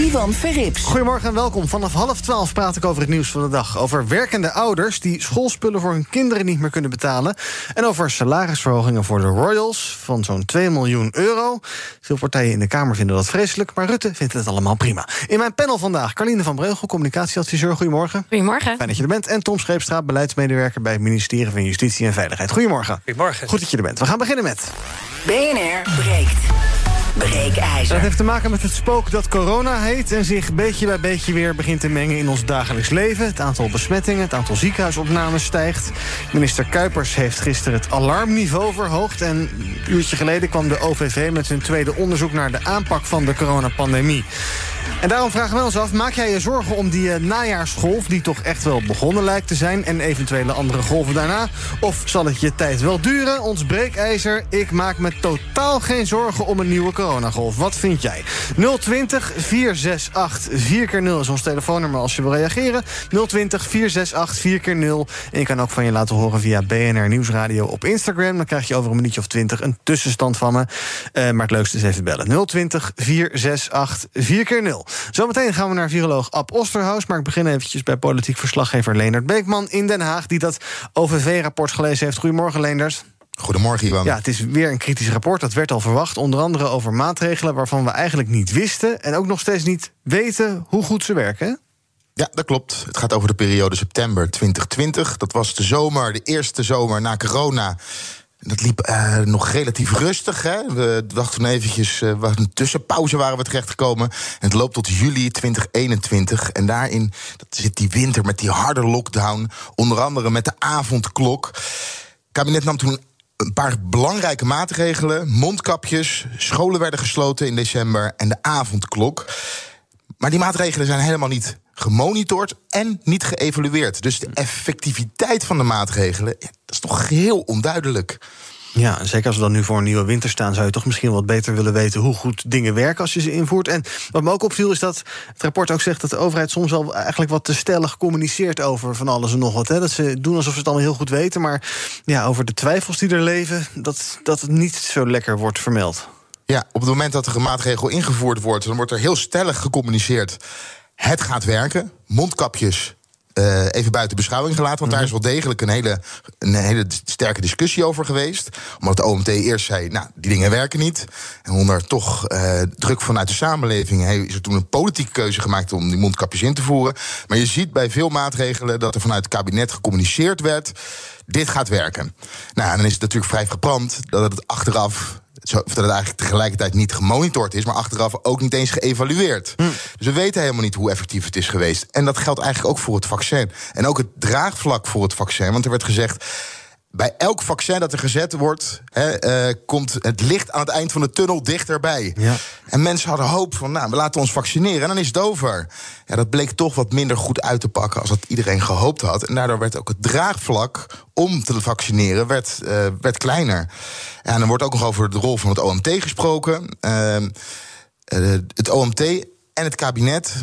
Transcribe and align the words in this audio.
Ivan 0.00 0.32
Verrips. 0.32 0.82
Goedemorgen 0.82 1.28
en 1.28 1.34
welkom. 1.34 1.68
Vanaf 1.68 1.92
half 1.92 2.20
twaalf 2.20 2.52
praat 2.52 2.76
ik 2.76 2.84
over 2.84 3.00
het 3.00 3.10
nieuws 3.10 3.30
van 3.30 3.42
de 3.42 3.48
dag. 3.48 3.78
Over 3.78 4.08
werkende 4.08 4.52
ouders 4.52 5.00
die 5.00 5.22
schoolspullen 5.22 5.80
voor 5.80 5.92
hun 5.92 6.08
kinderen 6.10 6.46
niet 6.46 6.60
meer 6.60 6.70
kunnen 6.70 6.90
betalen. 6.90 7.34
En 7.74 7.84
over 7.84 8.10
salarisverhogingen 8.10 9.04
voor 9.04 9.20
de 9.20 9.26
Royals 9.26 9.96
van 10.02 10.24
zo'n 10.24 10.44
2 10.44 10.70
miljoen 10.70 11.08
euro. 11.12 11.58
Veel 12.00 12.16
partijen 12.16 12.52
in 12.52 12.58
de 12.58 12.66
Kamer 12.66 12.96
vinden 12.96 13.16
dat 13.16 13.26
vreselijk, 13.26 13.70
maar 13.74 13.86
Rutte 13.86 14.14
vindt 14.14 14.32
het 14.32 14.46
allemaal 14.46 14.74
prima. 14.74 15.08
In 15.26 15.38
mijn 15.38 15.54
panel 15.54 15.78
vandaag 15.78 16.12
Carline 16.12 16.42
van 16.42 16.56
Breugel, 16.56 16.86
communicatieadviseur. 16.86 17.76
Goedemorgen. 17.76 18.24
Goedemorgen. 18.28 18.76
Fijn 18.76 18.88
dat 18.88 18.96
je 18.96 19.02
er 19.02 19.08
bent. 19.08 19.26
En 19.26 19.42
Tom 19.42 19.58
Scheepstra, 19.58 20.02
beleidsmedewerker 20.02 20.80
bij 20.80 20.92
het 20.92 21.00
ministerie 21.00 21.50
van 21.50 21.64
Justitie 21.64 22.06
en 22.06 22.12
Veiligheid. 22.12 22.50
Goedemorgen. 22.50 23.00
Goedemorgen. 23.04 23.48
Goed 23.48 23.60
dat 23.60 23.70
je 23.70 23.76
er 23.76 23.82
bent. 23.82 23.98
We 23.98 24.06
gaan 24.06 24.18
beginnen 24.18 24.44
met... 24.44 24.70
BNR 25.26 26.02
breekt. 26.02 26.79
Breekijzer. 27.14 27.94
Dat 27.94 28.00
heeft 28.00 28.16
te 28.16 28.24
maken 28.24 28.50
met 28.50 28.62
het 28.62 28.72
spook 28.72 29.10
dat 29.10 29.28
corona 29.28 29.82
heet... 29.82 30.12
en 30.12 30.24
zich 30.24 30.52
beetje 30.52 30.86
bij 30.86 31.00
beetje 31.00 31.32
weer 31.32 31.54
begint 31.54 31.80
te 31.80 31.88
mengen 31.88 32.18
in 32.18 32.28
ons 32.28 32.44
dagelijks 32.44 32.88
leven. 32.88 33.26
Het 33.26 33.40
aantal 33.40 33.68
besmettingen, 33.68 34.22
het 34.22 34.34
aantal 34.34 34.56
ziekenhuisopnames 34.56 35.44
stijgt. 35.44 35.90
Minister 36.32 36.64
Kuipers 36.64 37.14
heeft 37.14 37.40
gisteren 37.40 37.78
het 37.78 37.90
alarmniveau 37.90 38.74
verhoogd... 38.74 39.20
en 39.20 39.36
een 39.36 39.76
uurtje 39.88 40.16
geleden 40.16 40.48
kwam 40.48 40.68
de 40.68 40.80
OVV 40.80 41.30
met 41.32 41.48
hun 41.48 41.60
tweede 41.60 41.94
onderzoek... 41.94 42.32
naar 42.32 42.50
de 42.50 42.64
aanpak 42.64 43.04
van 43.04 43.24
de 43.24 43.34
coronapandemie. 43.34 44.24
En 45.00 45.08
daarom 45.08 45.30
vragen 45.30 45.56
we 45.56 45.64
ons 45.64 45.76
af, 45.76 45.92
maak 45.92 46.12
jij 46.12 46.30
je 46.30 46.40
zorgen 46.40 46.76
om 46.76 46.90
die 46.90 47.08
uh, 47.08 47.16
najaarsgolf... 47.16 48.06
die 48.06 48.20
toch 48.20 48.40
echt 48.40 48.64
wel 48.64 48.82
begonnen 48.86 49.24
lijkt 49.24 49.46
te 49.46 49.54
zijn... 49.54 49.84
en 49.84 50.00
eventuele 50.00 50.52
andere 50.52 50.82
golven 50.82 51.14
daarna? 51.14 51.48
Of 51.80 52.02
zal 52.04 52.24
het 52.24 52.40
je 52.40 52.54
tijd 52.54 52.80
wel 52.80 53.00
duren? 53.00 53.42
Ons 53.42 53.64
breekijzer, 53.64 54.44
ik 54.48 54.70
maak 54.70 54.98
me 54.98 55.12
totaal 55.20 55.80
geen 55.80 56.06
zorgen 56.06 56.46
om 56.46 56.60
een 56.60 56.68
nieuwe 56.68 56.92
coronagolf. 56.92 57.56
Wat 57.56 57.74
vind 57.74 58.02
jij? 58.02 58.22
020 58.78 59.32
468 59.36 60.52
4x0 60.52 61.20
is 61.20 61.28
ons 61.28 61.42
telefoonnummer 61.42 62.00
als 62.00 62.16
je 62.16 62.22
wil 62.22 62.34
reageren. 62.34 62.82
020 63.26 63.66
468 63.66 64.38
4x0. 64.38 65.30
En 65.32 65.38
je 65.38 65.44
kan 65.44 65.60
ook 65.60 65.70
van 65.70 65.84
je 65.84 65.92
laten 65.92 66.16
horen 66.16 66.40
via 66.40 66.62
BNR 66.62 67.08
Nieuwsradio 67.08 67.64
op 67.64 67.84
Instagram. 67.84 68.36
Dan 68.36 68.46
krijg 68.46 68.68
je 68.68 68.74
over 68.74 68.90
een 68.90 68.96
minuutje 68.96 69.20
of 69.20 69.26
20 69.26 69.60
een 69.60 69.78
tussenstand 69.82 70.36
van 70.36 70.52
me. 70.52 70.64
Uh, 71.12 71.30
maar 71.30 71.46
het 71.46 71.50
leukste 71.50 71.76
is 71.76 71.82
even 71.82 72.04
bellen. 72.04 72.46
020 72.46 72.92
468 72.96 74.08
4x0. 74.12 74.79
Zometeen 75.10 75.54
gaan 75.54 75.68
we 75.68 75.74
naar 75.74 75.88
viroloog 75.88 76.30
Ab 76.30 76.52
Osterhaus. 76.52 77.06
Maar 77.06 77.18
ik 77.18 77.24
begin 77.24 77.46
eventjes 77.46 77.82
bij 77.82 77.96
politiek 77.96 78.36
verslaggever 78.36 78.96
Leendert 78.96 79.26
Beekman 79.26 79.68
in 79.68 79.86
Den 79.86 80.00
Haag... 80.00 80.26
die 80.26 80.38
dat 80.38 80.56
OVV-rapport 80.92 81.72
gelezen 81.72 82.06
heeft. 82.06 82.18
Goedemorgen, 82.18 82.60
Leendert. 82.60 83.04
Goedemorgen, 83.38 83.86
Iwan. 83.86 84.04
Ja, 84.04 84.16
het 84.16 84.28
is 84.28 84.40
weer 84.40 84.70
een 84.70 84.78
kritisch 84.78 85.10
rapport. 85.10 85.40
Dat 85.40 85.52
werd 85.52 85.72
al 85.72 85.80
verwacht. 85.80 86.16
Onder 86.16 86.40
andere 86.40 86.64
over 86.64 86.92
maatregelen 86.92 87.54
waarvan 87.54 87.84
we 87.84 87.90
eigenlijk 87.90 88.28
niet 88.28 88.52
wisten... 88.52 89.02
en 89.02 89.14
ook 89.14 89.26
nog 89.26 89.40
steeds 89.40 89.64
niet 89.64 89.92
weten 90.02 90.64
hoe 90.68 90.82
goed 90.82 91.04
ze 91.04 91.12
werken. 91.12 91.60
Ja, 92.14 92.28
dat 92.32 92.44
klopt. 92.44 92.82
Het 92.86 92.96
gaat 92.96 93.12
over 93.12 93.28
de 93.28 93.34
periode 93.34 93.76
september 93.76 94.30
2020. 94.30 95.16
Dat 95.16 95.32
was 95.32 95.54
de 95.54 95.62
zomer, 95.62 96.12
de 96.12 96.20
eerste 96.22 96.62
zomer 96.62 97.00
na 97.00 97.16
corona. 97.16 97.76
Dat 98.42 98.60
liep 98.60 98.88
uh, 98.88 99.18
nog 99.18 99.48
relatief 99.48 99.92
rustig. 99.98 100.42
Hè? 100.42 100.74
We 100.74 101.04
dachten 101.14 101.44
eventjes, 101.44 102.00
uh, 102.00 102.10
een 102.20 102.52
tussenpauze 102.52 103.16
waren 103.16 103.38
we 103.38 103.44
terechtgekomen. 103.44 104.10
En 104.10 104.48
het 104.48 104.52
loopt 104.52 104.74
tot 104.74 104.88
juli 104.88 105.30
2021. 105.30 106.50
En 106.50 106.66
daarin 106.66 107.12
dat 107.36 107.46
zit 107.50 107.76
die 107.76 107.88
winter 107.88 108.24
met 108.24 108.38
die 108.38 108.50
harde 108.50 108.86
lockdown. 108.86 109.50
Onder 109.74 110.00
andere 110.00 110.30
met 110.30 110.44
de 110.44 110.52
avondklok. 110.58 111.46
Het 111.46 112.32
kabinet 112.32 112.64
nam 112.64 112.76
toen 112.76 112.98
een 113.36 113.52
paar 113.52 113.74
belangrijke 113.80 114.44
maatregelen. 114.44 115.28
Mondkapjes, 115.28 116.26
scholen 116.36 116.80
werden 116.80 116.98
gesloten 116.98 117.46
in 117.46 117.56
december 117.56 118.12
en 118.16 118.28
de 118.28 118.42
avondklok. 118.42 119.24
Maar 120.18 120.30
die 120.30 120.38
maatregelen 120.38 120.86
zijn 120.86 121.00
helemaal 121.00 121.28
niet 121.28 121.58
gemonitord 121.80 122.54
en 122.68 123.00
niet 123.04 123.24
geëvalueerd. 123.24 124.02
Dus 124.02 124.18
de 124.18 124.28
effectiviteit 124.34 125.44
van 125.44 125.56
de 125.58 125.64
maatregelen, 125.64 126.36
ja, 126.38 126.48
dat 126.64 126.74
is 126.74 126.78
toch 126.78 127.08
heel 127.08 127.40
onduidelijk. 127.40 128.18
Ja, 128.72 129.04
zeker 129.04 129.26
als 129.26 129.36
we 129.36 129.42
dan 129.42 129.52
nu 129.52 129.64
voor 129.64 129.78
een 129.78 129.84
nieuwe 129.84 130.04
winter 130.04 130.30
staan... 130.30 130.54
zou 130.54 130.66
je 130.66 130.72
toch 130.72 130.86
misschien 130.86 131.12
wat 131.12 131.26
beter 131.26 131.54
willen 131.54 131.72
weten 131.72 132.00
hoe 132.00 132.14
goed 132.14 132.50
dingen 132.50 132.74
werken 132.74 133.00
als 133.00 133.14
je 133.14 133.20
ze 133.20 133.32
invoert. 133.32 133.68
En 133.68 133.82
wat 134.10 134.22
me 134.22 134.30
ook 134.30 134.42
opviel 134.42 134.70
is 134.70 134.78
dat 134.78 135.02
het 135.32 135.42
rapport 135.42 135.70
ook 135.70 135.80
zegt... 135.80 136.00
dat 136.00 136.10
de 136.10 136.16
overheid 136.16 136.50
soms 136.50 136.70
wel 136.70 136.94
eigenlijk 136.94 137.30
wat 137.30 137.44
te 137.44 137.54
stellig 137.54 137.96
communiceert 137.96 138.60
over 138.60 138.96
van 138.96 139.08
alles 139.08 139.32
en 139.32 139.38
nog 139.38 139.54
wat. 139.54 139.68
Hè? 139.68 139.80
Dat 139.80 139.90
ze 139.90 140.20
doen 140.20 140.36
alsof 140.36 140.52
ze 140.52 140.58
het 140.58 140.68
allemaal 140.68 140.86
heel 140.86 140.94
goed 140.94 141.10
weten... 141.10 141.40
maar 141.40 141.62
ja, 142.04 142.24
over 142.24 142.44
de 142.44 142.54
twijfels 142.54 142.98
die 142.98 143.08
er 143.08 143.20
leven, 143.20 143.66
dat, 143.74 144.18
dat 144.22 144.40
het 144.40 144.50
niet 144.50 144.74
zo 144.74 145.06
lekker 145.06 145.38
wordt 145.38 145.58
vermeld. 145.58 146.08
Ja, 146.44 146.64
op 146.72 146.80
het 146.80 146.90
moment 146.90 147.12
dat 147.12 147.26
er 147.26 147.36
een 147.36 147.42
maatregel 147.42 147.88
ingevoerd 147.88 148.40
wordt... 148.40 148.64
dan 148.66 148.76
wordt 148.76 148.90
er 148.90 148.98
heel 148.98 149.16
stellig 149.16 149.58
gecommuniceerd... 149.58 150.36
Het 151.00 151.20
gaat 151.20 151.44
werken. 151.44 151.92
Mondkapjes 152.06 152.94
uh, 153.34 153.66
even 153.70 153.92
buiten 153.92 154.16
beschouwing 154.16 154.56
gelaten. 154.56 154.78
Want 154.78 154.90
daar 154.90 155.02
is 155.02 155.10
wel 155.10 155.20
degelijk 155.20 155.60
een 155.60 155.68
hele, 155.68 156.00
een 156.38 156.54
hele 156.54 156.84
sterke 157.04 157.40
discussie 157.40 157.84
over 157.84 158.04
geweest. 158.04 158.48
Omdat 158.80 158.96
de 158.96 159.04
OMT 159.04 159.28
eerst 159.28 159.66
zei, 159.66 159.88
nou, 159.88 160.06
die 160.14 160.30
dingen 160.30 160.50
werken 160.50 160.78
niet. 160.78 161.04
En 161.42 161.52
onder 161.52 161.86
toch 161.86 162.28
uh, 162.28 162.60
druk 162.62 163.00
vanuit 163.00 163.28
de 163.28 163.34
samenleving 163.34 164.08
is 164.08 164.34
er 164.34 164.40
toen 164.40 164.54
een 164.54 164.68
politieke 164.68 165.12
keuze 165.12 165.40
gemaakt 165.40 165.72
om 165.72 165.88
die 165.88 165.98
mondkapjes 165.98 166.42
in 166.42 166.54
te 166.54 166.62
voeren. 166.62 166.94
Maar 167.26 167.38
je 167.38 167.46
ziet 167.46 167.72
bij 167.72 167.90
veel 167.90 168.08
maatregelen 168.08 168.80
dat 168.80 168.94
er 168.94 169.00
vanuit 169.00 169.24
het 169.24 169.34
kabinet 169.34 169.72
gecommuniceerd 169.72 170.40
werd. 170.40 170.72
Dit 171.26 171.48
gaat 171.48 171.68
werken. 171.68 172.14
Nou, 172.54 172.70
en 172.70 172.76
dan 172.76 172.86
is 172.86 172.92
het 172.92 173.00
natuurlijk 173.00 173.30
vrij 173.30 173.46
gebrand 173.46 173.98
dat 174.02 174.32
het 174.32 174.46
achteraf 174.46 175.20
dat 175.50 175.76
het 175.76 175.78
eigenlijk 175.78 176.18
tegelijkertijd 176.18 176.74
niet 176.74 176.92
gemonitord 176.92 177.54
is, 177.54 177.64
maar 177.64 177.74
achteraf 177.74 178.14
ook 178.22 178.40
niet 178.40 178.54
eens 178.54 178.70
geëvalueerd. 178.70 179.52
Hm. 179.56 179.62
Dus 179.96 180.06
we 180.06 180.12
weten 180.12 180.40
helemaal 180.40 180.62
niet 180.62 180.74
hoe 180.74 180.90
effectief 180.90 181.24
het 181.24 181.36
is 181.36 181.48
geweest. 181.48 181.86
En 181.90 182.04
dat 182.04 182.18
geldt 182.18 182.40
eigenlijk 182.40 182.74
ook 182.74 182.82
voor 182.82 182.94
het 182.94 183.06
vaccin. 183.06 183.50
En 183.72 183.86
ook 183.86 183.98
het 183.98 184.08
draagvlak 184.18 184.86
voor 184.86 185.02
het 185.02 185.14
vaccin. 185.14 185.52
Want 185.52 185.64
er 185.64 185.70
werd 185.70 185.84
gezegd 185.84 186.24
bij 186.92 187.14
elk 187.18 187.42
vaccin 187.42 187.80
dat 187.80 187.92
er 187.92 187.98
gezet 187.98 188.32
wordt, 188.32 188.82
uh, 188.94 189.48
komt 189.66 189.96
het 189.98 190.20
licht 190.20 190.52
aan 190.52 190.60
het 190.60 190.68
eind 190.68 190.92
van 190.92 191.00
de 191.00 191.10
tunnel 191.10 191.42
dichterbij. 191.42 192.14
Ja. 192.18 192.36
En 192.66 192.82
mensen 192.82 193.08
hadden 193.08 193.26
hoop 193.26 193.54
van, 193.54 193.72
nou, 193.72 193.90
we 193.90 193.96
laten 193.96 194.20
ons 194.20 194.32
vaccineren 194.32 194.82
en 194.82 194.88
dan 194.88 194.98
is 194.98 195.06
het 195.06 195.18
over. 195.18 195.66
Ja, 196.06 196.16
dat 196.16 196.30
bleek 196.30 196.50
toch 196.50 196.74
wat 196.74 196.92
minder 196.92 197.16
goed 197.16 197.40
uit 197.40 197.60
te 197.60 197.68
pakken 197.68 198.00
als 198.00 198.10
dat 198.10 198.24
iedereen 198.28 198.60
gehoopt 198.60 199.00
had. 199.00 199.24
En 199.24 199.34
daardoor 199.34 199.58
werd 199.58 199.78
ook 199.78 199.88
het 199.88 200.02
draagvlak 200.02 200.86
om 201.14 201.44
te 201.44 201.60
vaccineren 201.60 202.26
werd, 202.26 202.58
uh, 202.62 202.86
werd 203.00 203.18
kleiner. 203.18 203.70
En 204.22 204.40
er 204.40 204.46
wordt 204.46 204.62
ook 204.62 204.72
nog 204.72 204.84
over 204.84 205.10
de 205.10 205.18
rol 205.18 205.36
van 205.36 205.50
het 205.50 205.58
OMT 205.58 205.88
gesproken. 205.98 206.76
Ehm, 206.80 207.28
het 208.54 208.68
OMT 208.68 209.00
en 209.54 209.64
het 209.64 209.74
kabinet 209.74 210.34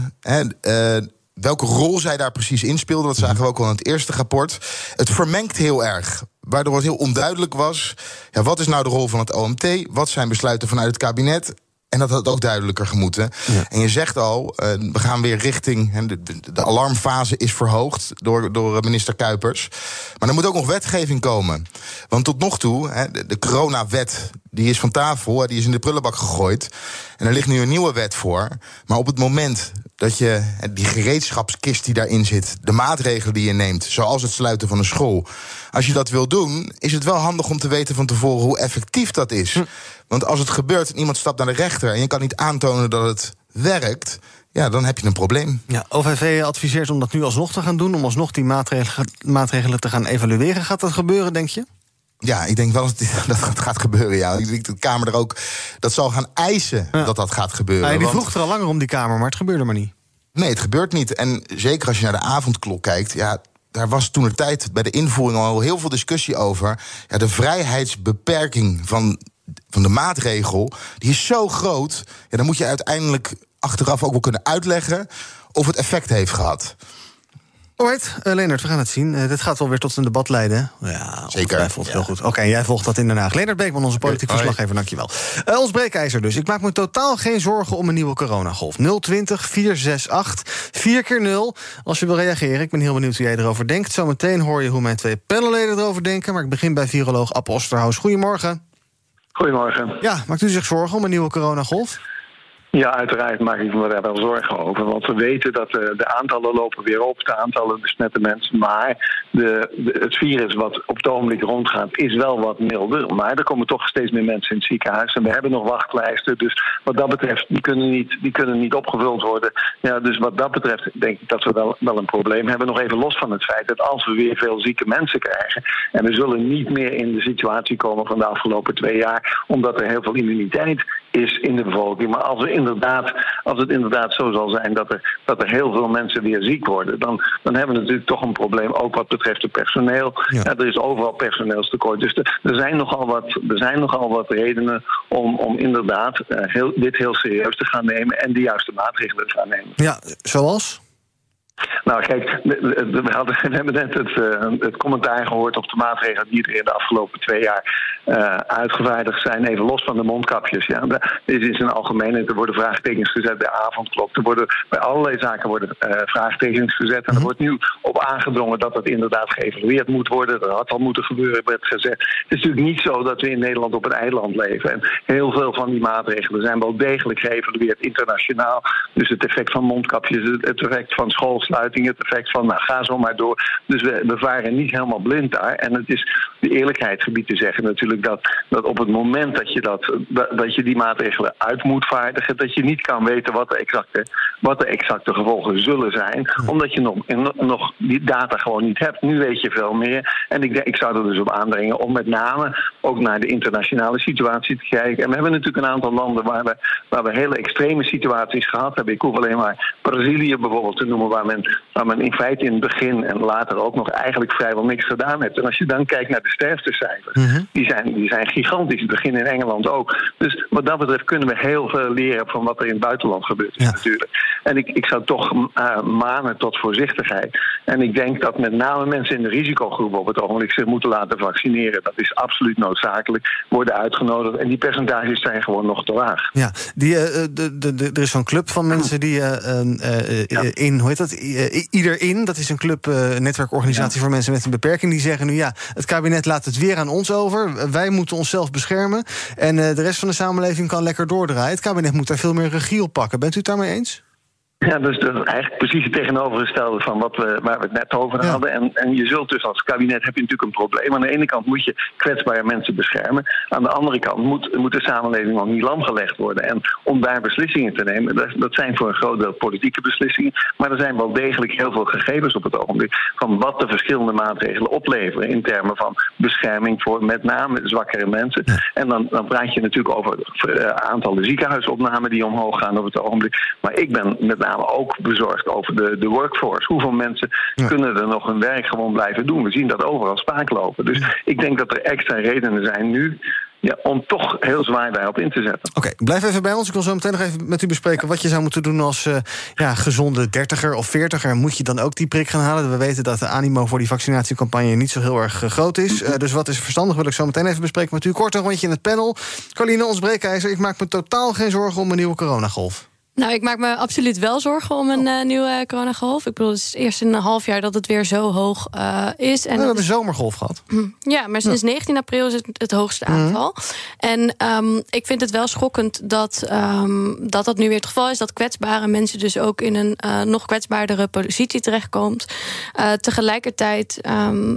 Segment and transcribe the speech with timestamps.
[1.40, 3.08] welke rol zij daar precies in speelden.
[3.08, 4.58] Dat zagen we ook al in het eerste rapport.
[4.96, 6.24] Het vermengt heel erg.
[6.50, 7.94] Waardoor het heel onduidelijk was.
[8.32, 9.68] Ja, wat is nou de rol van het OMT?
[9.90, 11.54] Wat zijn besluiten vanuit het kabinet?
[11.90, 13.30] En dat had ook duidelijker gemoeten.
[13.46, 13.70] Ja.
[13.70, 16.08] En je zegt al, uh, we gaan weer richting.
[16.08, 16.20] De,
[16.54, 19.68] de, alarmfase is verhoogd door, door minister Kuipers.
[20.20, 21.66] Maar er moet ook nog wetgeving komen.
[22.10, 25.72] Want tot nog toe, hè, de, de coronawet, die is van tafel, die is in
[25.72, 26.70] de prullenbak gegooid.
[27.18, 28.48] En er ligt nu een nieuwe wet voor.
[28.86, 33.54] Maar op het moment dat je die gereedschapskist die daarin zit, de maatregelen die je
[33.54, 35.28] neemt, zoals het sluiten van een school.
[35.72, 38.60] Als je dat wil doen, is het wel handig om te weten van tevoren hoe
[38.60, 39.54] effectief dat is.
[39.54, 39.64] Hm.
[40.08, 42.90] Want als het gebeurt en iemand stapt naar de rechter en je kan niet aantonen
[42.90, 44.20] dat het werkt.
[44.52, 45.62] Ja, dan heb je een probleem.
[45.68, 49.80] Ja, OVV adviseert om dat nu alsnog te gaan doen, om alsnog die maatregelen, maatregelen
[49.80, 50.64] te gaan evalueren.
[50.64, 51.66] Gaat dat gebeuren, denk je?
[52.20, 52.98] Ja, ik denk wel dat
[53.28, 54.18] dat gaat- gaat gebeuren.
[54.18, 54.34] Ja.
[54.34, 55.36] Ik denk dat de Kamer er ook
[55.80, 57.04] dat zal gaan eisen Ja.
[57.04, 57.86] dat dat gaat gebeuren.
[57.86, 59.94] Ah, die Want- vroeg er al langer om die Kamer, maar het gebeurde maar niet.
[60.34, 61.14] Nee, het gebeurt niet.
[61.14, 63.42] En zeker als je naar de avondklok kijkt, ja,
[63.72, 66.80] daar was toen de tijd bij de invoering al heel veel discussie over.
[67.08, 69.20] Ja, de vrijheidsbeperking van,
[69.70, 72.04] van de maatregel, die is zo groot.
[72.30, 75.08] Ja, dan moet je uiteindelijk achteraf ook wel kunnen uitleggen
[75.52, 76.76] of het effect heeft gehad.
[77.78, 79.14] Alright, uh, Leonard, we gaan het zien.
[79.14, 80.72] Uh, dit gaat wel weer tot een debat leiden.
[80.80, 81.60] Ja, Zeker.
[81.74, 82.04] Heel Ja.
[82.04, 82.22] goed.
[82.22, 83.34] Oké, jij volgt dat in Den Haag.
[83.34, 84.42] Leonard Beekman, onze politiek Hoi.
[84.42, 85.10] verslaggever, dankjewel.
[85.50, 86.36] Uh, ons breekijzer dus.
[86.36, 88.76] Ik maak me totaal geen zorgen om een nieuwe coronagolf.
[89.00, 93.38] 020 468 4 keer 0 Als je wil reageren, ik ben heel benieuwd hoe jij
[93.38, 93.92] erover denkt.
[93.92, 96.34] Zometeen hoor je hoe mijn twee panelleden erover denken.
[96.34, 97.98] Maar ik begin bij viroloog App Osterhaus.
[97.98, 98.62] Goedemorgen.
[99.32, 99.98] Goedemorgen.
[100.02, 102.00] Ja, maakt u zich zorgen om een nieuwe coronagolf?
[102.70, 104.86] Ja, uiteraard maak ik me daar wel zorgen over.
[104.86, 108.58] Want we weten dat eh, de aantallen lopen weer op, de aantallen besmette mensen.
[108.58, 113.16] Maar de, de- het virus wat op het ogenblik rondgaat is wel wat milder.
[113.16, 115.14] Maar er komen toch steeds meer mensen in het ziekenhuis.
[115.14, 116.38] En we hebben nog wachtlijsten.
[116.38, 119.52] Dus wat dat betreft, die kunnen niet, die kunnen niet opgevuld worden.
[119.82, 122.68] Ja, dus wat dat betreft denk ik dat we wel, wel een probleem hebben.
[122.68, 125.64] Nog even los van het feit dat als we weer veel zieke mensen krijgen...
[125.92, 129.44] en we zullen niet meer in de situatie komen van de afgelopen twee jaar...
[129.48, 130.84] omdat er heel veel immuniteit
[131.24, 132.10] is in de bevolking.
[132.10, 135.72] Maar als, we inderdaad, als het inderdaad zo zal zijn dat er, dat er heel
[135.72, 139.08] veel mensen weer ziek worden, dan, dan hebben we natuurlijk toch een probleem, ook wat
[139.08, 140.14] betreft het personeel.
[140.28, 140.42] Ja.
[140.44, 142.00] Ja, er is overal personeelstekort.
[142.00, 146.54] Dus er, er, zijn nogal wat, er zijn nogal wat redenen om, om inderdaad eh,
[146.54, 149.74] heel, dit heel serieus te gaan nemen en de juiste maatregelen te gaan nemen.
[149.76, 150.86] Ja, zoals?
[151.84, 156.28] Nou, kijk, we, hadden, we hebben net het, eh, het commentaar gehoord op de maatregelen
[156.30, 157.97] die er in de afgelopen twee jaar
[158.48, 159.46] uitgevaardigd zijn.
[159.46, 160.66] Even los van de mondkapjes.
[160.66, 160.86] Ja.
[161.26, 162.30] Dit is in algemeenheid.
[162.30, 164.16] Er worden vraagtekens gezet bij avondklok.
[164.16, 167.06] Er worden, bij allerlei zaken worden eh, vraagtekens gezet.
[167.06, 170.40] En er wordt nu op aangedrongen dat dat inderdaad geëvalueerd moet worden.
[170.40, 172.00] Dat had al moeten gebeuren, werd gezegd.
[172.00, 174.72] Het is natuurlijk niet zo dat we in Nederland op een eiland leven.
[174.72, 178.64] En heel veel van die maatregelen zijn wel degelijk geëvalueerd internationaal.
[178.94, 182.84] Dus het effect van mondkapjes, het het effect van schoolsluiting, het effect van nou, ga
[182.84, 183.62] zo maar door.
[183.66, 185.56] Dus we, we varen niet helemaal blind daar.
[185.56, 189.54] En het is de eerlijkheid gebied te zeggen natuurlijk dat, dat op het moment dat
[189.54, 189.94] je, dat,
[190.32, 194.06] dat, je die maatregelen uit moet vaardigen, dat je niet kan weten wat de exacte,
[194.40, 196.32] wat de exacte gevolgen zullen zijn.
[196.46, 196.96] Omdat je nog,
[197.36, 199.02] nog die data gewoon niet hebt.
[199.02, 200.26] Nu weet je veel meer.
[200.30, 204.00] En ik, ik zou er dus op aandringen om met name ook naar de internationale
[204.00, 205.04] situatie te kijken.
[205.04, 206.56] En we hebben natuurlijk een aantal landen waar we,
[206.90, 208.94] waar we hele extreme situaties gehad hebben.
[208.94, 212.52] Ik hoef alleen maar Brazilië bijvoorbeeld te noemen, waar men, waar men in feite in
[212.52, 215.38] het begin en later ook nog eigenlijk vrijwel niks gedaan heeft.
[215.38, 218.80] En als je dan kijkt naar de sterftecijfers, die, zijn, die zijn gigantisch.
[218.82, 220.12] Het begin in Engeland ook.
[220.18, 223.26] Dus wat dat betreft kunnen we heel veel leren van wat er in het buitenland
[223.26, 223.66] gebeurt Ja.
[223.72, 224.10] natuurlijk.
[224.44, 227.38] En ik, ik zou toch eh, manen tot voorzichtigheid.
[227.66, 230.90] En ik denk dat met name mensen in de risicogroep op het ogenblik zich moeten
[230.90, 231.84] laten vaccineren.
[231.84, 233.46] Dat is absoluut noodzakelijk.
[233.50, 234.38] Worden uitgenodigd.
[234.38, 236.30] En die percentages zijn gewoon nog te laag.
[236.34, 240.42] Ja, die, eh, eh, de, de, de, er is zo'n club van mensen die Ja.
[240.54, 241.12] in, hoe heet dat?
[241.70, 244.92] Ieder in, dat is een club, een netwerkorganisatie voor mensen met een beperking.
[244.92, 247.70] Die zeggen nu ja, het kabinet laat het weer aan ons over.
[247.78, 249.04] Wij moeten onszelf beschermen.
[249.36, 251.50] En eh, de rest van de samenleving kan lekker doordraaien.
[251.50, 253.20] Het kabinet moet daar veel meer regie op pakken.
[253.20, 254.04] Bent u het daarmee eens?
[254.60, 257.94] Ja, dus dat is eigenlijk precies het tegenovergestelde van wat we, waar we het net
[257.94, 258.30] over Ja.
[258.30, 258.52] hadden.
[258.52, 260.94] En, en je zult dus als kabinet heb je natuurlijk een probleem.
[260.94, 263.24] Aan de ene kant moet je kwetsbare mensen beschermen.
[263.50, 266.44] Aan de andere kant moet, moet de samenleving ook niet lam gelegd worden.
[266.50, 270.32] En om daar beslissingen te nemen, dat, dat zijn voor een groot deel politieke beslissingen.
[270.58, 274.14] Maar er zijn wel degelijk heel veel gegevens op het ogenblik van wat de verschillende
[274.14, 278.44] maatregelen opleveren in termen van bescherming voor met name zwakkere mensen.
[278.74, 282.86] En dan, dan praat je natuurlijk over het eh, aantal ziekenhuisopnamen die omhoog gaan op
[282.86, 283.56] het ogenblik.
[283.62, 286.74] Maar ik ben met name ook bezorgd over de, de workforce.
[286.74, 287.68] Hoeveel mensen Ja.
[287.68, 289.44] kunnen er nog hun werk gewoon blijven doen?
[289.44, 290.86] We zien dat overal spaak lopen.
[290.86, 293.20] Dus ik denk dat er extra redenen zijn nu
[293.60, 295.72] ja, om toch heel zwaar daarop in te zetten.
[295.74, 296.68] Oké, blijf even bij ons.
[296.68, 299.06] Ik wil zo meteen nog even met u bespreken wat je zou moeten doen als
[299.06, 299.18] eh,
[299.56, 301.36] ja, gezonde dertiger of veertiger.
[301.36, 302.72] Moet je dan ook die prik gaan halen?
[302.72, 306.04] We weten dat de animo voor die vaccinatiecampagne niet zo heel erg eh, groot is.
[306.04, 308.12] Eh, dus wat is verstandig, wil ik zo meteen even bespreken met u.
[308.12, 309.16] Kort een rondje in het panel.
[309.54, 310.52] Carline, ons breekijzer.
[310.52, 312.88] Ik maak me totaal geen zorgen om een nieuwe coronagolf.
[313.18, 316.26] Nou, ik maak me absoluut wel zorgen om een eh, nieuwe coronagolf.
[316.26, 319.46] Ik bedoel, het is eerst een half jaar dat het weer zo hoog eh, is.
[319.46, 320.64] En we hebben een zomergolf gehad.
[321.00, 323.56] ja, maar sinds 19 april is het het hoogste aantal.
[323.98, 328.10] En ehm, ik vind het wel schokkend dat, ehm, dat dat nu weer het geval
[328.10, 328.18] is.
[328.18, 332.26] Dat kwetsbare mensen dus ook in een eh, nog kwetsbaardere positie terechtkomt.
[332.74, 334.02] Eh, tegelijkertijd.
[334.02, 334.56] ehm,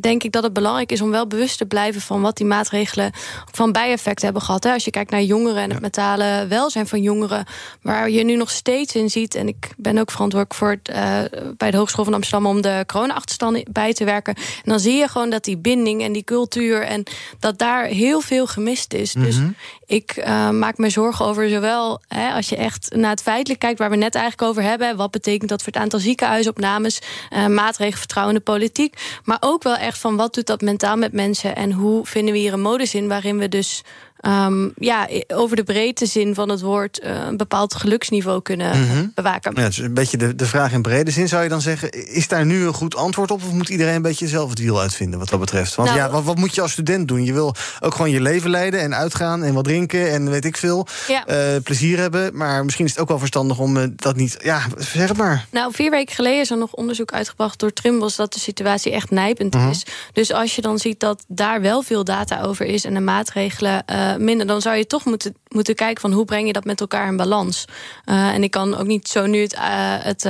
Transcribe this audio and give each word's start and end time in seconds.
denk 0.00 0.22
ik 0.22 0.32
dat 0.32 0.42
het 0.42 0.52
belangrijk 0.52 0.92
is 0.92 1.00
om 1.00 1.10
wel 1.10 1.26
bewust 1.26 1.58
te 1.58 1.66
blijven 1.66 2.00
van 2.00 2.20
wat 2.20 2.36
die 2.36 2.46
maatregelen 2.46 3.12
van 3.52 3.72
bijeffecten 3.72 4.24
hebben 4.24 4.42
gehad. 4.42 4.64
Hè. 4.64 4.72
Als 4.72 4.84
je 4.84 4.90
kijkt 4.90 5.10
naar 5.10 5.22
jongeren 5.22 5.62
en 5.62 5.70
het 5.70 5.80
mentale 5.80 6.46
welzijn 6.48 6.86
van 6.86 7.02
jongeren, 7.02 7.46
waar 7.82 8.10
je 8.10 8.24
nu 8.24 8.36
nog 8.36 8.50
steeds 8.50 8.94
in 8.94 9.10
ziet. 9.10 9.34
En 9.34 9.48
ik 9.48 9.70
ben 9.76 9.98
ook 9.98 10.10
verantwoordelijk 10.10 10.54
voor 10.54 10.70
het, 10.70 10.88
uh, 10.88 11.40
bij 11.56 11.70
de 11.70 11.76
Hogeschool 11.76 12.04
van 12.04 12.14
Amsterdam 12.14 12.46
om 12.46 12.60
de 12.60 12.84
corona-achterstand 12.86 13.72
bij 13.72 13.92
te 13.92 14.04
werken. 14.04 14.34
En 14.34 14.42
dan 14.64 14.80
zie 14.80 14.94
je 14.96 15.08
gewoon 15.08 15.30
dat 15.30 15.44
die 15.44 15.58
binding 15.58 16.02
en 16.02 16.12
die 16.12 16.24
cultuur 16.24 16.82
en 16.82 17.02
dat 17.38 17.58
daar 17.58 17.84
heel 17.84 18.20
veel 18.20 18.46
gemist 18.46 18.92
is. 18.92 19.12
Dus 19.12 19.36
Mhm. 19.36 19.50
Ik 19.88 20.16
uh, 20.16 20.50
maak 20.50 20.78
me 20.78 20.90
zorgen 20.90 21.24
over 21.24 21.48
zowel 21.48 22.00
hè, 22.08 22.32
als 22.32 22.48
je 22.48 22.56
echt 22.56 22.94
naar 22.94 23.10
het 23.10 23.22
feitelijk 23.22 23.60
kijkt, 23.60 23.78
waar 23.78 23.90
we 23.90 23.96
net 23.96 24.14
eigenlijk 24.14 24.50
over 24.50 24.62
hebben. 24.62 24.96
Wat 24.96 25.10
betekent 25.10 25.50
dat 25.50 25.62
voor 25.62 25.72
het 25.72 25.82
aantal 25.82 26.00
ziekenhuisopnames, 26.00 27.00
uh, 27.32 27.46
maatregelen, 27.46 27.98
vertrouwen 27.98 28.34
de 28.34 28.40
politiek. 28.40 29.20
Maar 29.24 29.36
ook 29.40 29.62
wel 29.62 29.76
echt 29.76 29.98
van 29.98 30.16
wat 30.16 30.34
doet 30.34 30.46
dat 30.46 30.60
mentaal 30.60 30.96
met 30.96 31.12
mensen 31.12 31.56
en 31.56 31.72
hoe 31.72 32.06
vinden 32.06 32.32
we 32.32 32.38
hier 32.38 32.52
een 32.52 32.60
modus 32.60 32.94
in 32.94 33.08
waarin 33.08 33.38
we 33.38 33.48
dus 33.48 33.82
um, 34.26 34.72
ja, 34.76 35.08
over 35.28 35.56
de 35.56 35.64
breedte 35.64 36.06
zin 36.06 36.34
van 36.34 36.48
het 36.48 36.60
woord 36.60 37.00
uh, 37.04 37.10
een 37.28 37.36
bepaald 37.36 37.74
geluksniveau 37.74 38.42
kunnen 38.42 38.66
Mhm. 38.80 39.06
bewaken. 39.14 39.52
Ja, 39.54 39.62
het 39.62 39.72
is 39.72 39.78
een 39.78 39.94
beetje 39.94 40.16
de, 40.16 40.34
de 40.34 40.46
vraag 40.46 40.72
in 40.72 40.82
brede 40.82 41.10
zin. 41.10 41.28
Zou 41.28 41.42
je 41.42 41.48
dan 41.48 41.60
zeggen, 41.60 41.90
is 42.14 42.28
daar 42.28 42.46
nu 42.46 42.66
een 42.66 42.72
goed 42.74 42.96
antwoord 42.96 43.30
op... 43.30 43.42
of 43.42 43.52
moet 43.52 43.68
iedereen 43.68 43.94
een 43.94 44.02
beetje 44.02 44.28
zelf 44.28 44.50
het 44.50 44.58
wiel 44.58 44.80
uitvinden 44.80 45.18
wat 45.18 45.28
dat 45.28 45.40
betreft? 45.40 45.74
Want 45.74 45.88
Nou, 45.88 46.00
ja, 46.00 46.10
wat, 46.10 46.24
wat 46.24 46.36
moet 46.36 46.54
je 46.54 46.60
als 46.60 46.72
student 46.72 47.08
doen? 47.08 47.24
Je 47.24 47.32
wil 47.32 47.54
ook 47.80 47.94
gewoon 47.94 48.10
je 48.10 48.20
leven 48.20 48.50
leiden 48.50 48.80
en 48.80 48.94
uitgaan 48.94 49.42
en 49.42 49.54
wat 49.54 49.64
drinken 49.64 50.10
en 50.12 50.30
weet 50.30 50.44
ik 50.44 50.56
veel. 50.56 50.86
Ja. 51.08 51.26
eh, 51.26 51.36
plezier 51.62 51.98
hebben, 51.98 52.36
maar 52.36 52.64
misschien 52.64 52.84
is 52.84 52.90
het 52.90 53.00
ook 53.00 53.08
wel 53.08 53.18
verstandig 53.18 53.58
om 53.58 53.76
eh, 53.76 53.84
dat 53.96 54.16
niet... 54.16 54.36
Ja, 54.42 54.60
zeg 54.76 55.08
het 55.08 55.16
maar. 55.16 55.46
Nou, 55.50 55.72
vier 55.74 55.90
weken 55.90 56.14
geleden 56.14 56.40
is 56.40 56.50
er 56.50 56.58
nog 56.58 56.72
onderzoek 56.72 57.12
uitgebracht 57.12 57.58
door 57.58 57.72
Trimbos 57.72 58.16
dat 58.16 58.32
de 58.32 58.40
situatie 58.40 58.92
echt 58.92 59.10
nijpend 59.10 59.54
Mhm. 59.54 59.68
is. 59.68 59.86
Dus 60.12 60.32
als 60.32 60.54
je 60.56 60.62
dan 60.62 60.78
ziet 60.78 61.00
dat 61.00 61.24
daar 61.28 61.60
wel 61.60 61.82
veel 61.82 62.04
data 62.04 62.40
over 62.42 62.66
is 62.66 62.84
en 62.84 62.94
de 62.94 63.00
maatregelen 63.00 63.82
minder, 64.16 64.46
dan 64.46 64.60
zou 64.60 64.76
je 64.76 64.86
toch 64.86 65.04
moeten, 65.04 65.34
moeten 65.48 65.74
kijken 65.74 66.00
van 66.00 66.12
hoe 66.12 66.24
breng 66.24 66.46
je 66.46 66.52
dat 66.52 66.64
met 66.64 66.80
elkaar 66.80 67.08
in 67.08 67.16
balans. 67.16 67.64
Uh, 68.06 68.34
en 68.34 68.42
ik 68.42 68.50
kan 68.50 68.76
ook 68.76 68.86
niet 68.86 69.08
zo 69.08 69.26
nu 69.26 69.40
het, 69.40 69.54
uh, 69.54 69.60
het 70.02 70.24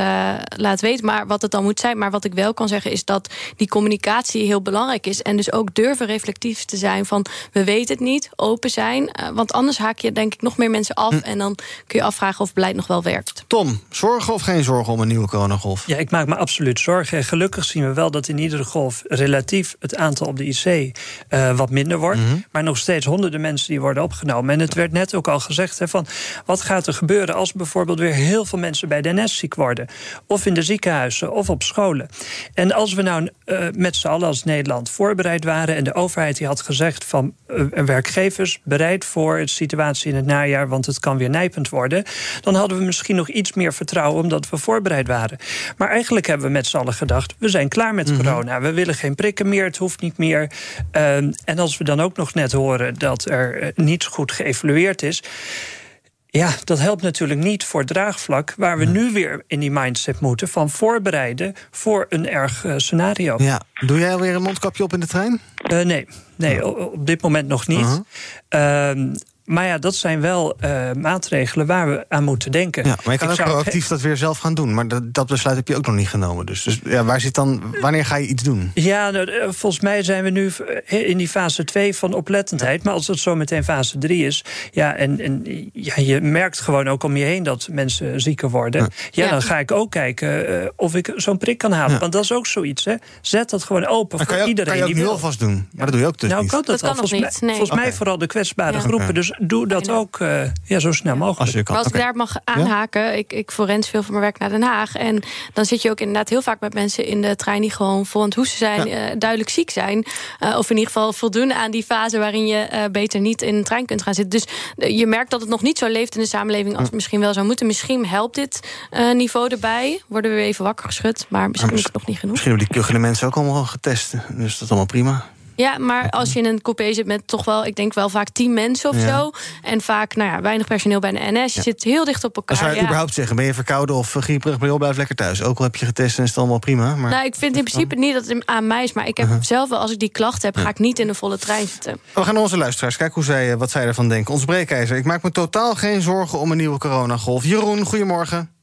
laten 0.56 0.84
weten, 0.84 1.06
maar 1.06 1.26
wat 1.26 1.42
het 1.42 1.50
dan 1.50 1.62
moet 1.62 1.80
zijn. 1.80 1.98
Maar 1.98 2.10
wat 2.10 2.24
ik 2.24 2.34
wel 2.34 2.54
kan 2.54 2.68
zeggen 2.68 2.90
is 2.90 3.04
dat 3.04 3.30
die 3.56 3.68
communicatie 3.68 4.46
heel 4.46 4.62
belangrijk 4.62 5.06
is. 5.06 5.22
En 5.22 5.36
dus 5.36 5.52
ook 5.52 5.74
durven 5.74 6.06
reflectief 6.06 6.64
te 6.64 6.76
zijn 6.76 7.06
van 7.06 7.26
we 7.52 7.64
weten 7.64 7.94
het 7.94 8.04
niet, 8.04 8.30
open 8.36 8.70
zijn. 8.70 9.10
want 9.34 9.52
anders 9.52 9.78
haak 9.78 9.98
je 9.98 10.12
denk 10.12 10.34
ik 10.34 10.42
nog 10.42 10.56
meer 10.56 10.70
mensen 10.70 10.94
af. 10.94 11.10
Hm. 11.10 11.24
En 11.24 11.38
dan 11.38 11.58
kun 11.86 11.98
je 11.98 12.04
afvragen 12.04 12.40
of 12.40 12.52
beleid 12.52 12.76
nog 12.76 12.86
wel 12.86 13.02
werkt. 13.02 13.44
Tom, 13.46 13.80
zorgen 13.90 14.34
of 14.34 14.42
geen 14.42 14.64
zorgen 14.64 14.92
om 14.92 15.00
een 15.00 15.08
nieuwe 15.08 15.28
coronagolf? 15.28 15.86
Ja, 15.86 15.96
ik 15.96 16.10
maak 16.10 16.26
me 16.26 16.36
absoluut 16.36 16.80
zorgen. 16.80 17.18
En 17.18 17.24
gelukkig 17.24 17.64
zien 17.64 17.86
we 17.86 17.92
wel 17.92 18.10
dat 18.10 18.28
in 18.28 18.38
iedere 18.38 18.64
golf 18.64 19.02
relatief 19.06 19.76
het 19.78 19.96
aantal 19.96 20.26
op 20.26 20.36
de 20.36 20.44
IC 20.44 20.98
uh, 21.30 21.56
wat 21.56 21.70
minder 21.70 21.98
wordt. 21.98 22.20
Mm 22.20 22.26
-hmm. 22.26 22.44
Maar 22.50 22.62
nog 22.62 22.78
steeds 22.78 23.06
honderden 23.06 23.40
mensen 23.40 23.68
die 23.68 23.80
worden 23.80 24.02
opgenomen. 24.02 24.54
En 24.54 24.60
het 24.60 24.74
werd 24.74 24.92
net 24.92 25.07
ook 25.14 25.28
al 25.28 25.40
gezegd: 25.40 25.78
hè, 25.78 25.88
van 25.88 26.06
wat 26.44 26.60
gaat 26.60 26.86
er 26.86 26.94
gebeuren 26.94 27.34
als 27.34 27.52
bijvoorbeeld 27.52 27.98
weer 27.98 28.14
heel 28.14 28.44
veel 28.44 28.58
mensen 28.58 28.88
bij 28.88 29.02
de 29.02 29.12
NS 29.12 29.36
ziek 29.36 29.54
worden? 29.54 29.86
Of 30.26 30.46
in 30.46 30.54
de 30.54 30.62
ziekenhuizen 30.62 31.32
of 31.32 31.50
op 31.50 31.62
scholen. 31.62 32.08
En 32.54 32.72
als 32.72 32.94
we 32.94 33.02
nou 33.02 33.28
uh, 33.46 33.58
met 33.72 33.96
z'n 33.96 34.06
allen 34.08 34.26
als 34.26 34.44
Nederland 34.44 34.90
voorbereid 34.90 35.44
waren 35.44 35.76
en 35.76 35.84
de 35.84 35.94
overheid 35.94 36.36
die 36.36 36.46
had 36.46 36.60
gezegd 36.60 37.04
van 37.04 37.34
uh, 37.48 37.64
werkgevers 37.84 38.60
bereid 38.64 39.04
voor 39.04 39.36
de 39.38 39.48
situatie 39.48 40.10
in 40.10 40.16
het 40.16 40.26
najaar, 40.26 40.68
want 40.68 40.86
het 40.86 41.00
kan 41.00 41.16
weer 41.18 41.30
nijpend 41.30 41.68
worden, 41.68 42.04
dan 42.40 42.54
hadden 42.54 42.78
we 42.78 42.84
misschien 42.84 43.16
nog 43.16 43.28
iets 43.28 43.52
meer 43.52 43.72
vertrouwen 43.74 44.22
omdat 44.22 44.48
we 44.50 44.56
voorbereid 44.56 45.06
waren. 45.06 45.38
Maar 45.76 45.88
eigenlijk 45.88 46.26
hebben 46.26 46.46
we 46.46 46.52
met 46.52 46.66
z'n 46.66 46.76
allen 46.76 46.94
gedacht: 46.94 47.34
we 47.38 47.48
zijn 47.48 47.68
klaar 47.68 47.94
met 47.94 48.08
Mhm. 48.10 48.16
corona. 48.22 48.60
We 48.60 48.72
willen 48.72 48.94
geen 48.94 49.14
prikken 49.14 49.48
meer, 49.48 49.64
het 49.64 49.76
hoeft 49.76 50.00
niet 50.00 50.18
meer. 50.18 50.50
Uh, 50.96 51.16
en 51.16 51.58
als 51.58 51.76
we 51.78 51.84
dan 51.84 52.00
ook 52.00 52.16
nog 52.16 52.34
net 52.34 52.52
horen 52.52 52.94
dat 52.94 53.30
er 53.30 53.62
uh, 53.62 53.68
niet 53.74 54.04
goed 54.04 54.32
geëvalueerd 54.32 54.97
is. 55.02 55.22
Ja, 56.30 56.50
dat 56.64 56.78
helpt 56.78 57.02
natuurlijk 57.02 57.40
niet 57.40 57.64
voor 57.64 57.84
draagvlak, 57.84 58.54
waar 58.56 58.78
we 58.78 58.84
nu 58.84 59.12
weer 59.12 59.44
in 59.46 59.60
die 59.60 59.70
mindset 59.70 60.20
moeten 60.20 60.48
van 60.48 60.70
voorbereiden 60.70 61.54
voor 61.70 62.06
een 62.08 62.28
erg 62.28 62.64
uh, 62.64 62.74
scenario. 62.76 63.34
Ja. 63.38 63.60
Doe 63.86 63.98
jij 63.98 64.12
alweer 64.12 64.34
een 64.34 64.42
mondkapje 64.42 64.82
op 64.82 64.92
in 64.92 65.00
de 65.00 65.06
trein? 65.06 65.40
Uh, 65.72 65.80
nee, 65.80 66.08
nee 66.36 66.66
op 66.66 67.06
dit 67.06 67.22
moment 67.22 67.48
nog 67.48 67.66
niet. 67.66 68.00
Uh 68.50 68.90
-huh. 68.90 69.14
Maar 69.48 69.66
ja, 69.66 69.78
dat 69.78 69.94
zijn 69.94 70.20
wel 70.20 70.56
uh, 70.64 70.92
maatregelen 70.92 71.66
waar 71.66 71.90
we 71.90 72.04
aan 72.08 72.24
moeten 72.24 72.52
denken. 72.52 72.84
Ja, 72.84 72.96
maar 73.04 73.12
je 73.12 73.18
kan 73.18 73.30
ik 73.32 73.40
ook 73.40 73.46
proactief 73.46 73.86
dat 73.86 74.00
weer 74.00 74.16
zelf 74.16 74.38
gaan 74.38 74.54
doen. 74.54 74.74
Maar 74.74 74.88
dat, 74.88 75.14
dat, 75.14 75.26
besluit 75.26 75.56
heb 75.56 75.68
je 75.68 75.76
ook 75.76 75.86
nog 75.86 75.94
niet 75.94 76.08
genomen. 76.08 76.46
Dus, 76.46 76.62
dus 76.62 76.80
ja, 76.84 77.04
waar 77.04 77.20
zit 77.20 77.34
dan, 77.34 77.62
wanneer 77.80 78.04
ga 78.04 78.16
je 78.16 78.26
iets 78.26 78.42
doen? 78.42 78.70
Ja, 78.74 79.10
nou, 79.10 79.52
volgens 79.54 79.82
mij 79.82 80.02
zijn 80.02 80.24
we 80.24 80.30
nu 80.30 80.52
in 80.86 81.16
die 81.16 81.28
fase 81.28 81.64
2 81.64 81.94
van 81.94 82.14
oplettendheid. 82.14 82.82
Maar 82.82 82.92
als 82.92 83.06
het 83.06 83.18
zo 83.18 83.34
meteen 83.34 83.64
fase 83.64 83.98
3 83.98 84.26
is... 84.26 84.44
Ja, 84.70 84.94
en, 84.94 85.20
en 85.20 85.42
ja, 85.72 85.94
je 85.96 86.20
merkt 86.20 86.60
gewoon 86.60 86.88
ook 86.88 87.02
om 87.02 87.16
je 87.16 87.24
heen 87.24 87.42
dat 87.42 87.68
mensen 87.70 88.20
zieker 88.20 88.50
worden. 88.50 88.80
Ja, 89.10 89.24
ja 89.24 89.30
dan 89.30 89.42
ga 89.42 89.58
ik 89.58 89.72
ook 89.72 89.90
kijken 89.90 90.50
uh, 90.50 90.68
of 90.76 90.94
ik 90.94 91.12
zo'n 91.16 91.38
prik 91.38 91.58
kan 91.58 91.72
halen. 91.72 91.92
Ja. 91.92 91.98
Want 91.98 92.12
dat 92.12 92.22
is 92.22 92.32
ook 92.32 92.46
zoiets, 92.46 92.84
hè. 92.84 92.94
Zet 93.20 93.50
dat 93.50 93.64
gewoon 93.64 93.86
open 93.86 94.18
voor 94.18 94.34
je 94.36 94.42
ook, 94.42 94.48
iedereen 94.48 94.70
kan 94.70 94.76
je 94.76 94.82
ook 94.82 94.88
die 94.88 94.98
nu 94.98 95.02
wil. 95.02 95.12
alvast 95.12 95.38
doen. 95.38 95.68
Maar 95.72 95.84
dat 95.84 95.94
doe 95.94 96.00
je 96.00 96.06
ook 96.06 96.18
dus 96.18 96.30
nou, 96.30 96.42
niet. 96.42 96.50
Kan 96.50 96.62
dat, 96.66 96.80
dat 96.80 96.80
kan 96.80 96.98
volgens 96.98 97.20
niet, 97.20 97.40
nee. 97.40 97.56
Volgens 97.56 97.78
mij 97.78 97.92
vooral 97.92 98.18
de 98.18 98.26
kwetsbare 98.26 98.72
Ja. 98.72 98.80
groepen. 98.80 99.14
Dus 99.14 99.37
doe 99.40 99.66
dat 99.66 99.90
ook 99.90 100.18
uh, 100.18 100.42
ja, 100.64 100.78
zo 100.78 100.92
snel 100.92 101.16
mogelijk. 101.16 101.40
Als 101.40 101.50
je 101.50 101.62
kan. 101.62 101.74
Maar 101.74 101.84
als 101.84 101.92
ik 101.92 101.98
okay. 101.98 102.06
daar 102.06 102.16
mag 102.16 102.36
aanhaken, 102.44 103.18
ik, 103.18 103.32
ik 103.32 103.50
forens 103.50 103.88
veel 103.88 104.02
van 104.02 104.10
mijn 104.10 104.22
werk 104.22 104.38
naar 104.38 104.48
Den 104.48 104.62
Haag. 104.62 104.94
En 104.94 105.22
dan 105.52 105.64
zit 105.64 105.82
je 105.82 105.90
ook 105.90 106.00
inderdaad 106.00 106.28
heel 106.28 106.42
vaak 106.42 106.60
met 106.60 106.74
mensen 106.74 107.04
in 107.04 107.22
de 107.22 107.36
trein 107.36 107.60
die 107.60 107.70
gewoon 107.70 108.06
vol 108.06 108.20
aan 108.20 108.26
het 108.26 108.36
hoesten 108.36 108.58
zijn, 108.58 108.88
ja. 108.88 109.10
uh, 109.10 109.14
duidelijk 109.18 109.50
ziek 109.50 109.70
zijn. 109.70 110.06
Uh, 110.40 110.56
of 110.58 110.70
in 110.70 110.76
ieder 110.76 110.92
geval 110.92 111.12
voldoen 111.12 111.52
aan 111.52 111.70
die 111.70 111.82
fase 111.82 112.18
waarin 112.18 112.46
je 112.46 112.68
uh, 112.72 112.84
beter 112.92 113.20
niet 113.20 113.42
in 113.42 113.54
een 113.54 113.64
trein 113.64 113.86
kunt 113.86 114.02
gaan 114.02 114.14
zitten. 114.14 114.40
Dus 114.40 114.46
je 114.96 115.06
merkt 115.06 115.30
dat 115.30 115.40
het 115.40 115.50
nog 115.50 115.62
niet 115.62 115.78
zo 115.78 115.88
leeft 115.88 116.14
in 116.14 116.20
de 116.20 116.26
samenleving 116.26 116.74
als 116.74 116.84
het 116.84 116.94
misschien 116.94 117.20
wel 117.20 117.32
zou 117.32 117.46
moeten. 117.46 117.66
Misschien 117.66 118.06
helpt 118.06 118.34
dit 118.34 118.60
uh, 118.90 119.14
niveau 119.14 119.48
erbij. 119.48 120.02
Worden 120.06 120.30
we 120.30 120.36
weer 120.36 120.46
even 120.46 120.64
wakker 120.64 120.86
geschud, 120.86 121.26
maar 121.28 121.50
misschien 121.50 121.74
is 121.74 121.82
het 121.82 121.92
nog 121.92 122.06
niet 122.06 122.18
genoeg. 122.18 122.34
Misschien 122.34 122.56
hebben 122.56 122.72
die 122.72 122.82
kuchele 122.82 122.98
mensen 122.98 123.26
ook 123.26 123.36
allemaal 123.36 123.64
getest. 123.64 124.12
Dus 124.28 124.52
dat 124.52 124.62
is 124.62 124.68
allemaal 124.68 124.86
prima. 124.86 125.26
Ja, 125.58 125.78
maar 125.78 126.10
als 126.10 126.32
je 126.32 126.38
in 126.38 126.44
een 126.44 126.62
coupé 126.62 126.92
zit 126.92 127.06
met 127.06 127.26
toch 127.26 127.44
wel, 127.44 127.64
ik 127.64 127.74
denk 127.74 127.94
wel 127.94 128.08
vaak 128.08 128.28
tien 128.28 128.54
mensen 128.54 128.90
of 128.90 128.96
ja. 128.96 129.18
zo. 129.18 129.30
En 129.62 129.80
vaak, 129.80 130.14
nou 130.14 130.30
ja, 130.30 130.40
weinig 130.40 130.66
personeel 130.66 130.98
bij 130.98 131.10
de 131.10 131.18
NS. 131.18 131.52
Je 131.52 131.58
ja. 131.58 131.62
zit 131.62 131.84
heel 131.84 132.04
dicht 132.04 132.24
op 132.24 132.36
elkaar. 132.36 132.56
Zou 132.56 132.70
je 132.70 132.76
ja. 132.76 132.82
überhaupt 132.82 133.14
zeggen, 133.14 133.36
ben 133.36 133.44
je 133.44 133.54
verkouden 133.54 133.96
of 133.96 134.16
grieperig, 134.20 134.58
maar 134.58 134.76
blijf 134.76 134.96
lekker 134.96 135.16
thuis. 135.16 135.42
Ook 135.42 135.58
al 135.58 135.64
heb 135.64 135.76
je 135.76 135.86
getest 135.86 136.18
en 136.18 136.22
is 136.22 136.28
het 136.28 136.38
allemaal 136.38 136.58
prima. 136.58 136.94
Maar... 136.94 137.10
Nou, 137.10 137.24
ik 137.24 137.34
vind 137.34 137.56
in 137.56 137.64
principe 137.64 137.94
niet 137.94 138.14
dat 138.14 138.26
het 138.26 138.46
aan 138.46 138.66
mij 138.66 138.82
is. 138.82 138.92
Maar 138.92 139.06
ik 139.06 139.16
heb 139.16 139.26
uh 139.26 139.32
-huh. 139.32 139.42
zelf 139.42 139.68
wel, 139.68 139.78
als 139.78 139.92
ik 139.92 139.98
die 139.98 140.10
klachten 140.10 140.52
heb, 140.52 140.56
ga 140.56 140.68
ik 140.68 140.78
niet 140.78 140.98
in 140.98 141.08
een 141.08 141.14
volle 141.14 141.38
trein 141.38 141.66
zitten. 141.66 142.00
We 142.14 142.22
gaan 142.22 142.34
naar 142.34 142.42
onze 142.42 142.58
luisteraars. 142.58 142.96
Kijk 142.96 143.14
hoe 143.14 143.24
zij, 143.24 143.56
wat 143.56 143.70
zij 143.70 143.86
ervan 143.86 144.08
denken. 144.08 144.34
Ons 144.34 144.44
breekijzer. 144.44 144.96
Ik 144.96 145.04
maak 145.04 145.22
me 145.22 145.30
totaal 145.30 145.74
geen 145.74 146.00
zorgen 146.00 146.38
om 146.38 146.50
een 146.50 146.56
nieuwe 146.56 146.78
coronagolf. 146.78 147.44
Jeroen, 147.44 147.84
goedemorgen. 147.84 148.56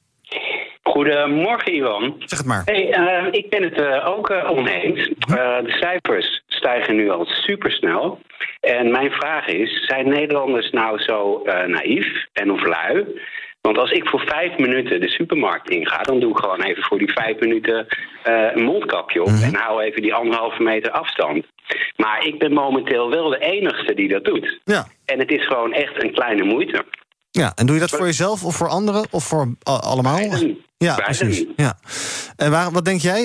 Goedemorgen, 0.84 1.76
Ivan. 1.76 2.16
Zeg 2.20 2.38
het 2.38 2.48
maar. 2.48 2.62
Hey, 2.66 2.98
uh, 2.98 3.28
ik 3.32 3.50
ben 3.50 3.64
het 3.64 3.78
uh, 3.78 4.08
ook 4.08 4.30
uh, 4.30 4.50
oneens. 4.52 5.10
de 5.28 5.78
cijfers 5.80 6.44
stijgen 6.66 6.96
nu 6.96 7.10
al 7.10 7.26
supersnel. 7.26 8.20
En 8.60 8.92
mijn 8.92 9.12
vraag 9.12 9.48
is, 9.48 9.86
zijn 9.86 10.10
Nederlanders 10.10 10.70
nou 10.72 11.00
zo 11.00 11.42
naïef 11.68 12.26
en 12.34 12.52
of 12.52 12.66
lui? 12.66 13.06
Want 13.62 13.78
als 13.78 13.92
ik 13.92 14.08
voor 14.08 14.24
vijf 14.26 14.58
minuten 14.58 15.02
de 15.02 15.10
supermarkt 15.10 15.70
inga... 15.70 16.02
dan 16.02 16.20
doe 16.20 16.32
ik 16.32 16.38
gewoon 16.38 16.62
even 16.62 16.84
voor 16.84 16.98
die 16.98 17.12
vijf 17.12 17.40
minuten 17.40 17.88
een 18.24 18.64
mondkapje 18.64 19.22
op... 19.22 19.28
Mm 19.28 19.36
-hmm. 19.36 19.44
en 19.44 19.56
hou 19.56 19.84
even 19.84 20.02
die 20.02 20.14
anderhalve 20.14 20.64
meter 20.64 20.92
afstand. 20.92 21.46
Maar 21.96 22.26
ik 22.26 22.40
ben 22.40 22.54
momenteel 22.54 23.10
wel 23.10 23.30
de 23.30 23.40
enigste 23.40 23.94
die 23.94 24.08
dat 24.08 24.26
doet. 24.26 24.60
Ja. 24.64 24.86
En 25.06 25.20
het 25.20 25.32
is 25.32 25.48
gewoon 25.48 25.74
echt 25.74 26.04
een 26.04 26.14
kleine 26.14 26.44
moeite. 26.44 26.86
Ja, 27.36 27.52
en 27.56 27.66
doe 27.66 27.76
je 27.76 27.82
dat 27.82 27.90
voor 27.90 28.06
jezelf 28.06 28.44
of 28.44 28.56
voor 28.56 28.68
anderen 28.68 29.06
of 29.12 29.24
voor 29.24 29.56
allemaal? 29.64 30.16
Beiden. 30.16 30.58
Ja, 30.78 30.96
precies. 30.96 31.46
Ja. 31.56 31.78
En 32.36 32.52
waar, 32.52 32.72
wat 32.72 32.86
denk 32.86 33.02
jij? 33.02 33.22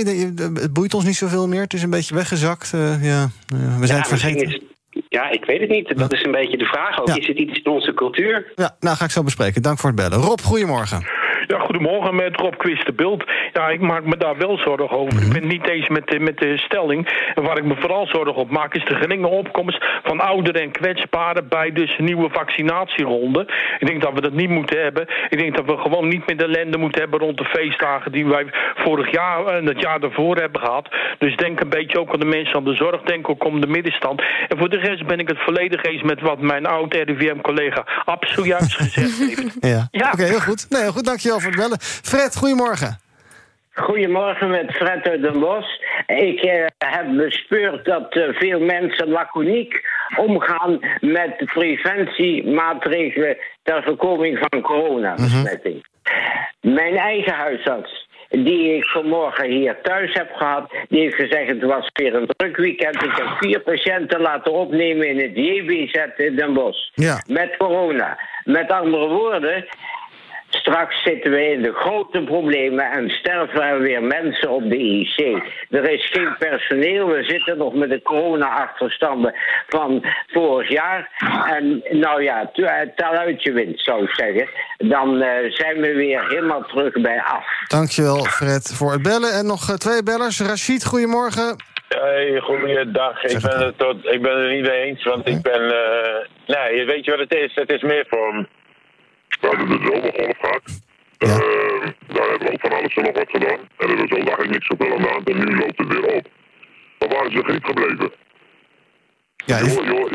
Het 0.55 0.73
boeit 0.73 0.95
ons 0.95 1.05
niet 1.05 1.17
zoveel 1.17 1.49
meer. 1.49 1.61
Het 1.61 1.75
is 1.75 1.83
een 1.83 1.91
beetje 1.91 2.15
weggezakt. 2.15 2.73
Uh, 2.75 3.05
ja, 3.05 3.31
we 3.47 3.57
zijn 3.87 3.87
ja, 3.87 3.97
het 3.97 4.07
vergeten. 4.07 4.47
Is, 4.47 4.61
ja, 5.09 5.31
ik 5.31 5.45
weet 5.45 5.61
het 5.61 5.69
niet. 5.69 5.99
Dat 5.99 6.13
is 6.13 6.25
een 6.25 6.33
beetje 6.33 6.57
de 6.57 6.65
vraag 6.65 7.01
ook. 7.01 7.09
Ja. 7.09 7.17
Is 7.17 7.27
het 7.27 7.39
iets 7.39 7.59
in 7.59 7.73
onze 7.73 7.95
cultuur? 7.95 8.53
Ja, 8.55 8.77
nou 8.81 8.97
ga 8.97 9.05
ik 9.05 9.11
zo 9.11 9.23
bespreken. 9.23 9.63
Dank 9.63 9.79
voor 9.79 9.91
het 9.91 9.99
bellen. 9.99 10.19
Rob, 10.25 10.41
goedemorgen. 10.41 11.07
Ja, 11.51 11.59
goedemorgen 11.59 12.15
met 12.15 12.37
Rob 12.37 12.57
Quist 12.57 12.87
de 12.87 12.93
Beeld. 12.93 13.25
Ja, 13.53 13.69
ik 13.69 13.81
maak 13.81 14.05
me 14.05 14.17
daar 14.17 14.37
wel 14.37 14.59
zorgen 14.59 14.91
over. 14.91 15.13
Mm 15.13 15.19
-hmm. 15.19 15.27
Ik 15.27 15.33
ben 15.33 15.43
het 15.43 15.53
niet 15.53 15.69
eens 15.69 15.89
met 15.89 16.07
de, 16.09 16.19
met 16.21 16.39
de 16.39 16.59
stelling. 16.59 17.31
En 17.35 17.43
waar 17.43 17.59
ik 17.59 17.65
me 17.65 17.75
vooral 17.79 18.07
zorgen 18.07 18.35
op 18.35 18.51
maak 18.51 18.75
is 18.75 18.85
de 18.85 18.95
geringe 18.95 19.27
opkomst 19.27 19.85
van 20.03 20.21
ouderen 20.21 20.63
en 20.63 20.71
kwetsbaren 20.71 21.49
bij 21.49 21.73
dus 21.73 21.99
nieuwe 21.99 22.29
vaccinatieronde. 22.33 23.41
Ik 23.79 23.87
denk 23.87 24.03
dat 24.03 24.13
we 24.13 24.21
dat 24.21 24.33
niet 24.33 24.49
moeten 24.49 24.83
hebben. 24.83 25.07
Ik 25.29 25.39
denk 25.39 25.57
dat 25.57 25.65
we 25.65 25.77
gewoon 25.77 26.09
niet 26.09 26.27
meer 26.27 26.37
de 26.37 26.45
ellende 26.45 26.79
moeten 26.79 27.01
hebben 27.01 27.21
rond 27.21 27.39
de 27.39 27.45
feestdagen 27.45 28.13
die 28.13 28.27
wij 28.27 28.47
vorig 28.75 29.11
jaar 29.11 29.47
en 29.47 29.67
het 29.67 29.81
jaar 29.81 30.01
daarvoor 30.01 30.37
hebben 30.37 30.61
gehad. 30.61 30.89
Dus 31.19 31.37
denk 31.37 31.61
een 31.61 31.69
beetje 31.69 32.01
ook 32.01 32.13
aan 32.13 32.21
de 32.21 32.27
mensen 32.37 32.55
aan 32.55 32.65
de 32.65 32.75
zorg. 32.75 33.03
Denk 33.03 33.29
ook 33.29 33.45
om 33.45 33.61
de 33.61 33.67
middenstand. 33.67 34.23
En 34.49 34.59
voor 34.59 34.69
de 34.69 34.79
rest 34.79 35.07
ben 35.07 35.19
ik 35.19 35.29
het 35.29 35.39
volledig 35.39 35.83
eens 35.83 36.03
met 36.03 36.21
wat 36.21 36.41
mijn 36.41 36.67
oud 36.67 36.95
RIVM-collega 36.95 37.87
Ab 38.05 38.25
zojuist 38.25 38.75
gezegd 38.75 39.19
heeft. 39.19 39.39
Ja, 39.71 39.89
ja. 39.91 40.07
oké, 40.07 40.13
okay, 40.13 40.27
heel 40.27 40.41
goed. 40.41 40.67
Nee, 40.69 40.83
heel 40.83 40.93
goed, 40.93 41.05
dankjewel 41.05 41.40
voor 41.41 41.51
het 41.51 41.61
bellen. 41.61 41.81
Fred, 41.81 42.37
goedemorgen. 42.37 42.99
Goedemorgen 43.75 44.51
met 44.51 44.73
Fred 44.73 45.09
uit 45.09 45.23
Den 45.23 45.41
Bosch. 45.41 45.69
Ik 46.07 46.41
eh, 46.41 46.65
heb 46.79 47.17
bespeurd 47.17 47.85
dat 47.85 48.15
eh, 48.15 48.29
veel 48.33 48.61
mensen 48.61 49.09
laconiek 49.09 49.81
omgaan 50.17 50.79
met 51.01 51.37
preventiemaatregelen 51.45 53.37
ter 53.63 53.83
voorkoming 53.83 54.39
van 54.39 54.61
coronabesmetting. 54.61 55.85
Mijn 56.61 56.97
eigen 56.97 57.33
huisarts, 57.33 58.09
die 58.29 58.77
ik 58.77 58.85
vanmorgen 58.85 59.51
hier 59.51 59.77
thuis 59.83 60.13
heb 60.13 60.33
gehad, 60.35 60.71
die 60.89 61.01
heeft 61.01 61.15
gezegd: 61.15 61.49
het 61.49 61.63
was 61.63 61.91
weer 61.93 62.15
een 62.15 62.29
druk 62.37 62.57
weekend. 62.57 63.03
Ik 63.03 63.17
heb 63.17 63.37
vier 63.39 63.61
patiënten 63.61 64.21
laten 64.21 64.53
opnemen 64.53 65.09
in 65.09 65.19
het 65.19 65.37
JBZ 65.37 65.95
in 66.17 66.37
Den 66.37 66.53
Bosch. 66.53 66.91
Ja. 66.95 67.23
Met 67.27 67.57
corona. 67.57 68.19
Met 68.45 68.71
andere 68.71 69.09
woorden. 69.09 69.67
Straks 70.71 71.03
zitten 71.03 71.31
we 71.31 71.51
in 71.51 71.63
de 71.63 71.73
grote 71.73 72.23
problemen 72.25 72.91
en 72.91 73.11
sterven 73.11 73.63
er 73.63 73.81
weer 73.81 74.03
mensen 74.03 74.51
op 74.51 74.71
de 74.71 74.79
IC. 74.79 75.43
Er 75.71 75.91
is 75.91 76.11
geen 76.13 76.37
personeel, 76.39 77.07
we 77.07 77.25
zitten 77.25 77.59
nog 77.59 77.75
met 77.75 77.91
de 77.91 78.03
corona-achterstanden 78.03 79.35
van 79.69 80.05
vorig 80.27 80.69
jaar. 80.69 81.11
En 81.57 81.83
nou 81.91 82.23
ja, 82.23 82.51
tel 82.97 83.09
uit 83.09 83.43
je 83.43 83.53
wind 83.53 83.81
zou 83.81 84.03
ik 84.05 84.11
zeggen. 84.11 84.49
Dan 84.77 85.21
eh, 85.21 85.51
zijn 85.51 85.81
we 85.81 85.95
weer 85.95 86.29
helemaal 86.29 86.63
terug 86.63 86.93
bij 87.01 87.23
af. 87.23 87.45
Dankjewel, 87.69 88.25
Fred, 88.25 88.73
voor 88.75 88.93
het 88.93 89.03
bellen. 89.03 89.33
En 89.33 89.47
nog 89.47 89.69
eh, 89.71 89.75
twee 89.75 90.03
bellers. 90.03 90.41
Rashid, 90.41 90.85
goedemorgen. 90.85 91.57
Hey, 91.89 92.41
goeiedag. 92.41 93.25
Ik 93.25 93.41
ben, 93.41 93.61
het 93.61 93.79
tot, 93.79 93.97
ik 94.05 94.23
ben 94.23 94.33
het 94.33 94.41
er 94.41 94.55
niet 94.55 94.67
mee 94.67 94.83
eens, 94.83 95.05
want 95.05 95.29
ik 95.29 95.43
ben... 95.43 95.63
eh, 95.63 96.27
nee, 96.47 96.85
weet 96.87 97.05
je 97.05 97.11
wat 97.11 97.21
het 97.21 97.35
is? 97.35 97.55
Het 97.55 97.73
is 97.73 97.83
meer 97.83 98.07
voor... 98.09 98.47
Nou, 99.41 99.57
de 99.57 99.79
zomergolf 99.85 100.39
gaat. 100.43 100.67
Ehm, 101.19 101.93
daar 102.15 102.29
hebben 102.29 102.47
we 102.47 102.53
ook 102.53 102.61
van 102.61 102.73
alles 102.79 102.95
en 102.95 103.03
nog 103.03 103.15
wat 103.15 103.31
gedaan. 103.31 103.61
En 103.77 103.89
er 103.91 103.97
was 103.97 104.11
ook 104.11 104.27
eigenlijk 104.27 104.51
niks 104.51 104.67
zoveel 104.67 104.95
aan 104.95 105.03
de 105.03 105.09
hand 105.09 105.29
en 105.31 105.39
nu 105.39 105.57
loopt 105.57 105.79
het 105.79 105.89
weer 105.93 106.07
op. 106.17 106.27
Maar 106.99 107.09
waar 107.09 107.27
is 107.27 107.35
de 107.35 107.43
griep 107.43 107.65
gebleven? 107.65 108.11
Ja, 109.47 109.59
joh, 109.59 109.87
joh, 109.87 110.11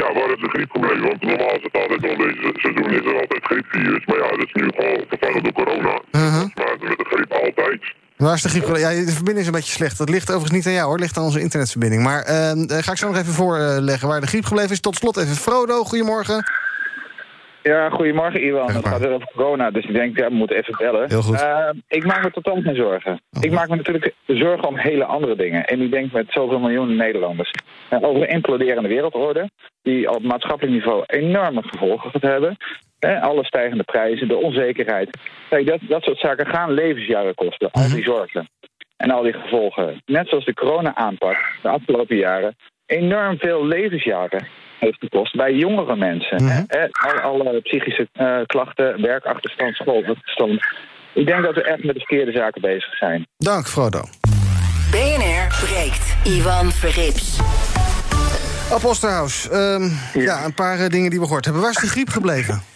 ja, 0.00 0.12
waar 0.12 0.30
is 0.34 0.40
de 0.40 0.48
griep 0.48 0.70
gebleven? 0.70 1.02
Want 1.02 1.22
normaal 1.22 1.54
is 1.56 1.62
het 1.62 1.76
altijd 1.80 2.04
rond 2.04 2.18
deze 2.18 2.52
seizoen 2.54 2.90
is 2.90 3.04
er 3.10 3.20
altijd 3.20 3.44
griepvirus. 3.44 4.04
Maar 4.06 4.18
ja, 4.18 4.28
dat 4.28 4.46
is 4.46 4.52
nu 4.52 4.70
gewoon 4.76 5.04
vervangen 5.08 5.42
door 5.42 5.52
corona. 5.52 6.00
Uh-huh. 6.12 6.46
Maar 6.54 6.76
met 6.80 6.98
de 6.98 7.06
griep 7.10 7.32
altijd. 7.32 7.80
Waar 8.16 8.34
is 8.34 8.42
de 8.42 8.48
griep? 8.48 8.76
Ja, 8.76 8.90
de 8.90 9.20
verbinding 9.20 9.38
is 9.38 9.46
een 9.46 9.52
beetje 9.52 9.72
slecht. 9.72 9.98
Dat 9.98 10.08
ligt 10.08 10.30
overigens 10.30 10.56
niet 10.56 10.66
aan 10.66 10.72
jou 10.72 10.88
hoor, 10.88 10.98
ligt 10.98 11.16
aan 11.16 11.24
onze 11.24 11.40
internetverbinding. 11.40 12.02
Maar 12.02 12.22
eh, 12.22 12.50
eh, 12.50 12.84
ga 12.84 12.92
ik 12.92 12.98
zo 12.98 13.06
nog 13.06 13.16
even 13.16 13.32
voorleggen 13.32 14.08
waar 14.08 14.20
de 14.20 14.26
griep 14.26 14.44
gebleven 14.44 14.70
is. 14.70 14.80
Tot 14.80 14.96
slot 14.96 15.16
even 15.16 15.36
Frodo, 15.36 15.84
goedemorgen. 15.84 16.44
Ja, 17.62 17.90
goedemorgen 17.90 18.42
Iwan. 18.42 18.70
Het 18.70 18.88
gaat 18.88 19.00
weer 19.00 19.12
over 19.12 19.28
corona, 19.34 19.70
dus 19.70 19.84
ik 19.84 19.94
denk, 19.94 20.18
ja, 20.18 20.28
we 20.28 20.34
moeten 20.34 20.56
even 20.56 20.74
bellen. 20.78 21.08
Heel 21.08 21.22
goed. 21.22 21.42
Eh, 21.42 21.68
ik 21.88 22.04
maak 22.04 22.22
me 22.24 22.30
totaal 22.30 22.60
geen 22.60 22.74
zorgen. 22.74 23.20
Ik 23.40 23.50
maak 23.50 23.68
me 23.68 23.76
natuurlijk 23.76 24.14
zorgen 24.26 24.68
om 24.68 24.76
hele 24.76 25.04
andere 25.04 25.36
dingen. 25.36 25.64
En 25.64 25.80
ik 25.80 25.90
denk 25.90 26.12
met 26.12 26.26
zoveel 26.28 26.58
miljoenen 26.58 26.96
Nederlanders. 26.96 27.50
Eh, 27.88 28.02
over 28.02 28.22
een 28.22 28.28
imploderende 28.28 28.88
wereldorde, 28.88 29.50
die 29.82 30.10
op 30.10 30.22
maatschappelijk 30.22 30.74
niveau 30.74 31.04
enorme 31.06 31.62
gevolgen 31.62 32.10
gaat 32.10 32.22
hebben. 32.22 32.56
Alle 33.20 33.44
stijgende 33.44 33.84
prijzen, 33.84 34.28
de 34.28 34.36
onzekerheid. 34.36 35.18
Kijk, 35.48 35.66
dat, 35.66 35.78
dat 35.80 36.02
soort 36.02 36.18
zaken 36.18 36.46
gaan 36.46 36.72
levensjaren 36.72 37.34
kosten, 37.34 37.70
al 37.70 37.88
die 37.88 38.04
zorgen. 38.04 38.48
En 38.96 39.10
al 39.10 39.22
die 39.22 39.32
gevolgen. 39.32 40.02
Net 40.06 40.28
zoals 40.28 40.44
de 40.44 40.54
corona-aanpak 40.54 41.36
de 41.62 41.68
afgelopen 41.68 42.16
jaren 42.16 42.56
enorm 42.86 43.38
veel 43.38 43.66
levensjaren 43.66 44.46
heeft 44.86 44.98
gekost 44.98 45.36
bij 45.36 45.52
jongere 45.52 45.96
mensen. 45.96 46.66
Al, 47.22 47.22
alle 47.22 47.60
psychische 47.60 48.08
eh, 48.12 48.38
klachten, 48.46 49.02
werkachterstand, 49.02 49.74
schoolachterstand. 49.74 50.66
Ik 51.12 51.26
denk 51.26 51.42
dat 51.42 51.54
we 51.54 51.62
echt 51.62 51.84
met 51.84 51.94
de 51.94 52.00
verkeerde 52.00 52.32
zaken 52.32 52.60
bezig 52.60 52.96
zijn. 52.96 53.26
Dank, 53.36 53.66
Frodo. 53.66 54.00
BNR 54.90 55.46
breekt. 55.64 56.16
Ivan 56.24 56.72
Verrips. 56.72 57.40
Apostelhaus, 58.72 59.48
ehm, 59.48 59.88
ja. 60.14 60.44
een 60.44 60.54
paar 60.54 60.78
eh, 60.78 60.88
dingen 60.88 61.10
die 61.10 61.18
we 61.18 61.24
gehoord 61.24 61.44
hebben. 61.44 61.62
Waar 61.62 61.70
is 61.70 61.76
de 61.76 61.86
griep 61.86 62.08
gebleven? 62.08 62.71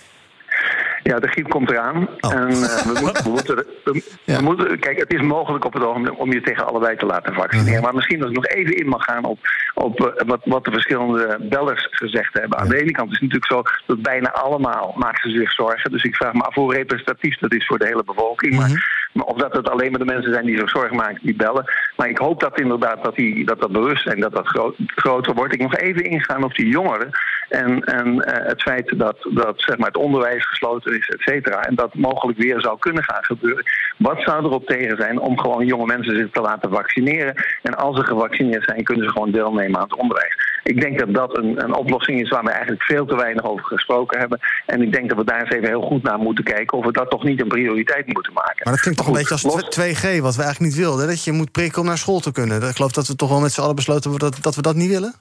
Ja, 1.07 1.19
de 1.19 1.29
griep 1.29 1.49
komt 1.49 1.71
eraan. 1.71 2.09
En 2.21 2.49
eh, 2.49 2.85
we, 2.85 2.99
moeten, 3.01 3.25
we, 3.25 3.31
moeten, 3.31 3.57
we, 3.57 4.03
we 4.25 4.43
moeten... 4.43 4.79
Kijk, 4.79 4.99
het 4.99 5.13
is 5.13 5.21
mogelijk 5.21 5.65
op 5.65 5.73
het 5.73 5.85
ogenblik 5.85 6.21
om 6.21 6.33
je 6.33 6.41
tegen 6.41 6.67
allebei 6.67 6.97
te 6.97 7.07
laten 7.07 7.35
vaccineren. 7.35 7.83
Maar 7.83 7.95
misschien 7.95 8.21
als 8.21 8.31
ik 8.31 8.37
nog 8.37 8.47
even 8.47 8.77
in 8.77 8.89
mag 8.89 9.05
gaan 9.05 9.25
op, 9.25 9.39
op 9.75 10.01
eh, 10.01 10.27
wat, 10.27 10.41
wat 10.45 10.65
de 10.65 10.71
verschillende 10.71 11.39
bellers 11.41 11.89
gezegd 11.91 12.39
hebben. 12.39 12.59
Aan 12.59 12.69
de 12.69 12.81
ene 12.81 12.91
kant 12.91 13.13
is 13.13 13.21
het 13.21 13.33
natuurlijk 13.33 13.53
zo 13.53 13.63
dat 13.87 14.03
bijna 14.03 14.33
allemaal 14.33 14.95
maken 14.97 15.31
ze 15.31 15.37
zich 15.37 15.53
zorgen. 15.53 15.91
Dus 15.91 16.03
ik 16.03 16.17
vraag 16.17 16.33
me 16.33 16.43
af 16.43 16.55
hoe 16.55 16.75
representatief 16.75 17.39
dat 17.39 17.55
is 17.55 17.67
voor 17.67 17.79
de 17.79 17.87
hele 17.87 18.05
bevolking. 18.05 18.57
Maar, 18.57 19.09
maar 19.13 19.25
of 19.25 19.39
dat 19.39 19.55
het 19.55 19.71
alleen 19.71 19.91
maar 19.91 20.01
de 20.01 20.13
mensen 20.13 20.33
zijn 20.33 20.47
die 20.47 20.59
zich 20.59 20.71
zorgen 20.71 20.97
maken 20.97 21.21
die 21.23 21.37
bellen. 21.37 21.65
Maar 21.97 22.09
ik 22.09 22.19
hoop 22.19 22.41
dat 22.41 22.61
inderdaad 22.61 23.05
dat 23.05 23.17
die, 23.17 23.45
dat, 23.45 23.61
dat 23.61 23.73
bewustzijn 23.73 24.21
dat 24.21 24.35
dat 24.35 24.47
groot, 24.47 24.75
groter 24.87 25.35
wordt. 25.35 25.55
Ik 25.55 25.63
nog 25.63 25.77
even 25.77 26.05
ingaan 26.05 26.45
op 26.45 26.55
die 26.55 26.69
jongeren. 26.69 27.11
En, 27.49 27.85
en 27.85 28.21
eh, 28.21 28.47
het 28.47 28.63
feit 28.63 28.99
dat, 28.99 29.17
dat 29.35 29.55
zeg 29.57 29.79
maar, 29.79 29.87
het 29.87 29.97
onderwijs 29.97 30.47
gesloten 30.47 30.99
is, 30.99 31.09
et 31.09 31.21
cetera. 31.21 31.63
En 31.63 31.75
dat 31.75 31.95
mogelijk 31.95 32.39
weer 32.39 32.61
zou 32.61 32.79
kunnen 32.79 33.05
gaan 33.05 33.25
gebeuren. 33.25 33.65
Wat 33.99 34.23
zou 34.23 34.45
erop 34.45 34.67
tegen 34.67 34.97
zijn 34.97 35.21
om 35.21 35.39
gewoon 35.39 35.67
jonge 35.67 35.87
mensen 35.87 36.17
zich 36.17 36.31
te 36.31 36.41
laten 36.41 36.71
vaccineren? 36.71 37.35
En 37.63 37.75
als 37.75 37.97
ze 37.97 38.05
gevaccineerd 38.05 38.65
zijn, 38.65 38.85
kunnen 38.85 39.05
ze 39.05 39.11
gewoon 39.11 39.31
deelnemen 39.31 39.77
aan 39.77 39.89
het 39.89 39.99
onderwijs. 39.99 40.35
Ik 40.63 40.81
denk 40.81 40.99
dat 40.99 41.15
dat 41.15 41.39
een, 41.39 41.63
een 41.65 41.75
oplossing 41.75 42.21
is 42.21 42.29
waar 42.29 42.45
we 42.45 42.51
eigenlijk 42.51 42.83
veel 42.83 43.07
te 43.07 43.17
weinig 43.17 43.45
over 43.45 43.65
gesproken 43.65 44.19
hebben. 44.19 44.41
En 44.67 44.83
ik 44.83 44.93
denk 44.93 45.09
dat 45.09 45.19
we 45.19 45.25
daar 45.25 45.41
eens 45.41 45.51
even 45.51 45.69
heel 45.69 45.83
goed 45.83 46.03
naar 46.03 46.19
moeten 46.19 46.45
kijken 46.45 46.79
of 46.79 46.85
we 46.85 46.93
dat 46.93 47.11
toch 47.11 47.25
niet 47.25 47.41
een 47.41 47.49
prioriteit 47.49 48.07
moeten 48.07 48.33
maken. 48.33 48.61
Maar 48.65 48.73
dat 48.73 48.83
klinkt 48.83 48.99
toch 48.99 49.09
een 49.09 49.15
beetje 49.15 49.33
als 49.33 49.43
Los- 49.43 49.79
2G, 49.79 50.21
wat 50.21 50.37
we 50.37 50.43
eigenlijk 50.43 50.61
niet 50.61 50.75
wilden. 50.75 51.07
Dat 51.07 51.25
je 51.25 51.33
moet 51.33 51.53
prikken 51.53 51.81
om 51.81 51.87
naar 51.87 51.99
school 51.99 52.21
te 52.21 52.33
kunnen. 52.33 52.63
Ik 52.63 52.77
geloof 52.77 52.93
dat 52.93 53.07
we 53.07 53.17
toch 53.17 53.29
wel 53.29 53.41
met 53.41 53.53
z'n 53.53 53.61
allen 53.61 53.75
besloten 53.75 54.11
hebben 54.11 54.31
dat, 54.31 54.43
dat 54.43 54.55
we 54.55 54.63
dat 54.63 54.75
niet 54.75 54.91
willen. 54.91 55.15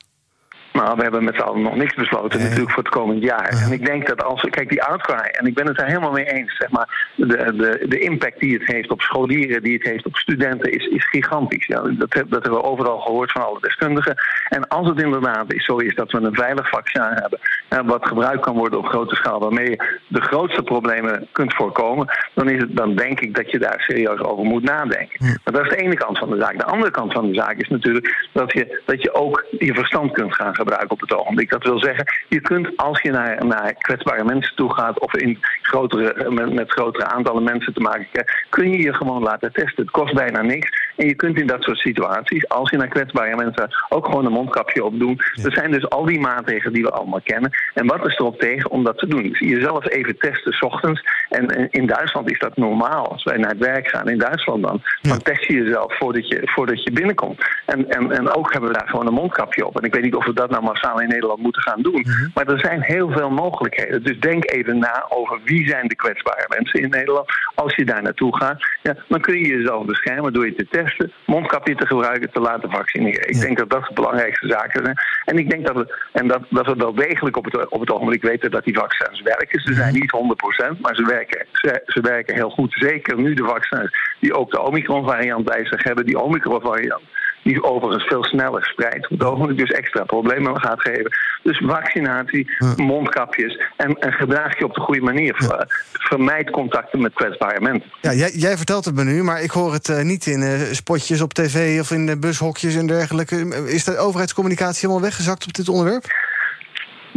Nou, 0.76 0.96
we 0.96 1.04
hebben 1.04 1.24
met 1.24 1.36
z'n 1.36 1.42
allen 1.42 1.62
nog 1.62 1.76
niks 1.76 1.94
besloten 1.94 2.40
natuurlijk 2.40 2.72
voor 2.72 2.84
het 2.84 2.92
komend 2.92 3.24
jaar. 3.24 3.64
En 3.66 3.72
ik 3.72 3.86
denk 3.86 4.08
dat 4.08 4.24
als... 4.24 4.42
Kijk, 4.50 4.70
die 4.70 4.84
outcry, 4.84 5.16
en 5.16 5.46
ik 5.46 5.54
ben 5.54 5.68
het 5.68 5.78
daar 5.78 5.88
helemaal 5.88 6.12
mee 6.12 6.26
eens, 6.26 6.58
zeg 6.58 6.70
maar... 6.70 7.12
De, 7.16 7.26
de, 7.28 7.86
de 7.88 8.00
impact 8.00 8.40
die 8.40 8.54
het 8.54 8.68
heeft 8.68 8.92
op 8.92 9.02
scholieren, 9.02 9.64
die 9.64 9.74
het 9.74 9.84
heeft 9.84 10.06
op 10.06 10.16
studenten, 10.16 10.72
is, 10.72 10.86
is 10.86 11.10
gigantisch. 11.10 11.66
Ja, 11.66 11.82
dat, 11.82 12.12
dat 12.12 12.44
hebben 12.44 12.52
we 12.52 12.64
overal 12.64 13.00
gehoord 13.00 13.32
van 13.32 13.46
alle 13.46 13.60
deskundigen. 13.62 14.16
En 14.50 14.68
als 14.68 14.88
het 14.88 15.02
inderdaad 15.02 15.54
is, 15.54 15.66
zo 15.66 15.78
is 15.78 15.96
dat 15.96 16.12
we 16.12 16.22
een 16.22 16.36
veilig 16.36 16.70
vaccin 16.70 17.02
hebben... 17.02 17.40
wat 17.88 18.08
gebruikt 18.08 18.42
kan 18.42 18.56
worden 18.56 18.80
op 18.80 18.86
grote 18.86 19.16
schaal... 19.16 19.40
waarmee 19.40 19.70
je 19.70 20.00
de 20.08 20.22
grootste 20.22 20.64
problemen 20.64 21.28
kunt 21.32 21.54
voorkomen... 21.54 22.08
dan, 22.34 22.50
is 22.50 22.62
het, 22.62 22.76
dan 22.76 22.96
denk 22.96 23.20
ik 23.20 23.36
dat 23.36 23.52
je 23.52 23.60
daar 23.60 23.80
serieus 23.82 24.20
over 24.20 24.46
moet 24.46 24.64
nadenken. 24.64 25.40
Maar 25.44 25.54
dat 25.54 25.64
is 25.64 25.70
de 25.70 25.84
ene 25.84 25.96
kant 25.96 26.18
van 26.18 26.30
de 26.30 26.40
zaak. 26.40 26.58
De 26.58 26.66
andere 26.66 26.92
kant 26.92 27.14
van 27.14 27.28
de 27.28 27.34
zaak 27.34 27.58
is 27.58 27.70
natuurlijk 27.70 28.28
dat 28.34 28.54
je, 28.54 28.82
dat 28.86 29.02
je 29.02 29.14
ook 29.14 29.46
je 29.60 29.74
verstand 29.74 30.12
kunt 30.12 30.36
gaan 30.36 30.46
gebruiken 30.46 30.64
op 30.88 31.02
het 31.02 31.14
ogenblik. 31.14 31.50
Dat 31.50 31.64
wil 31.64 31.80
zeggen, 31.80 32.06
je 32.28 32.42
kunt 32.42 32.78
als 32.78 33.02
je 33.02 33.12
naar, 33.12 33.46
naar 33.46 33.74
kwetsbare 33.74 34.24
mensen 34.24 34.56
toe 34.56 34.74
gaat 34.74 35.00
of 35.00 35.14
in 35.16 35.38
grotere, 35.62 36.30
met, 36.30 36.54
met 36.54 36.72
grotere 36.72 37.06
aantallen 37.06 37.44
mensen 37.44 37.74
te 37.74 37.82
maken 37.82 38.08
krijgt, 38.12 38.46
kun 38.50 38.72
je 38.72 38.82
je 38.82 38.94
gewoon 38.94 39.24
laten 39.24 39.54
testen. 39.54 39.84
Het 39.84 39.92
kost 39.92 40.14
bijna 40.14 40.42
niks. 40.42 40.94
En 40.96 41.08
je 41.08 41.16
kunt 41.16 41.40
in 41.40 41.48
dat 41.48 41.64
soort 41.64 41.78
situaties, 41.78 42.50
als 42.50 42.70
je 42.70 42.78
naar 42.78 42.88
kwetsbare 42.88 43.36
mensen 43.36 43.70
ook 43.90 44.06
gewoon 44.06 44.26
een 44.26 44.32
mondkapje 44.32 44.84
opdoen. 44.84 45.20
Er 45.44 45.52
zijn 45.52 45.72
dus 45.72 45.90
al 45.90 46.06
die 46.06 46.20
maatregelen 46.20 46.74
die 46.74 46.84
we 46.84 46.92
allemaal 46.92 47.22
kennen. 47.24 47.52
En 47.74 47.88
wat 47.88 48.08
is 48.08 48.18
erop 48.18 48.40
tegen 48.40 48.72
om 48.72 48.84
dat 48.84 48.98
te 48.98 49.08
doen? 49.08 49.24
Dus 49.24 49.40
jezelf 49.40 49.90
even 49.90 50.18
testen 50.18 50.54
s 50.54 50.62
ochtends. 50.62 51.02
En, 51.30 51.48
en 51.48 51.68
in 51.72 51.86
Duitsland 51.86 52.32
is 52.32 52.40
dat 52.40 52.58
normaal. 52.58 53.12
Als 53.12 53.24
wij 53.24 53.38
naar 53.38 53.50
het 53.50 53.60
werk 53.60 53.88
gaan 53.88 54.10
in 54.10 54.18
Duitsland 54.18 54.64
dan, 54.64 54.82
dan 55.02 55.22
test 55.22 55.44
je 55.44 55.54
jezelf 55.54 55.98
voordat 55.98 56.28
je, 56.28 56.42
voordat 56.44 56.84
je 56.84 56.92
binnenkomt. 56.92 57.46
En, 57.66 57.90
en, 57.90 58.12
en 58.12 58.36
ook 58.36 58.52
hebben 58.52 58.70
we 58.70 58.78
daar 58.78 58.90
gewoon 58.90 59.08
een 59.08 59.14
mondkapje 59.14 59.66
op. 59.66 59.78
En 59.78 59.86
ik 59.86 59.94
weet 59.94 60.04
niet 60.04 60.16
of 60.16 60.26
we 60.26 60.34
dat 60.34 60.50
nou 60.56 60.74
massaal 60.74 61.02
in 61.02 61.08
Nederland 61.08 61.42
moeten 61.42 61.62
gaan 61.62 61.82
doen. 61.82 62.06
Maar 62.34 62.48
er 62.48 62.60
zijn 62.60 62.82
heel 62.82 63.10
veel 63.12 63.30
mogelijkheden. 63.30 64.04
Dus 64.04 64.20
denk 64.20 64.52
even 64.52 64.78
na 64.78 65.06
over 65.10 65.40
wie 65.44 65.68
zijn 65.68 65.88
de 65.88 65.96
kwetsbare 65.96 66.46
mensen 66.58 66.82
in 66.82 66.90
Nederland. 66.90 67.32
Als 67.56 67.76
je 67.76 67.86
daar 67.86 68.02
naartoe 68.02 68.38
gaat, 68.38 68.66
ja, 68.84 68.96
dan 69.08 69.22
kun 69.22 69.40
je 69.40 69.48
jezelf 69.48 69.86
beschermen 69.86 70.34
door 70.34 70.46
je 70.46 70.56
te 70.56 70.68
testen, 70.70 71.12
mondkapje 71.26 71.76
te 71.76 71.88
gebruiken, 71.88 72.32
te 72.32 72.40
laten 72.40 72.72
vaccineren. 72.72 73.30
Ik 73.30 73.40
denk 73.40 73.58
dat 73.58 73.70
dat 73.70 73.86
de 73.88 73.94
belangrijkste 73.94 74.48
zaken 74.48 74.84
zijn. 74.84 74.98
En 75.26 75.38
ik 75.38 75.50
denk 75.50 75.66
dat 75.68 75.76
we, 75.76 76.08
en 76.12 76.28
dat, 76.28 76.42
dat 76.50 76.66
we 76.66 76.76
wel 76.76 76.94
degelijk 76.94 77.38
op 77.38 77.46
het, 77.46 77.70
op 77.70 77.80
het 77.80 77.92
ogenblik 77.92 78.22
weten 78.22 78.52
dat 78.52 78.64
die 78.64 78.78
vaccins 78.78 79.22
werken. 79.22 79.62
Ze 79.62 79.74
zijn 79.74 79.94
niet 79.94 80.12
100%, 80.76 80.80
maar 80.80 80.96
ze 80.96 81.06
werken, 81.06 81.46
ze, 81.52 81.82
ze 81.86 82.02
werken 82.02 82.36
heel 82.36 82.50
goed. 82.50 82.74
Zeker 82.74 83.18
nu 83.18 83.34
de 83.34 83.44
vaccins 83.44 83.90
die 84.20 84.34
ook 84.34 84.52
de 84.52 84.62
Omicron-variant 84.62 85.46
bij 85.46 85.66
zich 85.66 85.84
hebben, 85.84 86.06
die 86.06 86.20
Omicron-variant 86.20 87.02
die 87.46 87.64
overigens 87.64 88.04
veel 88.04 88.24
sneller 88.24 88.66
spreidt. 88.66 89.10
Op 89.10 89.20
het 89.20 89.28
ogenblik 89.28 89.58
dus 89.58 89.72
extra 89.72 90.04
problemen 90.04 90.62
gaat 90.62 90.82
geven. 90.82 91.12
Dus 91.44 91.58
vaccinatie, 91.66 92.52
mondkapjes 92.76 93.62
en, 93.78 93.94
en 94.00 94.12
gedraag 94.12 94.58
je 94.58 94.66
op 94.66 94.74
de 94.74 94.82
goede 94.82 95.02
manier. 95.02 95.36
Ver- 95.36 95.90
Vermijd 95.92 96.50
contacten 96.50 97.02
met 97.02 97.14
kwetsbare 97.14 97.62
mensen. 97.62 97.92
Ja, 98.02 98.14
jij, 98.14 98.32
jij 98.32 98.58
vertelt 98.58 98.86
het 98.86 98.96
me 98.96 99.04
nu, 99.04 99.24
maar 99.24 99.42
ik 99.42 99.52
hoor 99.52 99.74
het 99.74 99.90
eh, 99.90 100.02
niet 100.02 100.26
in 100.26 100.42
eh, 100.42 100.60
spotjes 100.72 101.22
op 101.22 101.34
tv 101.34 101.80
of 101.80 101.92
in 101.92 102.06
de 102.06 102.18
bushokjes 102.18 102.76
en 102.76 102.88
dergelijke. 102.88 103.64
Is 103.68 103.84
de 103.84 103.98
overheidscommunicatie 103.98 104.80
helemaal 104.80 105.10
weggezakt 105.10 105.46
op 105.46 105.54
dit 105.54 105.70
onderwerp? 105.70 106.06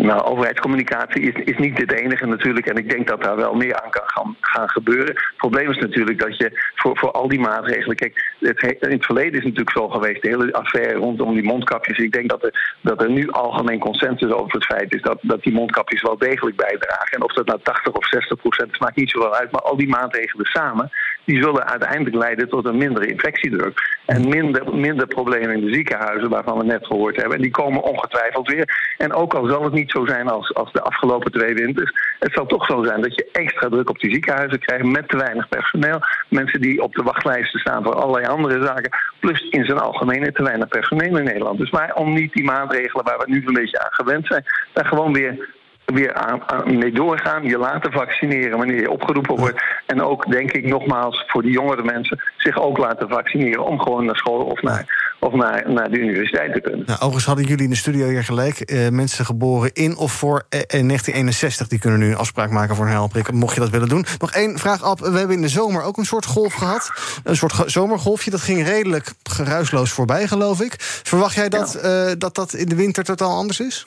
Nou, 0.00 0.22
overheidscommunicatie 0.22 1.22
is, 1.22 1.44
is 1.44 1.56
niet 1.56 1.78
het 1.78 1.92
enige 1.92 2.26
natuurlijk. 2.26 2.66
En 2.66 2.76
ik 2.76 2.90
denk 2.90 3.08
dat 3.08 3.22
daar 3.22 3.36
wel 3.36 3.54
meer 3.54 3.82
aan 3.82 3.90
kan 3.90 4.02
gaan, 4.06 4.36
gaan 4.40 4.68
gebeuren. 4.68 5.14
Het 5.14 5.36
probleem 5.36 5.70
is 5.70 5.78
natuurlijk 5.78 6.18
dat 6.18 6.36
je 6.36 6.70
voor, 6.74 6.98
voor 6.98 7.10
al 7.10 7.28
die 7.28 7.40
maatregelen. 7.40 7.96
Kijk, 7.96 8.34
het, 8.40 8.60
he- 8.60 8.86
in 8.88 8.96
het 8.96 9.04
verleden 9.04 9.32
is 9.32 9.44
het 9.44 9.56
natuurlijk 9.56 9.76
zo 9.76 9.88
geweest, 9.88 10.22
de 10.22 10.28
hele 10.28 10.52
affaire 10.52 10.98
rondom 10.98 11.34
die 11.34 11.42
mondkapjes. 11.42 11.98
Ik 11.98 12.12
denk 12.12 12.28
dat 12.30 12.44
er, 12.44 12.76
dat 12.80 13.02
er 13.02 13.10
nu 13.10 13.30
algemeen 13.30 13.78
consensus 13.78 14.30
over 14.30 14.52
het 14.52 14.64
feit 14.64 14.94
is 14.94 15.02
dat, 15.02 15.18
dat 15.22 15.42
die 15.42 15.52
mondkapjes 15.52 16.02
wel 16.02 16.18
degelijk 16.18 16.56
bijdragen. 16.56 17.10
En 17.10 17.22
of 17.22 17.32
dat 17.32 17.46
nou 17.46 17.60
80 17.62 17.92
of 17.92 18.06
60 18.06 18.38
procent 18.38 18.80
maakt 18.80 18.96
niet 18.96 19.10
zoveel 19.10 19.34
uit. 19.34 19.50
Maar 19.50 19.62
al 19.62 19.76
die 19.76 19.88
maatregelen 19.88 20.46
samen, 20.46 20.90
die 21.28 21.42
zullen 21.42 21.66
uiteindelijk 21.66 22.16
leiden 22.16 22.48
tot 22.48 22.66
een 22.66 22.76
mindere 22.76 23.06
infectiedruk. 23.06 23.98
En 24.04 24.28
minder, 24.28 24.74
minder 24.74 25.06
problemen 25.06 25.56
in 25.56 25.66
de 25.66 25.72
ziekenhuizen, 25.72 26.28
waarvan 26.28 26.58
we 26.58 26.64
net 26.64 26.86
gehoord 26.86 27.16
hebben. 27.16 27.36
En 27.36 27.42
die 27.42 27.50
komen 27.50 27.82
ongetwijfeld 27.82 28.48
weer. 28.48 28.94
En 28.98 29.12
ook 29.12 29.34
al 29.34 29.46
zal 29.46 29.62
het 29.62 29.72
niet 29.72 29.90
zo 29.90 30.06
zijn 30.06 30.28
als, 30.28 30.54
als 30.54 30.72
de 30.72 30.82
afgelopen 30.82 31.32
twee 31.32 31.54
winters, 31.54 31.92
het 32.18 32.32
zal 32.32 32.46
toch 32.46 32.66
zo 32.66 32.84
zijn 32.84 33.00
dat 33.00 33.14
je 33.14 33.28
extra 33.32 33.68
druk 33.68 33.90
op 33.90 33.98
die 33.98 34.12
ziekenhuizen 34.12 34.58
krijgt 34.58 34.84
met 34.84 35.08
te 35.08 35.16
weinig 35.16 35.48
personeel. 35.48 36.00
Mensen 36.28 36.60
die 36.60 36.82
op 36.82 36.94
de 36.94 37.02
wachtlijsten 37.02 37.60
staan 37.60 37.82
voor 37.82 37.94
allerlei 37.94 38.26
andere 38.26 38.64
zaken. 38.64 38.96
Plus 39.20 39.48
in 39.50 39.64
zijn 39.64 39.78
algemeen 39.78 40.32
te 40.32 40.42
weinig 40.42 40.68
personeel 40.68 41.16
in 41.16 41.24
Nederland. 41.24 41.58
Dus 41.58 41.70
maar 41.70 41.94
om 41.94 42.14
niet 42.14 42.32
die 42.32 42.44
maatregelen 42.44 43.04
waar 43.04 43.18
we 43.18 43.30
nu 43.30 43.42
een 43.46 43.54
beetje 43.54 43.80
aan 43.80 43.92
gewend 43.92 44.26
zijn, 44.26 44.44
daar 44.72 44.86
gewoon 44.86 45.12
weer 45.12 45.56
weer 45.94 46.14
aan, 46.14 46.42
aan 46.46 46.78
mee 46.78 46.92
doorgaan, 46.92 47.44
je 47.44 47.58
laten 47.58 47.92
vaccineren 47.92 48.58
wanneer 48.58 48.80
je 48.80 48.90
opgeroepen 48.90 49.36
wordt. 49.36 49.62
En 49.86 50.02
ook, 50.02 50.30
denk 50.30 50.52
ik 50.52 50.64
nogmaals, 50.64 51.24
voor 51.26 51.42
die 51.42 51.52
jongere 51.52 51.82
mensen 51.82 52.22
zich 52.36 52.58
ook 52.60 52.78
laten 52.78 53.08
vaccineren 53.08 53.64
om 53.64 53.80
gewoon 53.80 54.04
naar 54.04 54.16
school 54.16 54.44
of 54.44 54.62
naar, 54.62 55.14
of 55.20 55.32
naar, 55.32 55.72
naar 55.72 55.90
de 55.90 55.98
universiteit 55.98 56.52
te 56.52 56.60
kunnen. 56.60 56.82
Nou, 56.86 56.98
overigens 56.98 57.24
hadden 57.24 57.44
jullie 57.44 57.64
in 57.64 57.70
de 57.70 57.76
studio 57.76 58.08
hier 58.08 58.24
gelijk. 58.24 58.60
Eh, 58.60 58.88
mensen 58.88 59.24
geboren 59.24 59.72
in 59.72 59.96
of 59.96 60.12
voor 60.12 60.46
eh, 60.48 60.60
eh, 60.60 60.66
1961... 60.68 61.68
die 61.68 61.78
kunnen 61.78 61.98
nu 61.98 62.10
een 62.10 62.16
afspraak 62.16 62.50
maken 62.50 62.76
voor 62.76 62.84
een 62.84 62.92
helprik. 62.92 63.32
Mocht 63.32 63.54
je 63.54 63.60
dat 63.60 63.70
willen 63.70 63.88
doen. 63.88 64.06
Nog 64.18 64.32
één 64.32 64.58
vraag, 64.58 64.82
Ab. 64.82 64.98
We 65.00 65.18
hebben 65.18 65.36
in 65.36 65.42
de 65.42 65.48
zomer 65.48 65.82
ook 65.82 65.96
een 65.96 66.04
soort 66.04 66.26
golf 66.26 66.54
gehad. 66.54 66.90
Een 67.24 67.36
soort 67.36 67.62
zomergolfje. 67.66 68.30
Dat 68.30 68.40
ging 68.40 68.66
redelijk 68.66 69.12
geruisloos 69.22 69.92
voorbij, 69.92 70.26
geloof 70.26 70.60
ik. 70.60 70.74
Verwacht 70.78 71.34
jij 71.34 71.48
dat, 71.48 71.74
eh, 71.74 72.12
dat 72.18 72.34
dat 72.34 72.54
in 72.54 72.68
de 72.68 72.74
winter 72.74 73.04
totaal 73.04 73.36
anders 73.36 73.60
is? 73.60 73.86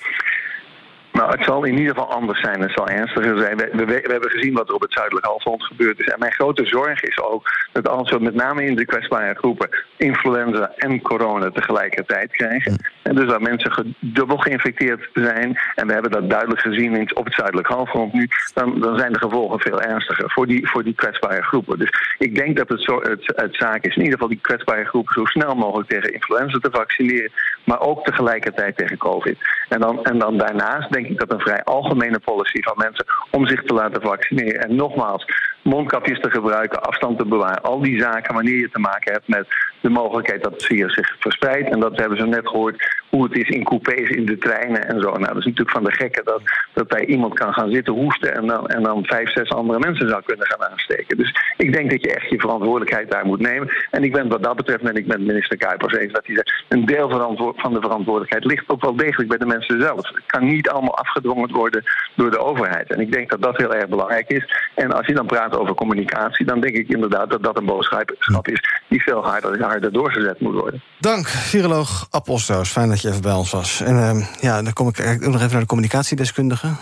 Nou, 1.12 1.32
het 1.32 1.43
zal 1.43 1.63
in 1.63 1.78
ieder 1.78 1.95
geval 1.95 2.12
anders 2.12 2.39
zijn. 2.39 2.62
Het 2.62 2.71
zal 2.71 2.88
ernstiger 2.88 3.38
zijn. 3.38 3.58
We, 3.58 3.69
we, 3.74 3.86
we 3.86 4.12
hebben 4.12 4.30
gezien 4.30 4.54
wat 4.54 4.67
er 4.67 4.76
op 4.76 4.82
het 4.82 4.93
zuidelijk 4.93 5.26
halfrond 5.26 5.63
gebeurd 5.63 6.00
is. 6.00 6.08
En 6.08 6.19
mijn 6.19 6.32
grote 6.32 6.65
zorg 6.65 7.04
is 7.04 7.19
ook 7.19 7.50
dat 7.71 7.89
als 7.89 8.12
we 8.12 8.19
met 8.19 8.34
name 8.34 8.65
in 8.65 8.76
de 8.76 8.86
kwetsbare 8.86 9.36
groepen 9.36 9.69
influenza 9.97 10.71
en 10.76 11.02
corona 11.02 11.50
tegelijkertijd 11.50 12.32
krijgen. 12.32 12.89
En 13.02 13.15
dus 13.15 13.26
waar 13.26 13.41
mensen 13.41 13.95
dubbel 14.00 14.38
geïnfecteerd 14.38 15.10
zijn. 15.13 15.60
En 15.76 15.88
we 15.88 15.93
hebben 15.93 16.12
dat 16.12 16.30
duidelijk 16.30 16.62
gezien 16.62 16.95
in, 16.95 17.15
op 17.15 17.26
het 17.26 17.34
zuidelijk 17.34 17.67
halfrond 17.67 18.13
nu. 18.13 18.28
Dan, 18.54 18.80
dan 18.80 18.97
zijn 18.97 19.13
de 19.13 19.19
gevolgen 19.19 19.60
veel 19.60 19.82
ernstiger 19.82 20.32
voor 20.32 20.47
die, 20.47 20.69
voor 20.69 20.84
die 20.84 20.95
kwetsbare 20.95 21.43
groepen. 21.43 21.80
Dus 21.80 22.15
ik 22.17 22.36
denk 22.36 22.58
dat 22.58 22.69
het, 22.69 22.82
zo, 22.82 23.02
het, 23.02 23.34
het 23.36 23.56
zaak 23.56 23.84
is 23.86 23.95
in 23.95 24.04
ieder 24.04 24.13
geval 24.13 24.28
die 24.28 24.41
kwetsbare 24.41 24.86
groepen 24.86 25.13
zo 25.13 25.26
snel 25.26 25.56
mogelijk 25.56 25.89
tegen 25.89 26.13
influenza 26.13 26.58
te 26.60 26.69
vaccineren. 26.71 27.32
Maar 27.63 27.80
ook 27.80 28.06
tegelijkertijd 28.06 28.78
tegen 28.78 28.97
COVID. 28.97 29.38
En 29.69 29.80
dan, 29.80 30.04
en 30.04 30.19
dan 30.19 30.38
daarnaast 30.38 30.91
denk 30.91 31.01
ik 31.10 31.20
dat 31.20 31.32
een 31.32 31.40
vrij 31.40 31.64
algemene 31.64 32.20
policy 32.20 32.62
van 32.62 32.74
mensen 32.78 33.06
om 33.32 33.48
zich 33.48 33.64
te 33.64 33.74
laten 33.74 34.02
vaccineren. 34.02 34.62
En 34.62 34.76
nogmaals, 34.76 35.26
mondkapjes 35.63 36.19
te 36.19 36.30
gebruiken, 36.30 36.82
afstand 36.82 37.17
te 37.17 37.26
bewaren. 37.26 37.62
Al 37.62 37.82
die 37.82 38.00
zaken 38.00 38.34
wanneer 38.34 38.60
je 38.60 38.69
te 38.69 38.80
maken 38.80 39.12
hebt 39.12 39.28
met 39.28 39.47
de 39.82 39.89
mogelijkheid 39.89 40.43
dat 40.43 40.52
het 40.52 40.65
virus 40.65 40.93
zich 40.93 41.15
verspreidt. 41.19 41.69
En 41.69 41.80
dat 41.80 41.97
hebben 41.97 42.17
ze 42.17 42.26
net 42.26 42.47
gehoord 42.47 43.00
hoe 43.10 43.24
het 43.24 43.38
is 43.38 43.50
in 43.50 43.63
coupés, 43.63 44.10
in 44.10 44.26
de 44.26 44.38
treinen 44.38 44.88
en 44.88 45.02
zo. 45.02 45.10
Nou, 45.10 45.19
dat 45.19 45.38
is 45.38 45.45
natuurlijk 45.45 45.71
van 45.71 45.84
de 45.84 45.91
gekken 45.91 46.26
dat, 46.26 46.41
dat 46.74 46.88
bij 46.88 47.06
iemand 47.06 47.34
kan 47.34 47.54
gaan 47.54 47.71
zitten 47.71 47.93
hoesten 47.93 48.36
en 48.36 48.47
dan, 48.47 48.67
en 48.67 48.84
dan 48.84 49.06
vijf, 49.06 49.32
zes 49.32 49.50
andere 49.50 49.80
mensen 49.80 50.10
zou 50.10 50.21
kunnen 50.26 50.47
gaan 50.47 50.69
aansteken. 50.69 51.17
Dus 51.17 51.36
ik 51.58 51.74
denk 51.74 51.89
dat 51.91 52.02
je 52.02 52.15
echt 52.15 52.30
je 52.30 52.39
verantwoordelijkheid 52.39 53.12
daar 53.12 53.26
moet 53.26 53.39
nemen. 53.39 53.69
En 53.91 54.04
ik 54.04 54.12
ben 54.12 54.28
wat 54.28 54.43
dat 54.43 54.56
betreft, 54.56 54.84
ben 54.84 54.95
ik 54.95 55.08
met 55.08 55.19
minister 55.19 55.58
Kuipers 55.58 55.93
eens 55.93 56.13
dat 56.13 56.26
hij 56.26 56.36
zegt, 56.36 56.63
een 56.67 56.86
deel 56.86 57.10
van 57.56 57.74
de 57.74 57.82
verantwoordelijkheid 57.82 58.45
ligt 58.45 58.69
ook 58.69 58.82
wel 58.82 58.95
degelijk 58.95 59.30
bij 59.30 59.38
de 59.38 59.45
mensen 59.45 59.82
zelf. 59.82 60.08
Het 60.08 60.26
kan 60.26 60.45
niet 60.45 60.69
allemaal 60.69 60.97
afgedwongen 60.97 61.52
worden 61.52 61.84
door 62.15 62.32
de 62.32 62.39
overheid. 62.39 62.91
En 62.93 63.00
ik 63.00 63.12
denk 63.12 63.30
dat 63.30 63.41
dat 63.41 63.58
heel 63.58 63.74
erg 63.74 63.88
belangrijk 63.88 64.30
is. 64.30 64.69
En 64.76 64.91
als 64.91 65.06
je 65.06 65.13
dan 65.13 65.26
praat 65.26 65.51
over 65.58 65.76
communicatie, 65.76 66.46
dan 66.46 66.62
denk 66.62 66.76
ik 66.76 66.88
inderdaad 66.88 67.30
dat 67.30 67.44
dat 67.44 67.58
een 67.58 67.66
boodschap 67.66 68.48
is 68.48 68.80
die 68.90 69.02
veel 69.02 69.24
harder, 69.24 69.64
harder 69.64 69.92
doorgezet 69.94 70.40
moet 70.40 70.54
worden. 70.54 70.84
Dank, 71.00 71.28
viroloog 71.28 72.08
Ab 72.10 72.30
Osterhaus. 72.30 72.70
Fijn 72.70 72.90
dat 72.90 73.02
je 73.02 73.10
even 73.10 73.22
bij 73.22 73.34
ons 73.34 73.52
was. 73.52 73.82
En 73.82 73.98
ehm, 73.98 74.22
ja, 74.40 74.62
dan 74.62 74.74
kom 74.74 74.88
ik 74.88 74.98
nog 75.20 75.36
even 75.42 75.52
naar 75.52 75.60
de 75.60 75.66
communicatiedeskundige. 75.66 76.68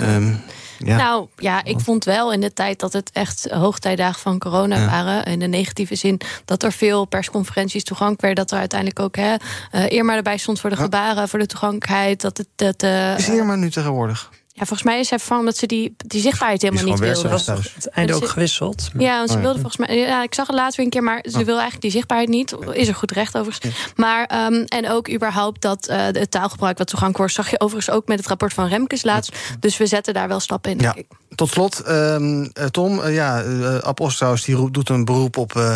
Ehm, 0.00 0.34
ja. 0.78 0.96
Nou 0.96 1.26
ja, 1.36 1.64
ik 1.64 1.80
vond 1.80 2.04
wel 2.04 2.32
in 2.32 2.40
de 2.40 2.52
tijd 2.52 2.80
dat 2.80 2.92
het 2.92 3.10
echt 3.12 3.50
hoogtijdagen 3.50 4.20
van 4.20 4.38
corona 4.38 4.76
Ja. 4.76 4.86
waren. 4.86 5.24
In 5.24 5.38
de 5.38 5.46
negatieve 5.46 5.94
zin 5.94 6.20
dat 6.44 6.62
er 6.62 6.72
veel 6.72 7.04
persconferenties 7.04 7.84
toegankelijk 7.84 8.22
werden. 8.22 8.44
Dat 8.44 8.52
er 8.52 8.58
uiteindelijk 8.58 9.00
ook 9.00 9.16
hè, 9.16 9.34
eh, 9.70 9.90
Irma 9.90 10.16
erbij 10.16 10.36
stond 10.36 10.60
voor 10.60 10.70
de 10.70 10.76
gebaren, 10.76 11.28
voor 11.28 11.38
de 11.38 11.46
toegankelijkheid. 11.46 12.20
Dat 12.20 12.36
het, 12.36 12.48
dat, 12.56 12.82
eh, 12.82 13.18
is 13.18 13.28
Irma 13.28 13.54
nu 13.54 13.70
tegenwoordig? 13.70 14.30
Ja, 14.60 14.66
volgens 14.66 14.82
mij 14.82 14.98
is 15.00 15.08
hij 15.10 15.18
vervangen 15.18 15.42
omdat 15.44 15.58
ze 15.58 15.66
die, 15.66 15.94
die 15.96 16.20
zichtbaarheid 16.20 16.62
helemaal 16.62 16.84
niet 16.84 16.98
wilde. 16.98 17.28
was 17.28 17.46
het 17.46 17.88
einde 17.88 18.14
ook 18.14 18.28
gewisseld. 18.28 18.90
Ja, 18.98 19.16
want 19.16 19.30
ze 19.30 19.36
Oh 19.36 19.42
wilde 19.42 19.58
volgens 19.60 19.86
mij. 19.86 19.96
Ja, 19.98 20.22
ik 20.22 20.34
zag 20.34 20.46
het 20.46 20.56
later 20.56 20.76
weer 20.76 20.84
een 20.84 20.90
keer, 20.90 21.02
maar 21.02 21.24
ze 21.30 21.38
Oh. 21.38 21.44
wil 21.44 21.52
eigenlijk 21.54 21.82
die 21.82 21.90
zichtbaarheid 21.90 22.28
niet. 22.30 22.54
Is 22.72 22.88
er 22.88 22.94
goed 22.94 23.10
recht 23.10 23.36
overigens. 23.38 23.74
Maar 23.96 24.24
ehm, 24.26 24.54
en 24.54 24.90
ook 24.90 25.10
überhaupt 25.10 25.60
dat 25.62 25.86
eh, 25.86 25.98
het 26.00 26.30
taalgebruik 26.30 26.78
wat 26.78 26.86
toegankelijk 26.86 27.18
wordt, 27.18 27.32
zag 27.32 27.50
je 27.50 27.60
overigens 27.60 27.96
ook 27.96 28.08
met 28.08 28.18
het 28.18 28.26
rapport 28.28 28.52
van 28.52 28.66
Remkes 28.68 29.02
laatst. 29.02 29.32
Dus 29.60 29.76
we 29.76 29.86
zetten 29.86 30.14
daar 30.14 30.28
wel 30.28 30.40
stappen 30.40 30.70
in. 30.70 30.78
Ja. 30.78 30.92
denk 30.92 30.96
ik. 30.96 31.16
Tot 31.34 31.50
slot, 31.50 31.80
ehm, 31.80 32.42
eh, 32.52 32.64
Tom, 32.64 33.00
eh, 33.02 33.14
ja, 33.14 33.42
Ab 33.82 34.00
Osterhaus 34.00 34.44
die 34.44 34.54
roept- 34.54 34.74
doet 34.74 34.88
een 34.88 35.04
beroep 35.04 35.36
op 35.36 35.56
eh, 35.56 35.74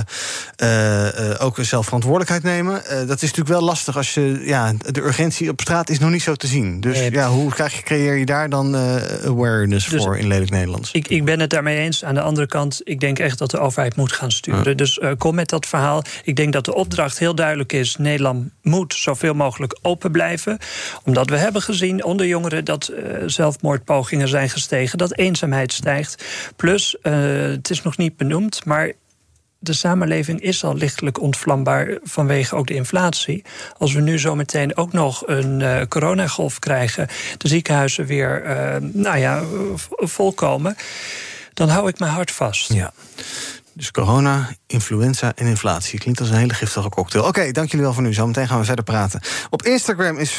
eh, 0.57 1.31
eh, 1.33 1.45
ook 1.45 1.57
zelf 1.61 1.85
verantwoordelijkheid 1.85 2.43
nemen. 2.43 2.85
Eh, 2.87 2.97
dat 2.99 3.17
is 3.23 3.29
natuurlijk 3.31 3.49
wel 3.49 3.61
lastig 3.63 3.97
als 3.97 4.15
je, 4.15 4.41
ja, 4.45 4.73
de 4.91 5.01
urgentie 5.03 5.51
op 5.51 5.61
straat 5.61 5.89
is 5.91 5.99
nog 5.99 6.11
niet 6.11 6.23
zo 6.23 6.35
te 6.35 6.47
zien. 6.47 6.81
Dus 6.81 6.99
Nee. 6.99 7.11
ja, 7.11 7.29
hoe 7.29 7.51
krijg 7.53 7.77
je, 7.77 7.83
creëer 7.83 8.15
je 8.17 8.27
daar 8.27 8.49
dan 8.49 8.74
eh, 8.75 9.27
awareness 9.27 9.89
Dus- 9.89 10.03
voor 10.03 10.19
in 10.19 10.27
lelijk 10.27 10.51
Nederlands? 10.51 10.93
Ik, 10.93 11.09
ik 11.09 11.25
ben 11.25 11.41
het 11.41 11.51
daarmee 11.51 11.79
eens. 11.79 12.05
Aan 12.05 12.15
de 12.15 12.21
andere 12.21 12.47
kant, 12.47 12.81
ik 12.85 13.01
denk 13.01 13.19
echt 13.19 13.39
dat 13.39 13.51
de 13.51 13.59
overheid 13.59 13.97
moet 13.97 14.13
gaan 14.13 14.31
sturen. 14.31 14.77
Dus 14.77 14.99
eh, 14.99 15.11
kom 15.19 15.35
met 15.35 15.49
dat 15.49 15.67
verhaal. 15.67 16.03
Ik 16.25 16.37
denk 16.37 16.53
dat 16.53 16.65
de 16.65 16.75
opdracht 16.75 17.19
heel 17.19 17.35
duidelijk 17.35 17.73
is: 17.73 17.97
Nederland 17.97 18.51
moet 18.63 18.95
zoveel 18.95 19.35
mogelijk 19.35 19.79
open 19.83 20.13
blijven. 20.13 20.59
Omdat 21.05 21.31
we 21.31 21.37
hebben 21.37 21.63
gezien 21.63 22.05
onder 22.05 22.27
jongeren 22.27 22.65
dat 22.65 22.89
eh, 22.89 23.03
zelfmoordpogingen 23.27 24.29
zijn 24.29 24.51
gestegen, 24.51 24.99
dat 24.99 25.17
eenzaamheid 25.17 25.73
stijgt. 25.73 26.25
Plus, 26.57 26.97
het 27.03 27.71
is 27.71 27.83
nog 27.83 27.97
niet 27.97 28.17
benoemd, 28.17 28.65
maar 28.65 28.93
de 29.65 29.73
samenleving 29.73 30.41
is 30.41 30.65
al 30.65 30.77
lichtelijk 30.77 31.21
ontvlambaar 31.21 31.99
vanwege 32.03 32.57
ook 32.57 32.67
de 32.67 32.75
inflatie. 32.75 33.45
Als 33.79 33.93
we 33.93 34.01
nu 34.01 34.19
zometeen 34.19 34.77
ook 34.77 34.93
nog 34.93 35.23
een 35.27 35.63
eh, 35.63 35.81
coronagolf 35.89 36.59
krijgen, 36.59 37.09
de 37.39 37.49
ziekenhuizen 37.49 38.07
weer 38.07 38.43
eh, 38.43 38.77
nou 38.81 39.19
ja, 39.19 39.43
volkomen, 39.87 40.77
dan 41.55 41.69
hou 41.69 41.89
ik 41.89 41.99
mijn 41.99 42.13
hart 42.13 42.31
vast. 42.31 42.73
Ja. 42.73 42.93
Dus 43.77 43.91
corona, 43.91 44.49
influenza 44.67 45.33
en 45.35 45.47
inflatie. 45.47 45.99
Klinkt 45.99 46.21
als 46.21 46.29
een 46.29 46.37
hele 46.37 46.55
giftige 46.55 46.89
cocktail. 46.89 47.25
Oké, 47.25 47.53
dank 47.53 47.71
jullie 47.71 47.85
wel 47.85 47.95
voor 47.95 48.03
nu. 48.03 48.15
Zometeen 48.15 48.49
gaan 48.49 48.59
we 48.59 48.65
verder 48.65 48.85
praten. 48.85 49.21
Op 49.51 49.63
Instagram 49.63 50.19
is 50.19 50.33
75% 50.33 50.37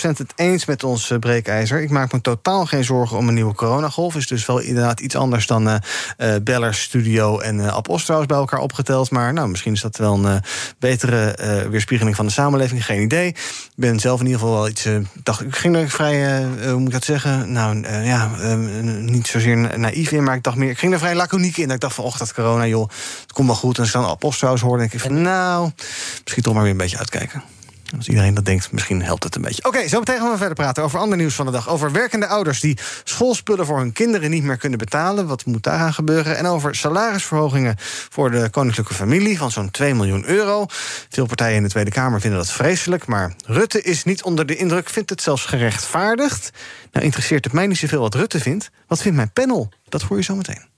het 0.00 0.32
eens 0.36 0.64
met 0.64 0.84
ons 0.84 1.10
eh, 1.10 1.18
breekijzer. 1.18 1.82
Ik 1.82 1.90
maak 1.90 2.12
me 2.12 2.20
totaal 2.20 2.66
geen 2.66 2.84
zorgen 2.84 3.16
om 3.16 3.28
een 3.28 3.34
nieuwe 3.34 3.54
coronagolf. 3.54 4.14
Is 4.14 4.26
dus 4.26 4.46
wel 4.46 4.58
inderdaad 4.58 5.00
iets 5.00 5.16
anders 5.16 5.46
dan 5.46 5.68
eh 5.68 6.34
Bellers 6.42 6.82
Studio 6.82 7.38
en 7.38 7.86
Osterhaus 7.88 8.26
bij 8.26 8.36
elkaar 8.36 8.60
opgeteld. 8.60 9.10
Maar 9.10 9.32
nou, 9.32 9.48
misschien 9.48 9.72
is 9.72 9.80
dat 9.80 9.96
wel 9.96 10.24
een 10.24 10.42
betere 10.78 11.38
weerspiegeling 11.70 12.16
van 12.16 12.26
de 12.26 12.32
samenleving. 12.32 12.84
Geen 12.84 13.02
idee. 13.02 13.28
Ik 13.28 13.36
ben 13.74 14.00
zelf 14.00 14.20
in 14.20 14.26
ieder 14.26 14.40
geval 14.40 14.54
wel 14.54 14.68
iets... 14.68 14.88
dacht, 15.22 15.40
ik 15.40 15.56
ging 15.56 15.76
er 15.76 15.90
vrij, 15.90 16.44
hoe 16.44 16.78
moet 16.78 16.86
ik 16.86 16.92
dat 16.92 17.04
zeggen? 17.04 17.52
Nou, 17.52 17.88
ja, 18.04 18.30
niet 19.00 19.26
zozeer 19.26 19.56
na- 19.56 19.76
naïef 19.76 20.10
in, 20.10 20.24
maar 20.24 20.36
ik 20.36 20.42
dacht 20.42 20.56
meer... 20.56 20.70
Ik 20.70 20.78
ging 20.78 20.92
er 20.92 20.98
vrij 20.98 21.14
laconiek 21.14 21.56
in. 21.56 21.64
Dat 21.64 21.74
ik 21.74 21.80
dacht 21.80 21.94
van, 21.94 22.04
och, 22.04 22.16
dat 22.16 22.27
corona, 22.34 22.66
joh, 22.66 22.88
het 23.22 23.32
komt 23.32 23.46
wel 23.46 23.56
goed. 23.56 23.76
En 23.76 23.82
als 23.82 23.92
dan 23.92 24.04
Aposthuis 24.04 24.60
hoorde, 24.60 24.78
denk 24.78 24.92
ik 24.92 25.00
van, 25.00 25.22
nou, 25.22 25.70
misschien 26.22 26.42
toch 26.42 26.54
maar 26.54 26.62
weer 26.62 26.72
een 26.72 26.78
beetje 26.78 26.98
uitkijken. 26.98 27.42
Als 27.96 28.08
iedereen 28.08 28.34
dat 28.34 28.44
denkt, 28.44 28.72
misschien 28.72 29.02
helpt 29.02 29.24
het 29.24 29.34
een 29.34 29.42
beetje. 29.42 29.64
Oké, 29.64 29.88
zo 29.88 29.98
meteen 29.98 30.18
gaan 30.18 30.30
we 30.30 30.36
verder 30.36 30.54
praten 30.54 30.82
over 30.82 30.98
ander 30.98 31.18
nieuws 31.18 31.34
van 31.34 31.46
de 31.46 31.52
dag. 31.52 31.68
Over 31.68 31.92
werkende 31.92 32.26
ouders 32.26 32.60
die 32.60 32.78
schoolspullen 33.04 33.66
voor 33.66 33.78
hun 33.78 33.92
kinderen 33.92 34.30
niet 34.30 34.42
meer 34.42 34.56
kunnen 34.56 34.78
betalen. 34.78 35.26
Wat 35.26 35.44
moet 35.44 35.62
daaraan 35.62 35.94
gebeuren? 35.94 36.36
En 36.36 36.46
over 36.46 36.74
salarisverhogingen 36.74 37.76
voor 38.08 38.30
de 38.30 38.48
koninklijke 38.50 38.94
familie 38.94 39.38
van 39.38 39.50
zo'n 39.50 39.70
2 39.70 39.94
miljoen 39.94 40.24
euro. 40.24 40.66
Veel 41.08 41.26
partijen 41.26 41.56
in 41.56 41.62
de 41.62 41.68
Tweede 41.68 41.90
Kamer 41.90 42.20
vinden 42.20 42.38
dat 42.38 42.50
vreselijk. 42.50 43.06
Maar 43.06 43.34
Rutte 43.46 43.82
is 43.82 44.04
niet 44.04 44.22
onder 44.22 44.46
de 44.46 44.56
indruk, 44.56 44.88
vindt 44.88 45.10
het 45.10 45.22
zelfs 45.22 45.44
gerechtvaardigd. 45.44 46.50
Nou, 46.92 47.04
interesseert 47.04 47.44
het 47.44 47.52
mij 47.52 47.66
niet 47.66 47.78
zoveel 47.78 48.00
wat 48.00 48.14
Rutte 48.14 48.40
vindt. 48.40 48.70
Wat 48.86 49.00
vindt 49.00 49.16
mijn 49.16 49.32
panel? 49.32 49.68
Dat 49.88 50.02
hoor 50.02 50.16
je 50.16 50.22
zo 50.22 50.34
meteen. 50.34 50.77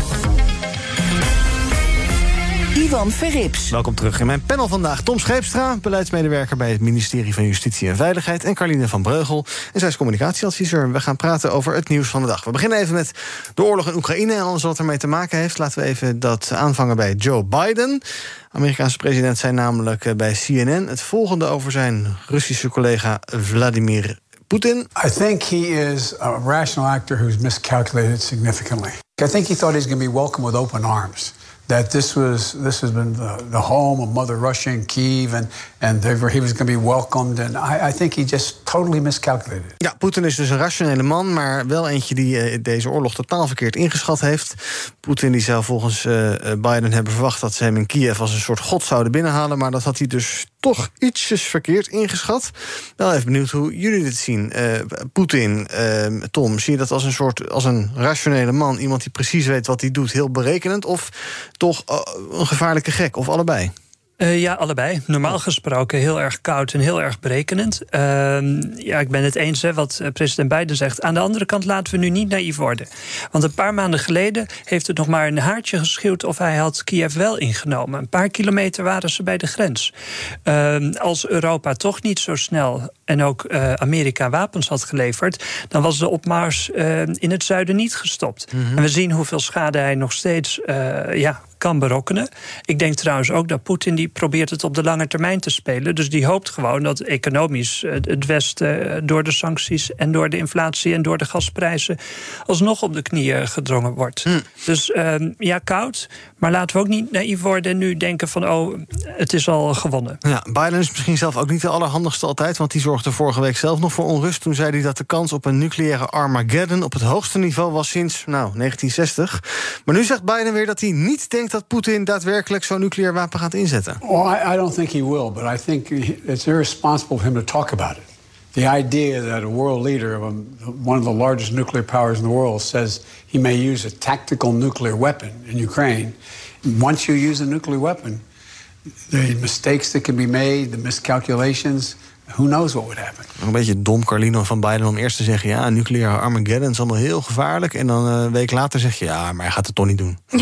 Ivan 2.75 3.11
Verrips. 3.11 3.69
Welkom 3.69 3.95
terug 3.95 4.19
in 4.19 4.25
mijn 4.25 4.43
panel 4.45 4.67
vandaag. 4.67 5.01
Tom 5.01 5.19
Scheepstra, 5.19 5.77
beleidsmedewerker 5.81 6.57
bij 6.57 6.71
het 6.71 6.81
ministerie 6.81 7.33
van 7.33 7.45
Justitie 7.45 7.89
en 7.89 7.95
Veiligheid. 7.95 8.43
En 8.43 8.53
Carline 8.53 8.87
van 8.87 9.01
Breugel, 9.01 9.45
en 9.73 9.79
zij 9.79 9.89
is 9.89 9.97
communicatieadviseur. 9.97 10.91
We 10.91 10.99
gaan 10.99 11.15
praten 11.15 11.51
over 11.51 11.75
het 11.75 11.89
nieuws 11.89 12.07
van 12.07 12.21
de 12.21 12.27
dag. 12.27 12.43
We 12.43 12.51
beginnen 12.51 12.77
even 12.77 12.93
met 12.93 13.11
de 13.53 13.63
oorlog 13.63 13.87
in 13.87 13.95
Oekraïne 13.95 14.33
en 14.33 14.41
alles 14.41 14.63
wat 14.63 14.79
ermee 14.79 14.97
te 14.97 15.07
maken 15.07 15.37
heeft. 15.37 15.57
Laten 15.57 15.81
we 15.81 15.87
even 15.87 16.19
dat 16.19 16.51
aanvangen 16.51 16.95
bij 16.95 17.13
Joe 17.13 17.43
Biden. 17.43 18.01
Amerikaanse 18.51 18.97
president 18.97 19.37
zei 19.37 19.53
namelijk 19.53 20.05
eh, 20.05 20.13
bij 20.13 20.31
CNN 20.33 20.87
het 20.87 21.01
volgende 21.01 21.45
over 21.45 21.71
zijn 21.71 22.17
Russische 22.27 22.69
collega 22.69 23.19
Vladimir 23.25 24.19
Poetin. 24.47 24.87
I 25.05 25.09
think 25.09 25.43
he 25.43 25.91
is 25.91 26.19
a 26.21 26.39
rational 26.45 26.89
actor 26.89 27.17
who's 27.17 27.37
miscalculated 27.37 28.21
significantly. 28.21 28.91
I 29.21 29.27
think 29.27 29.47
he 29.47 29.55
thought 29.55 29.73
he's 29.73 29.85
going 29.85 30.01
to 30.01 30.11
be 30.11 30.17
welcomed 30.17 30.51
with 30.51 30.61
open 30.61 30.83
arms. 30.83 31.33
That 31.71 31.91
this 31.91 32.13
was 32.13 32.55
this 32.63 32.81
has 32.81 32.91
been 32.91 33.15
the, 33.49 33.57
home 33.57 34.01
of 34.01 34.13
Mother 34.13 34.39
Russia 34.39 34.69
in 34.69 34.85
Kiev, 34.85 35.33
and 35.33 35.47
and 35.79 36.03
were, 36.03 36.29
he 36.29 36.41
was 36.41 36.51
going 36.51 36.71
to 36.71 36.79
be 36.79 36.85
welcomed. 36.85 37.39
And 37.39 37.55
I, 37.55 37.87
I 37.89 37.93
think 37.93 38.13
he 38.13 38.25
just 38.25 38.65
totally 38.65 38.99
miscalculated. 38.99 39.73
Ja, 39.77 39.93
Poetin 39.97 40.25
is 40.25 40.35
dus 40.35 40.49
een 40.49 40.57
rationele 40.57 41.03
man, 41.03 41.33
maar 41.33 41.67
wel 41.67 41.89
eentje 41.89 42.15
die 42.15 42.39
eh, 42.39 42.59
deze 42.61 42.89
oorlog 42.89 43.13
totaal 43.13 43.47
verkeerd 43.47 43.75
ingeschat 43.75 44.19
heeft. 44.19 44.53
Poetin 44.99 45.31
die 45.31 45.41
zou 45.41 45.63
volgens 45.63 46.05
eh, 46.05 46.33
Biden 46.57 46.91
hebben 46.91 47.13
verwacht 47.13 47.41
dat 47.41 47.53
ze 47.53 47.63
hem 47.63 47.77
in 47.77 47.85
Kiev 47.85 48.19
als 48.19 48.33
een 48.33 48.39
soort 48.39 48.59
god 48.59 48.83
zouden 48.83 49.11
binnenhalen, 49.11 49.57
maar 49.57 49.71
dat 49.71 49.83
had 49.83 49.97
hij 49.97 50.07
dus 50.07 50.45
toch 50.61 50.89
ietsjes 50.97 51.41
verkeerd 51.41 51.87
ingeschat. 51.87 52.51
Wel 52.95 53.13
even 53.13 53.25
benieuwd 53.25 53.49
hoe 53.49 53.77
jullie 53.77 54.03
dit 54.03 54.15
zien. 54.15 54.51
Eh, 54.51 54.79
Poetin, 55.13 55.67
eh, 55.67 56.05
Tom, 56.31 56.59
zie 56.59 56.73
je 56.73 56.79
dat 56.79 56.91
als 56.91 57.03
een 57.03 57.11
soort 57.11 57.49
als 57.49 57.63
een 57.65 57.91
rationele 57.95 58.51
man, 58.51 58.77
iemand 58.77 59.01
die 59.01 59.11
precies 59.11 59.45
weet 59.45 59.67
wat 59.67 59.81
hij 59.81 59.91
doet, 59.91 60.11
heel 60.11 60.29
berekenend, 60.29 60.85
of 60.85 61.09
toch 61.57 61.83
eh, 61.85 61.99
een 62.31 62.47
gevaarlijke 62.47 62.91
gek, 62.91 63.17
of 63.17 63.29
allebei? 63.29 63.71
Uh, 64.21 64.41
ja, 64.41 64.53
allebei. 64.53 65.01
Normaal 65.05 65.39
gesproken 65.39 65.99
heel 65.99 66.21
erg 66.21 66.41
koud 66.41 66.73
en 66.73 66.79
heel 66.79 67.01
erg 67.01 67.19
berekenend. 67.19 67.81
Uh, 67.91 67.99
ja, 68.75 68.99
ik 68.99 69.09
ben 69.09 69.23
het 69.23 69.35
eens 69.35 69.61
hè, 69.61 69.73
wat 69.73 70.01
president 70.13 70.49
Biden 70.49 70.75
zegt. 70.75 71.01
Aan 71.01 71.13
de 71.13 71.19
andere 71.19 71.45
kant 71.45 71.65
laten 71.65 71.93
we 71.93 71.99
nu 71.99 72.09
niet 72.09 72.29
naïef 72.29 72.55
worden. 72.55 72.87
Want 73.31 73.43
een 73.43 73.53
paar 73.53 73.73
maanden 73.73 73.99
geleden 73.99 74.45
heeft 74.63 74.87
het 74.87 74.97
nog 74.97 75.07
maar 75.07 75.27
een 75.27 75.37
haartje 75.37 75.77
geschuwd... 75.77 76.23
of 76.23 76.37
hij 76.37 76.55
had 76.55 76.83
Kiev 76.83 77.13
wel 77.13 77.37
ingenomen. 77.37 77.99
Een 77.99 78.09
paar 78.09 78.29
kilometer 78.29 78.83
waren 78.83 79.09
ze 79.09 79.23
bij 79.23 79.37
de 79.37 79.47
grens. 79.47 79.93
Uh, 80.43 80.95
als 80.95 81.27
Europa 81.27 81.73
toch 81.73 82.01
niet 82.01 82.19
zo 82.19 82.35
snel 82.35 82.93
en 83.05 83.23
ook 83.23 83.49
Amerika 83.75 84.29
wapens 84.29 84.67
had 84.67 84.83
geleverd... 84.83 85.45
dan 85.67 85.81
was 85.81 85.97
de 85.97 86.09
opmars 86.09 86.69
in 87.13 87.31
het 87.31 87.43
zuiden 87.43 87.75
niet 87.75 87.95
gestopt. 87.95 88.53
Mhm. 88.53 88.77
En 88.77 88.83
we 88.83 88.89
zien 88.89 89.11
hoeveel 89.11 89.39
schade 89.39 89.77
hij 89.77 89.95
nog 89.95 90.11
steeds 90.11 90.59
ja, 91.13 91.41
kan 91.61 91.79
berokkenen. 91.79 92.29
Ik 92.65 92.79
denk 92.79 92.93
trouwens 92.93 93.31
ook 93.31 93.47
dat 93.47 93.63
Poetin 93.63 93.95
die 93.95 94.07
probeert 94.07 94.49
het 94.49 94.63
op 94.63 94.75
de 94.75 94.83
lange 94.83 95.07
termijn 95.07 95.39
te 95.39 95.49
spelen. 95.49 95.95
Dus 95.95 96.09
die 96.09 96.25
hoopt 96.25 96.49
gewoon 96.49 96.83
dat 96.83 96.99
economisch 96.99 97.83
het 97.87 98.25
Westen 98.25 99.05
door 99.05 99.23
de 99.23 99.31
sancties 99.31 99.95
en 99.95 100.11
door 100.11 100.29
de 100.29 100.37
inflatie 100.37 100.93
en 100.93 101.01
door 101.01 101.17
de 101.17 101.25
gasprijzen 101.25 101.97
alsnog 102.45 102.81
op 102.81 102.93
de 102.93 103.01
knieën 103.01 103.47
gedrongen 103.47 103.93
wordt. 103.93 104.23
Hm. 104.23 104.39
Dus 104.65 104.89
uh, 104.89 105.15
ja, 105.37 105.59
koud. 105.59 106.09
Maar 106.37 106.51
laten 106.51 106.75
we 106.75 106.81
ook 106.81 106.87
niet 106.87 107.11
naïef 107.11 107.41
worden 107.41 107.71
en 107.71 107.77
nu 107.77 107.97
denken 107.97 108.27
van 108.27 108.49
oh, 108.49 108.79
het 109.05 109.33
is 109.33 109.47
al 109.47 109.73
gewonnen. 109.73 110.17
Ja, 110.19 110.43
Biden 110.51 110.79
is 110.79 110.89
misschien 110.89 111.17
zelf 111.17 111.37
ook 111.37 111.49
niet 111.49 111.61
de 111.61 111.67
allerhandigste 111.67 112.25
altijd, 112.25 112.57
want 112.57 112.71
die 112.71 112.81
zorgde 112.81 113.11
vorige 113.11 113.41
week 113.41 113.57
zelf 113.57 113.79
nog 113.79 113.93
voor 113.93 114.05
onrust. 114.05 114.41
Toen 114.41 114.55
zei 114.55 114.71
hij 114.71 114.81
dat 114.81 114.97
de 114.97 115.03
kans 115.03 115.33
op 115.33 115.45
een 115.45 115.57
nucleaire 115.57 116.05
Armageddon 116.05 116.83
op 116.83 116.93
het 116.93 117.01
hoogste 117.01 117.37
niveau 117.37 117.71
was 117.71 117.89
sinds 117.89 118.23
nou, 118.25 118.51
1960. 118.57 119.43
Maar 119.85 119.95
nu 119.95 120.03
zegt 120.03 120.23
Biden 120.23 120.53
weer 120.53 120.65
dat 120.65 120.79
hij 120.79 120.91
niet 120.91 121.29
denkt 121.29 121.50
dat 121.51 121.67
Poetin 121.67 122.03
daadwerkelijk 122.03 122.63
zo'n 122.63 122.79
nucleair 122.79 123.13
wapen 123.13 123.39
gaat 123.39 123.53
inzetten. 123.53 123.97
Well, 123.99 124.33
I, 124.33 124.53
I 124.53 124.55
don't 124.55 124.73
think 124.73 124.89
he 124.89 125.03
will, 125.03 125.31
but 125.31 125.43
I 125.43 125.63
think 125.63 125.89
it's 126.25 126.45
irresponsible 126.45 127.17
for 127.17 127.27
him 127.27 127.33
to 127.33 127.43
talk 127.43 127.71
about 127.71 127.97
it. 127.97 128.03
The 128.51 128.67
idea 128.67 129.21
that 129.21 129.43
a 129.43 129.49
world 129.49 129.81
leader 129.81 130.15
of 130.15 130.33
one 130.83 130.97
of 130.97 131.03
the 131.03 131.13
largest 131.13 131.51
nuclear 131.51 131.85
powers 131.85 132.17
in 132.17 132.23
the 132.23 132.33
world 132.33 132.61
says 132.61 133.01
he 133.27 133.39
may 133.39 133.55
use 133.71 133.87
a 133.87 133.97
tactical 133.97 134.51
nuclear 134.51 134.97
weapon 134.97 135.31
in 135.45 135.57
Ukraine. 135.57 136.13
Once 136.79 137.05
you 137.05 137.29
use 137.29 137.43
a 137.43 137.45
nuclear 137.45 137.79
weapon, 137.79 138.21
the 139.09 139.37
mistakes 139.39 139.91
that 139.91 140.03
can 140.03 140.15
be 140.15 140.27
made, 140.27 140.71
the 140.71 140.77
miscalculations, 140.77 141.95
who 142.35 142.47
knows 142.47 142.73
what 142.73 142.85
would 142.85 142.97
happen. 142.97 143.25
Een 143.41 143.51
beetje 143.51 143.81
dom, 143.81 144.05
Carlino 144.05 144.43
van 144.43 144.59
Biden, 144.59 144.87
om 144.87 144.97
eerst 144.97 145.17
te 145.17 145.23
zeggen... 145.23 145.49
ja, 145.49 145.69
nucleaire 145.69 146.17
Armageddon 146.17 146.69
is 146.69 146.77
allemaal 146.77 146.97
heel 146.97 147.21
gevaarlijk... 147.21 147.73
en 147.73 147.87
dan 147.87 148.05
een 148.05 148.31
week 148.31 148.51
later 148.51 148.79
zeg 148.79 148.95
je, 148.95 149.05
ja, 149.05 149.33
maar 149.33 149.45
hij 149.45 149.53
gaat 149.53 149.65
het 149.65 149.75
toch 149.75 149.85
niet 149.85 149.97
doen. 149.97 150.17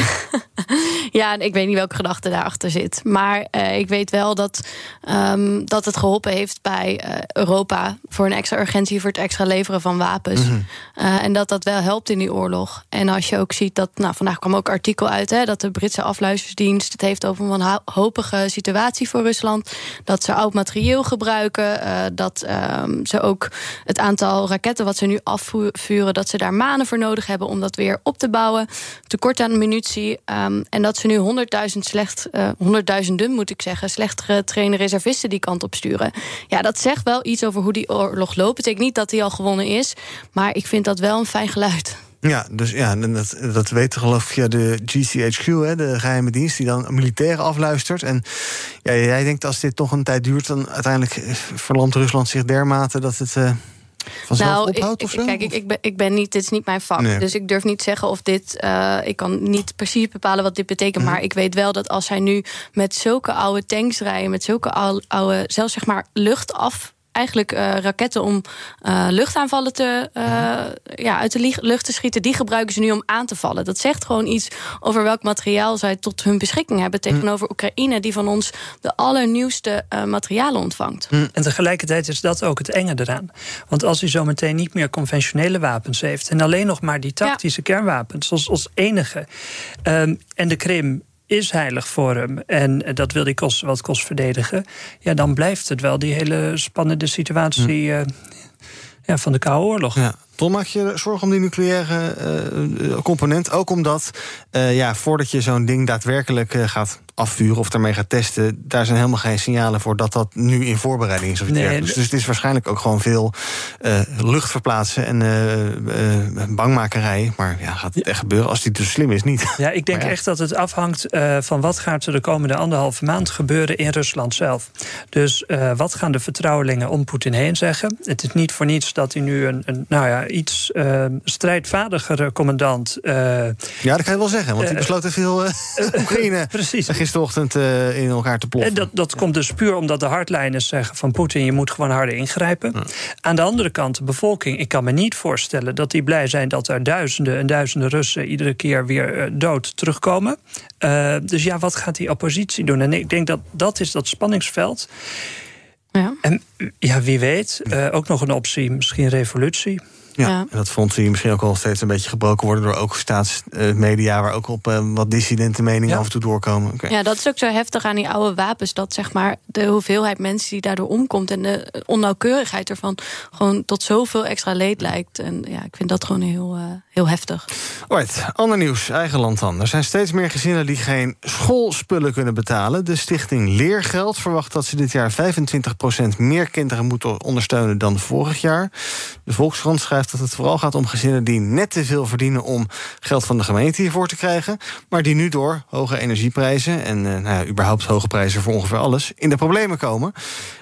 Ja, 1.19 1.39
ik 1.39 1.53
weet 1.53 1.67
niet 1.67 1.75
welke 1.75 1.95
gedachte 1.95 2.29
daarachter 2.29 2.71
zit. 2.71 3.01
Maar 3.03 3.47
uh, 3.51 3.77
ik 3.77 3.87
weet 3.87 4.09
wel 4.09 4.35
dat, 4.35 4.67
um, 5.09 5.65
dat 5.65 5.85
het 5.85 5.97
geholpen 5.97 6.31
heeft 6.31 6.61
bij 6.61 7.01
uh, 7.05 7.15
Europa... 7.33 7.97
voor 8.07 8.25
een 8.25 8.33
extra 8.33 8.59
urgentie, 8.59 8.99
voor 8.99 9.09
het 9.09 9.19
extra 9.19 9.45
leveren 9.45 9.81
van 9.81 9.97
wapens. 9.97 10.41
Mm 10.41 10.47
-hmm. 10.47 10.65
uh, 11.05 11.23
en 11.23 11.33
dat 11.33 11.49
dat 11.49 11.63
wel 11.63 11.81
helpt 11.81 12.09
in 12.09 12.17
die 12.17 12.33
oorlog. 12.33 12.85
En 12.89 13.09
als 13.09 13.29
je 13.29 13.37
ook 13.37 13.53
ziet 13.53 13.75
dat... 13.75 13.89
Nou, 13.95 14.13
vandaag 14.15 14.39
kwam 14.39 14.55
ook 14.55 14.67
een 14.67 14.73
artikel 14.73 15.09
uit... 15.09 15.29
Hè, 15.29 15.45
dat 15.45 15.61
de 15.61 15.71
Britse 15.71 16.01
afluisterdienst 16.01 16.91
het 16.91 17.01
heeft 17.01 17.25
over 17.25 17.43
een 17.43 17.57
wanhopige 17.57 18.45
situatie 18.47 19.09
voor 19.09 19.21
Rusland. 19.21 19.71
Dat 20.03 20.23
ze 20.23 20.33
oud 20.33 20.53
materieel 20.53 21.03
gebruiken. 21.03 22.15
dat 22.15 22.45
um, 22.83 23.05
ze 23.05 23.21
ook 23.21 23.47
het 23.83 23.99
aantal 23.99 24.49
raketten 24.49 24.85
wat 24.85 24.97
ze 24.97 25.05
nu 25.05 25.19
afvuren... 25.23 26.13
dat 26.13 26.29
ze 26.29 26.37
daar 26.37 26.53
maanden 26.53 26.87
voor 26.87 26.97
nodig 26.97 27.25
hebben 27.25 27.47
om 27.47 27.59
dat 27.59 27.75
weer 27.75 27.99
op 28.03 28.17
te 28.17 28.29
bouwen. 28.29 28.67
Tekort 29.07 29.39
aan 29.39 29.57
munitie. 29.57 30.19
Um, 30.25 30.63
en 30.69 30.81
dat 30.81 30.97
ze 30.97 31.07
nu 31.09 31.45
100.000 31.71 31.77
slecht, 31.79 32.27
uh, 32.31 32.49
honderdduizenden 32.57 33.31
moet 33.31 33.49
ik 33.49 33.61
zeggen, 33.61 33.89
slecht 33.89 34.21
getrainde 34.21 34.77
reservisten 34.77 35.29
die 35.29 35.39
kant 35.39 35.63
op 35.63 35.75
sturen. 35.75 36.11
Ja, 36.47 36.61
dat 36.61 36.79
zegt 36.79 37.03
wel 37.03 37.25
iets 37.25 37.43
over 37.43 37.61
hoe 37.61 37.73
die 37.73 37.89
oorlog 37.89 38.35
loopt. 38.35 38.55
Betekent 38.55 38.83
niet 38.83 38.95
dat 38.95 39.09
die 39.09 39.23
al 39.23 39.29
gewonnen 39.29 39.65
is, 39.65 39.93
maar 40.31 40.55
ik 40.55 40.67
vind 40.67 40.85
dat 40.85 40.99
wel 40.99 41.19
een 41.19 41.25
fijn 41.25 41.47
geluid. 41.47 41.97
Ja, 42.21 42.47
dus 42.51 42.71
ja, 42.71 42.95
dat, 42.95 43.37
dat 43.53 43.69
weten 43.69 44.01
geloof 44.01 44.23
ik 44.23 44.29
via 44.29 44.47
de 44.47 44.79
GCHQ, 44.85 45.45
hè, 45.45 45.75
de 45.75 45.99
geheime 45.99 46.31
dienst, 46.31 46.57
die 46.57 46.65
dan 46.65 46.85
militairen 46.89 47.43
afluistert. 47.43 48.03
En 48.03 48.23
ja, 48.81 48.93
jij 48.93 49.23
denkt 49.23 49.45
als 49.45 49.59
dit 49.59 49.75
toch 49.75 49.91
een 49.91 50.03
tijd 50.03 50.23
duurt, 50.23 50.47
dan 50.47 50.69
uiteindelijk 50.69 51.21
verlamt 51.55 51.95
Rusland 51.95 52.27
zich 52.27 52.45
dermate 52.45 52.99
dat 52.99 53.17
het. 53.17 53.35
Uh 53.35 53.51
nou, 54.37 54.69
ophoudt, 54.69 55.15
kijk, 55.25 55.41
ik, 55.41 55.53
ik, 55.53 55.67
ben, 55.67 55.77
ik 55.81 55.97
ben 55.97 56.13
niet, 56.13 56.31
dit 56.31 56.41
is 56.41 56.49
niet 56.49 56.65
mijn 56.65 56.81
vak. 56.81 57.01
Nee. 57.01 57.19
Dus 57.19 57.35
ik 57.35 57.47
durf 57.47 57.63
niet 57.63 57.81
zeggen 57.81 58.07
of 58.07 58.21
dit. 58.21 58.57
Uh, 58.63 58.97
ik 59.03 59.15
kan 59.15 59.49
niet 59.49 59.75
precies 59.75 60.07
bepalen 60.07 60.43
wat 60.43 60.55
dit 60.55 60.65
betekent. 60.65 61.03
Mm. 61.03 61.09
Maar 61.11 61.21
ik 61.21 61.33
weet 61.33 61.53
wel 61.53 61.71
dat 61.71 61.89
als 61.89 62.09
hij 62.09 62.19
nu 62.19 62.43
met 62.73 62.95
zulke 62.95 63.33
oude 63.33 63.65
tanks 63.65 63.99
rijden, 63.99 64.29
met 64.29 64.43
zulke 64.43 64.71
oude, 64.71 65.03
oude 65.07 65.43
zelfs 65.47 65.73
zeg 65.73 65.85
maar 65.85 66.05
luchtaf 66.13 66.93
eigenlijk 67.11 67.53
uh, 67.53 67.75
raketten 67.75 68.23
om 68.23 68.41
uh, 68.81 69.07
luchtaanvallen 69.09 69.73
te, 69.73 70.09
uh, 70.13 71.03
ja, 71.05 71.19
uit 71.19 71.31
de 71.31 71.57
lucht 71.61 71.85
te 71.85 71.93
schieten. 71.93 72.21
Die 72.21 72.33
gebruiken 72.33 72.73
ze 72.73 72.79
nu 72.79 72.91
om 72.91 73.03
aan 73.05 73.25
te 73.25 73.35
vallen. 73.35 73.65
Dat 73.65 73.77
zegt 73.77 74.05
gewoon 74.05 74.25
iets 74.25 74.47
over 74.79 75.03
welk 75.03 75.23
materiaal 75.23 75.77
zij 75.77 75.95
tot 75.95 76.23
hun 76.23 76.37
beschikking 76.37 76.79
hebben... 76.79 77.01
tegenover 77.01 77.49
Oekraïne, 77.49 77.99
die 77.99 78.13
van 78.13 78.27
ons 78.27 78.51
de 78.81 78.95
allernieuwste 78.95 79.85
materialen 80.05 80.61
ontvangt. 80.61 81.09
En 81.33 81.41
tegelijkertijd 81.41 82.07
is 82.07 82.21
dat 82.21 82.43
ook 82.43 82.57
het 82.57 82.69
enge 82.69 82.93
eraan. 82.95 83.29
Want 83.67 83.83
als 83.83 84.03
u 84.03 84.07
zometeen 84.07 84.55
niet 84.55 84.73
meer 84.73 84.89
conventionele 84.89 85.59
wapens 85.59 86.01
heeft... 86.01 86.29
en 86.29 86.41
alleen 86.41 86.67
nog 86.67 86.81
maar 86.81 86.99
die 86.99 87.13
tactische 87.13 87.61
ja. 87.63 87.73
kernwapens 87.73 88.31
als, 88.31 88.49
als 88.49 88.67
enige... 88.73 89.27
Um, 89.83 90.19
en 90.35 90.47
de 90.47 90.55
Krim 90.55 91.03
is 91.29 91.51
heilig 91.51 91.87
voor 91.87 92.15
hem 92.15 92.39
en 92.45 92.83
dat 92.93 93.11
wil 93.11 93.23
hij 93.23 93.33
kost 93.33 93.61
wat 93.61 93.81
kost 93.81 94.05
verdedigen, 94.05 94.65
ja, 94.99 95.13
dan 95.13 95.33
blijft 95.33 95.69
het 95.69 95.81
wel 95.81 95.99
die 95.99 96.13
hele 96.13 96.51
spannende 96.57 97.07
situatie 97.07 97.83
uh, 97.83 98.01
ja, 99.05 99.17
van 99.17 99.31
de 99.31 99.39
Koude 99.39 99.65
Oorlog. 99.65 99.95
Ja. 99.95 100.13
Tom, 100.35 100.51
maak 100.51 100.65
je 100.65 100.91
zorgen 100.95 101.23
om 101.23 101.29
die 101.29 101.39
nucleaire 101.39 102.15
uh, 102.79 102.97
component? 102.97 103.51
Ook 103.51 103.69
omdat, 103.69 104.11
uh, 104.51 104.75
ja, 104.75 104.95
voordat 104.95 105.31
je 105.31 105.41
zo'n 105.41 105.65
ding 105.65 105.87
daadwerkelijk 105.87 106.53
gaat 106.53 107.01
afvuren 107.19 107.57
of 107.57 107.73
ermee 107.73 107.93
gaat 107.93 108.09
testen, 108.09 108.61
daar 108.65 108.85
zijn 108.85 108.97
helemaal 108.97 109.19
geen 109.19 109.39
signalen 109.39 109.81
voor 109.81 109.95
dat 109.95 110.13
dat 110.13 110.35
nu 110.35 110.65
in 110.65 110.77
voorbereiding 110.77 111.31
is. 111.31 111.41
Of 111.41 111.49
Nee, 111.49 111.61
dergelijks. 111.61 111.93
Dus 111.93 112.03
het 112.03 112.13
is 112.13 112.25
waarschijnlijk 112.25 112.67
ook 112.67 112.79
gewoon 112.79 113.01
veel 113.01 113.33
eh, 113.81 113.99
lucht 114.17 114.51
verplaatsen 114.51 115.05
en 115.05 115.21
eh, 115.21 115.67
eh, 115.67 116.49
bangmakerij. 116.49 117.31
Maar 117.37 117.57
ja, 117.61 117.71
gaat 117.71 117.95
het 117.95 118.07
echt 118.07 118.19
gebeuren? 118.19 118.49
Als 118.49 118.61
die 118.61 118.71
te 118.71 118.85
slim 118.85 119.11
is, 119.11 119.23
niet. 119.23 119.53
Ja, 119.57 119.69
ik 119.69 119.85
denk 119.85 120.01
ja. 120.01 120.09
echt 120.09 120.25
dat 120.25 120.39
het 120.39 120.55
afhangt 120.55 121.05
van 121.39 121.61
wat 121.61 121.79
gaat 121.79 122.05
er 122.05 122.13
de 122.13 122.19
komende 122.19 122.55
anderhalve 122.55 123.05
maand 123.05 123.29
gebeuren 123.29 123.77
in 123.77 123.89
Rusland 123.89 124.33
zelf. 124.33 124.71
Dus 125.09 125.43
wat 125.75 125.95
gaan 125.95 126.11
de 126.11 126.19
vertrouwelingen 126.19 126.89
om 126.89 127.03
Poetin 127.03 127.33
heen 127.33 127.55
zeggen? 127.55 127.97
Het 128.03 128.23
is 128.23 128.33
niet 128.33 128.51
voor 128.51 128.65
niets 128.65 128.93
dat 128.93 129.13
hij 129.13 129.21
nu 129.21 129.47
een, 129.47 129.61
een 129.65 129.85
nou 129.87 130.07
ja, 130.07 130.27
iets 130.27 130.71
strijdvaardigere 131.23 132.31
commandant. 132.31 132.97
Ja, 133.01 133.55
dat 133.81 134.03
kan 134.03 134.13
je 134.13 134.19
wel 134.19 134.27
zeggen, 134.27 134.55
want 134.55 134.69
Eh, 134.69 134.75
besloot 134.75 135.01
te 135.01 135.11
veel 135.11 135.45
Oekraïne 135.99 136.47
precies. 136.47 136.87
Gisterochtend 137.09 137.55
eh, 137.55 138.01
in 138.01 138.09
elkaar 138.09 138.39
te 138.39 138.47
ploffen. 138.47 138.71
En 138.71 138.77
dat, 138.77 138.89
dat 138.91 139.15
komt 139.15 139.33
dus 139.33 139.53
puur 139.53 139.75
omdat 139.75 139.99
de 139.99 140.05
hardlijners 140.05 140.67
zeggen 140.67 140.95
van 140.95 141.11
Poetin, 141.11 141.45
je 141.45 141.51
moet 141.51 141.71
gewoon 141.71 141.91
harder 141.91 142.15
ingrijpen. 142.15 142.73
Aan 143.21 143.35
de 143.35 143.41
andere 143.41 143.69
kant, 143.69 143.97
de 143.97 144.03
bevolking, 144.03 144.59
ik 144.59 144.67
kan 144.67 144.83
me 144.83 144.91
niet 144.91 145.15
voorstellen 145.15 145.75
dat 145.75 145.91
die 145.91 146.03
blij 146.03 146.27
zijn 146.27 146.47
dat 146.47 146.67
er 146.67 146.83
duizenden 146.83 147.37
en 147.37 147.47
duizenden 147.47 147.89
Russen 147.89 148.25
iedere 148.25 148.53
keer 148.53 148.85
weer 148.85 149.17
eh, 149.17 149.29
dood 149.31 149.77
terugkomen. 149.77 150.37
Eh, 150.77 151.15
dus 151.23 151.43
ja, 151.43 151.59
wat 151.59 151.75
gaat 151.75 151.95
die 151.95 152.09
oppositie 152.09 152.65
doen? 152.65 152.81
En 152.81 152.93
ik 152.93 153.09
denk 153.09 153.27
dat 153.27 153.39
dat 153.51 153.79
is 153.79 153.91
dat 153.91 154.07
spanningsveld. 154.07 154.89
Ja. 155.91 156.13
En 156.21 156.41
ja, 156.79 157.01
wie 157.01 157.19
weet, 157.19 157.61
eh, 157.69 157.87
ook 157.91 158.07
nog 158.07 158.21
een 158.21 158.31
optie, 158.31 158.71
misschien 158.71 159.07
revolutie. 159.07 159.81
Ja, 160.27 160.39
en 160.39 160.57
dat 160.57 160.69
vond 160.69 160.95
hij 160.95 161.09
misschien 161.09 161.31
ook 161.31 161.41
al 161.41 161.55
steeds 161.55 161.81
een 161.81 161.87
beetje 161.87 162.09
gebroken 162.09 162.45
worden 162.45 162.63
door 162.63 162.75
ook 162.75 162.95
staatsmedia, 162.95 164.21
waar 164.21 164.33
ook 164.33 164.47
op 164.47 164.67
eh, 164.67 164.79
wat 164.93 165.11
dissidente 165.11 165.63
meningen 165.63 165.97
af 165.97 166.03
en 166.03 166.11
toe 166.11 166.21
doorkomen. 166.21 166.71
Oké. 166.73 166.87
Ja, 166.87 167.03
dat 167.03 167.17
is 167.17 167.27
ook 167.27 167.37
zo 167.37 167.51
heftig 167.51 167.85
aan 167.85 167.95
die 167.95 168.09
oude 168.09 168.35
wapens. 168.35 168.73
Dat 168.73 168.93
zeg 168.93 169.13
maar 169.13 169.35
de 169.45 169.65
hoeveelheid 169.65 170.19
mensen 170.19 170.49
die 170.49 170.61
daardoor 170.61 170.87
omkomt 170.87 171.31
en 171.31 171.41
de 171.41 171.83
onnauwkeurigheid 171.85 172.69
ervan 172.69 172.97
gewoon 173.31 173.65
tot 173.65 173.83
zoveel 173.83 174.25
extra 174.25 174.53
leed 174.53 174.81
lijkt. 174.81 175.19
En 175.19 175.45
ja, 175.47 175.63
ik 175.63 175.75
vind 175.75 175.89
dat 175.89 176.05
gewoon 176.05 176.21
heel, 176.21 176.55
eh, 176.55 176.63
heel 176.89 177.07
heftig. 177.07 177.47
Alright, 177.87 178.25
ander 178.33 178.57
nieuws, 178.57 178.89
eigen 178.89 179.19
land 179.19 179.39
dan. 179.39 179.61
Er 179.61 179.67
zijn 179.67 179.83
steeds 179.83 180.11
meer 180.11 180.29
gezinnen 180.29 180.65
die 180.65 180.75
geen 180.75 181.15
schoolspullen 181.21 182.13
kunnen 182.13 182.33
betalen. 182.33 182.85
De 182.85 182.95
stichting 182.95 183.49
Leergeld 183.49 184.17
verwacht 184.17 184.53
dat 184.53 184.65
ze 184.65 184.75
dit 184.75 184.91
jaar 184.91 185.11
25% 185.11 186.17
meer 186.17 186.49
kinderen 186.49 186.85
moeten 186.85 187.23
ondersteunen 187.23 187.77
dan 187.77 187.99
vorig 187.99 188.41
jaar. 188.41 188.71
De 189.23 189.33
Volkskrant 189.33 189.81
schrijft 189.81 190.08
dat 190.11 190.19
het 190.19 190.35
vooral 190.35 190.57
gaat 190.57 190.75
om 190.75 190.85
gezinnen 190.85 191.23
die 191.23 191.39
net 191.39 191.69
te 191.69 191.85
veel 191.85 192.05
verdienen 192.05 192.43
om 192.43 192.67
geld 192.99 193.25
van 193.25 193.37
de 193.37 193.43
gemeente 193.43 193.81
hiervoor 193.81 194.07
te 194.07 194.15
krijgen. 194.15 194.57
Maar 194.89 195.03
die 195.03 195.15
nu 195.15 195.29
door 195.29 195.63
hoge 195.67 195.99
energieprijzen 195.99 196.83
en 196.83 196.97
eh, 196.97 197.21
nou 197.21 197.35
ja, 197.35 197.45
überhaupt 197.45 197.83
hoge 197.85 198.07
prijzen 198.07 198.41
voor 198.41 198.53
ongeveer 198.53 198.77
alles 198.77 199.11
in 199.15 199.29
de 199.29 199.35
problemen 199.35 199.77
komen. 199.77 200.13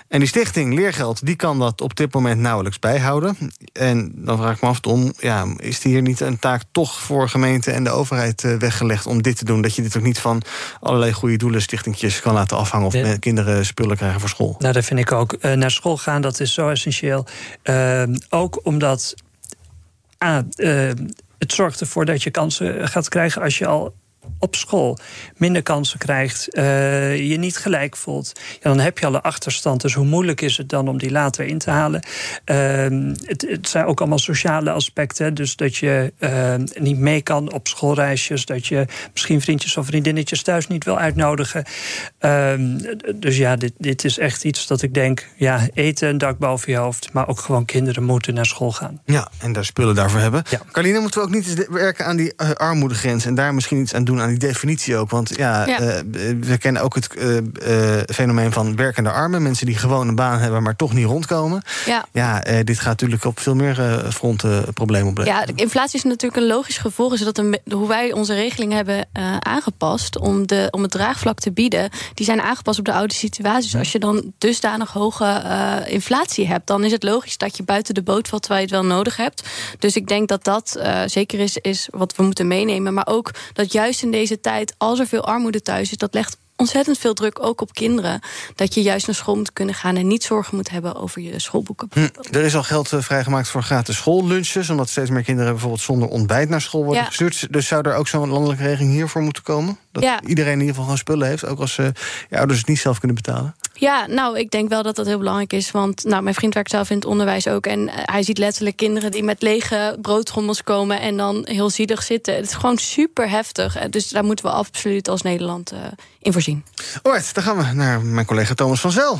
En 0.07 0.19
die 0.19 0.27
stichting 0.27 0.73
Leergeld 0.73 1.25
die 1.25 1.35
kan 1.35 1.59
dat 1.59 1.81
op 1.81 1.95
dit 1.95 2.13
moment 2.13 2.41
nauwelijks 2.41 2.79
bijhouden. 2.79 3.37
En 3.73 4.11
dan 4.15 4.37
vraag 4.37 4.55
ik 4.55 4.61
me 4.61 4.67
af 4.67 4.79
om, 4.81 5.13
ja, 5.19 5.45
is 5.57 5.83
hier 5.83 6.01
niet 6.01 6.19
een 6.19 6.39
taak 6.39 6.61
toch 6.71 6.99
voor 6.99 7.29
gemeente 7.29 7.71
en 7.71 7.83
de 7.83 7.89
overheid 7.89 8.43
eh, 8.43 8.55
weggelegd 8.55 9.05
om 9.05 9.21
dit 9.21 9.37
te 9.37 9.45
doen? 9.45 9.61
Dat 9.61 9.75
je 9.75 9.81
dit 9.81 9.97
ook 9.97 10.03
niet 10.03 10.19
van 10.19 10.41
allerlei 10.79 11.13
goede 11.13 11.37
doelen 11.37 11.61
stichtingjes 11.61 12.21
kan 12.21 12.33
laten 12.33 12.57
afhangen 12.57 12.87
of 12.87 13.19
kinderen 13.19 13.65
spullen 13.65 13.97
krijgen 13.97 14.19
voor 14.19 14.29
school. 14.29 14.55
Nou, 14.59 14.73
dat 14.73 14.85
vind 14.85 14.99
ik 14.99 15.11
ook. 15.11 15.33
Eh, 15.33 15.53
naar 15.53 15.71
school 15.71 15.97
gaan, 15.97 16.21
dat 16.21 16.39
is 16.39 16.53
zo 16.53 16.69
essentieel. 16.69 17.25
Eh, 17.61 18.03
ook 18.29 18.59
omdat 18.63 19.15
ah, 20.17 20.43
eh, 20.55 20.95
het 21.37 21.53
zorgt 21.53 21.79
ervoor 21.79 22.05
dat 22.05 22.23
je 22.23 22.31
kansen 22.31 22.87
gaat 22.87 23.09
krijgen 23.09 23.41
als 23.41 23.57
je 23.57 23.65
al 23.65 23.95
op 24.39 24.55
school 24.55 24.97
minder 25.37 25.63
kansen 25.63 25.99
krijgt, 25.99 26.53
eh, 26.53 27.29
je 27.29 27.37
niet 27.37 27.57
gelijk 27.57 27.95
voelt, 27.95 28.31
ja, 28.35 28.69
dan 28.69 28.79
heb 28.79 28.99
je 28.99 29.05
al 29.05 29.13
een 29.13 29.21
achterstand. 29.21 29.81
Dus 29.81 29.93
hoe 29.93 30.05
moeilijk 30.05 30.41
is 30.41 30.57
het 30.57 30.69
dan 30.69 30.87
om 30.87 30.97
die 30.97 31.11
later 31.11 31.45
in 31.45 31.57
te 31.57 31.69
halen? 31.69 32.01
Ehm, 32.43 33.13
het, 33.25 33.45
het 33.49 33.69
zijn 33.69 33.85
ook 33.85 33.99
allemaal 33.99 34.19
sociale 34.19 34.71
aspecten. 34.71 35.33
Dus 35.33 35.55
dat 35.55 35.75
je 35.75 36.13
ehm, 36.19 36.65
niet 36.79 36.97
mee 36.97 37.21
kan 37.21 37.53
op 37.53 37.67
schoolreisjes, 37.67 38.45
dat 38.45 38.67
je 38.67 38.85
misschien 39.11 39.41
vriendjes 39.41 39.77
of 39.77 39.85
vriendinnetjes 39.85 40.41
thuis 40.41 40.67
niet 40.67 40.83
wil 40.83 40.97
uitnodigen. 40.97 41.65
Ehm, 42.19 42.77
dus 43.15 43.37
ja, 43.37 43.55
dit, 43.55 43.73
dit 43.77 44.03
is 44.03 44.17
echt 44.17 44.43
iets 44.43 44.67
dat 44.67 44.81
ik 44.81 44.93
denk, 44.93 45.27
ja, 45.35 45.67
eten, 45.73 46.09
een 46.09 46.17
dak 46.17 46.37
boven 46.37 46.71
je 46.71 46.77
hoofd, 46.77 47.13
maar 47.13 47.27
ook 47.27 47.39
gewoon 47.39 47.65
kinderen 47.65 48.03
moeten 48.03 48.33
naar 48.33 48.45
school 48.45 48.71
gaan. 48.71 49.01
Ja, 49.05 49.29
en 49.39 49.53
daar 49.53 49.65
spullen 49.65 49.95
daarvoor 49.95 50.19
hebben. 50.19 50.43
Carline, 50.71 50.99
moeten 50.99 51.21
we 51.21 51.27
ook 51.27 51.33
niet 51.33 51.47
eens 51.47 51.67
werken 51.69 52.05
aan 52.05 52.15
die 52.15 52.33
eh, 52.35 52.49
armoedegrens... 52.51 53.25
en 53.25 53.35
daar 53.35 53.53
misschien 53.53 53.81
iets 53.81 53.93
aan 53.93 54.03
doen, 54.03 54.16
aan 54.21 54.27
die 54.29 54.37
definitie 54.37 54.95
ook? 54.97 55.09
Want 55.09 55.35
ja, 55.35 55.65
Ja. 55.67 55.79
eh, 55.79 56.01
we 56.39 56.57
kennen 56.59 56.81
ook 56.81 56.95
het 56.95 57.13
eh, 57.15 57.37
eh, 57.37 58.03
fenomeen 58.13 58.51
van 58.51 58.75
werkende 58.75 59.11
armen. 59.11 59.41
Mensen 59.41 59.65
die 59.65 59.77
gewoon 59.77 60.07
een 60.07 60.15
baan 60.15 60.39
hebben, 60.39 60.63
maar 60.63 60.75
toch 60.75 60.93
niet 60.93 61.05
rondkomen. 61.05 61.61
Ja. 61.85 62.05
Ja, 62.11 62.39
dit 62.63 62.79
gaat 62.79 62.85
natuurlijk 62.85 63.25
op 63.25 63.39
veel 63.39 63.55
meer 63.55 64.03
fronten 64.09 64.73
problemen 64.73 65.07
opleveren. 65.09 65.39
Ja, 65.39 65.45
de 65.45 65.53
inflatie 65.55 65.97
is 65.97 66.03
natuurlijk 66.03 66.35
een 66.41 66.47
logisch 66.47 66.77
gevolg. 66.77 67.13
Is 67.13 67.19
dat 67.19 67.35
de, 67.35 67.61
hoe 67.71 67.87
wij 67.87 68.13
onze 68.13 68.33
regeling 68.33 68.73
hebben 68.73 69.07
aangepast 69.39 70.19
om, 70.19 70.47
de, 70.47 70.67
om 70.71 70.81
het 70.81 70.91
draagvlak 70.91 71.39
te 71.39 71.51
bieden, 71.51 71.89
die 72.13 72.25
zijn 72.25 72.41
aangepast 72.41 72.79
op 72.79 72.85
de 72.85 72.93
oude 72.93 73.13
situatie. 73.13 73.71
Dus 73.71 73.79
als 73.79 73.91
je 73.91 73.99
dan 73.99 74.33
dusdanig 74.37 74.91
hoge 74.91 75.41
inflatie 75.87 76.47
hebt, 76.47 76.67
dan 76.67 76.83
is 76.83 76.91
het 76.91 77.03
logisch 77.03 77.37
dat 77.37 77.57
je 77.57 77.63
buiten 77.63 77.93
de 77.93 78.03
boot 78.03 78.27
valt 78.27 78.41
terwijl 78.41 78.65
je 78.67 78.73
het 78.73 78.81
wel 78.83 78.95
nodig 78.95 79.17
hebt. 79.17 79.43
Dus 79.79 79.95
ik 79.95 80.07
denk 80.07 80.27
dat 80.27 80.43
dat 80.43 80.79
zeker 81.05 81.39
is, 81.39 81.57
is 81.57 81.87
wat 81.91 82.15
we 82.15 82.23
moeten 82.23 82.47
meenemen. 82.47 82.93
Maar 82.93 83.07
ook 83.07 83.31
dat 83.53 83.71
juist 83.71 84.03
in 84.03 84.06
deze 84.11 84.39
tijd, 84.39 84.75
als 84.77 84.99
er 84.99 85.07
veel 85.07 85.25
armoede 85.25 85.61
thuis 85.61 85.91
is, 85.91 85.97
dat 85.97 86.13
legt 86.13 86.37
ontzettend 86.55 86.97
veel 86.97 87.13
druk 87.13 87.43
ook 87.43 87.61
op 87.61 87.73
kinderen. 87.73 88.19
Dat 88.55 88.73
je 88.73 88.81
juist 88.81 89.05
naar 89.07 89.15
school 89.15 89.35
moet 89.35 89.53
kunnen 89.53 89.75
gaan 89.75 89.95
en 89.95 90.07
niet 90.07 90.23
zorgen 90.23 90.55
moet 90.55 90.69
hebben 90.69 90.95
over 90.95 91.21
je 91.21 91.39
schoolboeken. 91.39 91.87
Hm, 91.93 92.07
er 92.31 92.43
is 92.43 92.55
al 92.55 92.63
geld 92.63 92.93
eh, 92.93 93.01
vrijgemaakt 93.01 93.47
voor 93.49 93.63
gratis 93.63 93.95
schoollunches... 93.95 94.69
omdat 94.69 94.89
steeds 94.89 95.09
meer 95.09 95.23
kinderen 95.23 95.51
bijvoorbeeld 95.51 95.81
zonder 95.81 96.09
ontbijt 96.09 96.49
naar 96.49 96.61
school 96.61 96.83
worden 96.83 97.01
Ja. 97.01 97.07
gestuurd. 97.07 97.47
Dus 97.53 97.67
zou 97.67 97.89
er 97.89 97.95
ook 97.95 98.07
zo'n 98.07 98.29
landelijke 98.29 98.63
regeling 98.63 98.91
hiervoor 98.91 99.21
moeten 99.21 99.43
komen? 99.43 99.77
Dat 99.91 100.03
Ja. 100.03 100.21
iedereen 100.21 100.51
in 100.53 100.59
ieder 100.59 100.69
geval 100.69 100.83
gewoon 100.83 100.97
spullen 100.97 101.27
heeft... 101.27 101.45
ook 101.45 101.59
als 101.59 101.73
ze 101.73 101.91
je 102.29 102.37
ouders 102.37 102.59
het 102.59 102.67
niet 102.67 102.79
zelf 102.79 102.97
kunnen 102.99 103.15
betalen? 103.17 103.55
Ja, 103.79 104.07
nou, 104.07 104.39
ik 104.39 104.51
denk 104.51 104.69
wel 104.69 104.83
dat 104.83 104.95
dat 104.95 105.05
heel 105.05 105.17
belangrijk 105.17 105.53
is. 105.53 105.71
Want 105.71 106.03
nou, 106.03 106.23
mijn 106.23 106.35
vriend 106.35 106.53
werkt 106.53 106.69
zelf 106.69 106.89
in 106.89 106.95
het 106.95 107.05
onderwijs 107.05 107.47
ook. 107.47 107.65
En 107.65 107.89
eh, 107.89 107.95
hij 108.05 108.23
ziet 108.23 108.37
letterlijk 108.37 108.75
kinderen 108.75 109.11
die 109.11 109.23
met 109.23 109.41
lege 109.41 109.97
broodtrommels 110.01 110.63
komen... 110.63 110.99
en 110.99 111.17
dan 111.17 111.41
heel 111.43 111.69
zielig 111.69 112.03
zitten. 112.03 112.35
Het 112.35 112.45
is 112.45 112.53
gewoon 112.53 112.77
super 112.77 113.29
heftig. 113.29 113.75
Eh, 113.75 113.89
Dus 113.89 114.09
daar 114.09 114.23
moeten 114.23 114.45
we 114.45 114.51
absoluut 114.51 115.07
als 115.07 115.21
Nederland 115.21 115.71
eh, 115.71 115.79
in 116.19 116.31
voorzien. 116.33 116.63
Alright, 117.01 117.33
dan 117.33 117.43
gaan 117.43 117.57
we 117.57 117.73
naar 117.73 118.01
mijn 118.01 118.25
collega 118.25 118.53
Thomas 118.53 118.79
van 118.79 118.91
Zel. 118.91 119.19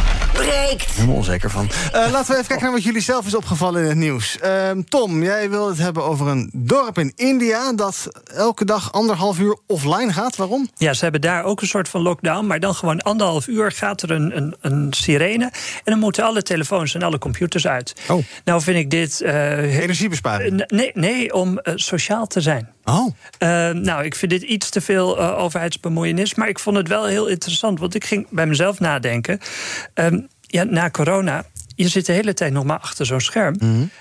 breekt. 0.33 0.91
Helemaal 0.91 1.15
onzeker 1.15 1.49
van. 1.49 1.69
Eh, 1.91 1.91
laten 2.11 2.31
we 2.31 2.33
even 2.33 2.47
kijken 2.47 2.61
naar 2.63 2.71
wat 2.71 2.83
jullie 2.83 3.01
zelf 3.01 3.25
is 3.25 3.35
opgevallen 3.35 3.81
in 3.81 3.87
het 3.87 3.97
nieuws. 3.97 4.39
Ehm, 4.39 4.81
Tom, 4.81 5.23
jij 5.23 5.49
wil 5.49 5.67
het 5.67 5.77
hebben 5.77 6.03
over 6.03 6.27
een 6.27 6.49
dorp 6.53 6.97
in 6.97 7.13
India... 7.15 7.73
dat 7.73 8.07
elke 8.35 8.65
dag 8.65 8.91
anderhalf 8.91 9.39
uur 9.39 9.57
offline 9.67 10.13
gaat. 10.13 10.35
Waarom? 10.35 10.69
Ja, 10.75 10.93
ze 10.93 11.03
hebben 11.03 11.21
daar 11.21 11.43
ook 11.43 11.61
een 11.61 11.67
soort 11.67 11.89
van 11.89 12.01
lockdown, 12.01 12.45
maar 12.45 12.59
dan 12.59 12.75
gewoon 12.75 13.01
anderhalf 13.01 13.47
uur 13.47 13.71
gaat 13.71 14.01
er 14.01 14.11
een, 14.11 14.37
een, 14.37 14.55
een 14.61 14.93
sirene. 14.93 15.45
En 15.45 15.51
dan 15.83 15.99
moeten 15.99 16.23
alle 16.23 16.41
telefoons 16.41 16.95
en 16.95 17.03
alle 17.03 17.17
computers 17.17 17.67
uit. 17.67 17.93
Oh. 18.07 18.23
Nou 18.45 18.61
vind 18.61 18.77
ik 18.77 18.89
dit. 18.89 19.21
Energiebesparing? 19.21 20.63
nee, 20.67 20.91
nee, 20.93 21.33
om 21.33 21.59
eh, 21.59 21.73
sociaal 21.75 22.27
te 22.27 22.41
zijn. 22.41 22.69
Oh. 22.85 23.13
nou, 23.73 24.03
ik 24.03 24.15
vind 24.15 24.31
dit 24.31 24.41
iets 24.41 24.69
te 24.69 24.81
veel 24.81 25.19
eh, 25.19 25.37
overheidsbemoeienis. 25.37 26.35
Maar 26.35 26.47
ik 26.47 26.59
vond 26.59 26.77
het 26.77 26.87
wel 26.87 27.05
heel 27.05 27.27
interessant, 27.27 27.79
want 27.79 27.95
ik 27.95 28.05
ging 28.05 28.27
bij 28.29 28.45
mezelf 28.45 28.79
nadenken. 28.79 29.39
Ehm, 29.93 30.19
ja, 30.41 30.63
na 30.63 30.89
corona. 30.89 31.45
Je 31.75 31.87
zit 31.87 32.05
de 32.05 32.11
hele 32.11 32.33
tijd 32.33 32.53
nog 32.53 32.63
maar 32.63 32.79
achter 32.79 33.05
zo'n 33.05 33.21
scherm. 33.21 33.55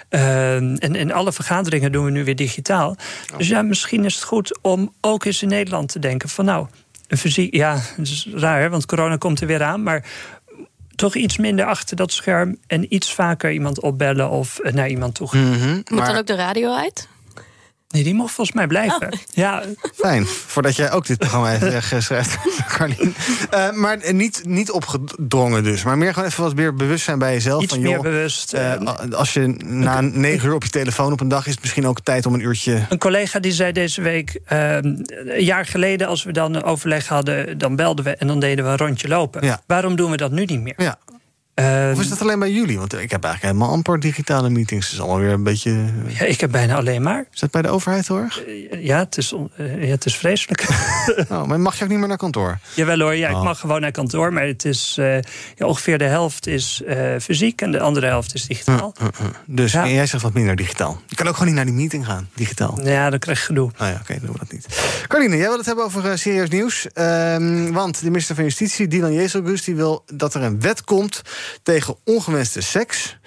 Ehm, 0.08 0.74
en, 0.74 0.96
en 0.96 1.12
alle 1.12 1.32
vergaderingen 1.32 1.92
doen 1.92 2.04
we 2.04 2.10
nu 2.10 2.24
weer 2.24 2.36
digitaal. 2.36 2.96
Dus 3.36 3.48
ja, 3.48 3.62
misschien 3.62 4.04
is 4.04 4.14
het 4.14 4.24
goed 4.24 4.58
om 4.62 4.92
ook 5.00 5.24
eens 5.24 5.42
in 5.42 5.48
Nederland 5.48 5.88
te 5.88 5.98
denken 5.98 6.28
van 6.28 6.44
nou, 6.44 6.66
een 7.08 7.18
fysiek. 7.18 7.54
Ja, 7.54 7.78
het 7.96 8.08
is 8.08 8.28
raar, 8.34 8.60
hè, 8.60 8.68
want 8.68 8.86
corona 8.86 9.16
komt 9.16 9.40
er 9.40 9.46
weer 9.46 9.62
aan. 9.62 9.82
Maar 9.82 10.04
toch 11.00 11.14
iets 11.14 11.36
minder 11.36 11.64
achter 11.64 11.96
dat 11.96 12.12
scherm 12.12 12.56
en 12.66 12.94
iets 12.94 13.14
vaker 13.14 13.52
iemand 13.52 13.80
opbellen 13.80 14.30
of 14.30 14.58
eh, 14.58 14.72
naar 14.72 14.88
iemand 14.88 15.14
toe 15.14 15.28
gaan. 15.28 15.82
Moet 15.88 16.06
dan 16.06 16.16
ook 16.16 16.26
de 16.26 16.34
radio 16.34 16.74
uit? 16.74 17.08
Nee, 17.90 18.02
die 18.02 18.14
mocht 18.14 18.34
volgens 18.34 18.56
mij 18.56 18.66
blijven. 18.66 19.12
Oh. 19.12 19.18
Ja. 19.32 19.62
Fijn, 19.94 20.26
voordat 20.26 20.76
jij 20.76 20.92
ook 20.92 21.06
dit 21.06 21.18
programma 21.18 21.52
even 21.54 21.70
wegschrijft, 21.70 22.38
Carlien. 22.68 23.14
Uh, 23.54 23.70
maar 23.72 24.12
niet, 24.12 24.42
niet 24.44 24.70
opgedrongen 24.70 25.64
dus, 25.64 25.82
maar 25.82 25.98
meer 25.98 26.14
gewoon 26.14 26.28
even 26.28 26.42
wat 26.42 26.54
meer 26.54 26.74
bewust 26.74 27.04
zijn 27.04 27.18
bij 27.18 27.32
jezelf. 27.32 27.62
Iets 27.62 27.72
van, 27.72 27.82
meer 27.82 27.90
joh, 27.90 28.02
bewust. 28.02 28.54
Uh, 28.54 28.74
als 29.12 29.32
je 29.32 29.46
na 29.64 30.00
negen 30.00 30.48
uur 30.48 30.54
op 30.54 30.64
je 30.64 30.70
telefoon 30.70 31.12
op 31.12 31.20
een 31.20 31.28
dag 31.28 31.46
is, 31.46 31.52
het 31.52 31.60
misschien 31.60 31.86
ook 31.86 32.00
tijd 32.00 32.26
om 32.26 32.34
een 32.34 32.40
uurtje. 32.40 32.86
Een 32.88 32.98
collega 32.98 33.38
die 33.38 33.52
zei 33.52 33.72
deze 33.72 34.02
week, 34.02 34.40
uh, 34.52 34.76
een 34.76 35.06
jaar 35.38 35.66
geleden, 35.66 36.06
als 36.06 36.24
we 36.24 36.32
dan 36.32 36.62
overleg 36.62 37.08
hadden, 37.08 37.58
dan 37.58 37.76
belden 37.76 38.04
we 38.04 38.16
en 38.16 38.26
dan 38.26 38.40
deden 38.40 38.64
we 38.64 38.70
een 38.70 38.76
rondje 38.76 39.08
lopen. 39.08 39.44
Ja. 39.44 39.62
Waarom 39.66 39.96
doen 39.96 40.10
we 40.10 40.16
dat 40.16 40.30
nu 40.30 40.44
niet 40.44 40.60
meer? 40.60 40.74
Ja. 40.76 40.98
Uh, 41.60 41.90
of 41.92 42.00
is 42.00 42.08
dat 42.08 42.20
alleen 42.20 42.38
bij 42.38 42.50
jullie? 42.50 42.78
Want 42.78 42.92
ik 42.92 43.10
heb 43.10 43.24
eigenlijk 43.24 43.54
helemaal 43.54 43.76
amper 43.76 44.00
digitale 44.00 44.50
meetings. 44.50 44.84
Het 44.86 44.94
is 44.94 45.00
allemaal 45.00 45.18
weer 45.18 45.32
een 45.32 45.42
beetje. 45.42 45.84
Ja, 46.06 46.24
ik 46.24 46.40
heb 46.40 46.50
bijna 46.50 46.76
alleen 46.76 47.02
maar. 47.02 47.24
Is 47.32 47.40
dat 47.40 47.50
bij 47.50 47.62
de 47.62 47.68
overheid 47.68 48.06
hoor? 48.06 48.42
Uh, 48.46 48.84
ja, 48.84 48.98
het 48.98 49.16
is, 49.16 49.32
uh, 49.32 49.84
ja, 49.84 49.90
het 49.90 50.04
is 50.04 50.16
vreselijk. 50.16 50.66
oh, 51.30 51.44
maar 51.44 51.60
mag 51.60 51.78
je 51.78 51.84
ook 51.84 51.90
niet 51.90 51.98
meer 51.98 52.08
naar 52.08 52.16
kantoor? 52.16 52.58
Jawel 52.74 52.98
hoor, 52.98 53.14
ja, 53.14 53.30
Oh. 53.30 53.38
ik 53.38 53.44
mag 53.44 53.60
gewoon 53.60 53.80
naar 53.80 53.90
kantoor. 53.90 54.32
Maar 54.32 54.46
het 54.46 54.64
is 54.64 54.92
ja, 55.56 55.66
ongeveer 55.66 55.98
de 55.98 56.04
helft 56.04 56.46
is 56.46 56.82
fysiek 57.20 57.60
en 57.60 57.70
de 57.70 57.80
andere 57.80 58.06
helft 58.06 58.34
is 58.34 58.46
digitaal. 58.46 58.94
Dus 59.46 59.74
en 59.74 59.92
jij 59.92 60.06
zegt 60.06 60.22
wat 60.22 60.32
minder 60.32 60.56
digitaal. 60.56 61.00
Je 61.06 61.16
kan 61.16 61.26
ook 61.26 61.32
gewoon 61.32 61.48
niet 61.48 61.56
naar 61.56 61.66
die 61.66 61.74
meeting 61.74 62.06
gaan, 62.06 62.28
digitaal. 62.34 62.80
Ja, 62.84 63.10
dan 63.10 63.18
krijg 63.18 63.38
je 63.38 63.44
gedoe. 63.44 63.70
Nou 63.78 63.90
ja, 63.90 63.98
oké, 64.00 64.02
okay, 64.02 64.18
doen 64.22 64.32
we 64.32 64.38
dat 64.38 64.52
niet. 64.52 64.66
Carline, 65.06 65.36
jij 65.36 65.48
wil 65.48 65.56
het 65.56 65.66
hebben 65.66 65.84
over 65.84 66.18
serieus 66.18 66.48
nieuws. 66.48 66.86
Um, 66.94 67.72
want 67.72 68.00
de 68.00 68.06
minister 68.06 68.34
van 68.34 68.44
Justitie, 68.44 68.88
Dylan 68.88 69.12
Jezelgus, 69.12 69.64
die 69.64 69.74
wil 69.74 70.04
dat 70.14 70.34
er 70.34 70.42
een 70.42 70.60
wet 70.60 70.84
komt 70.84 71.22
tegen 71.62 71.96
ongewenste 72.04 72.60
seks. 72.60 73.18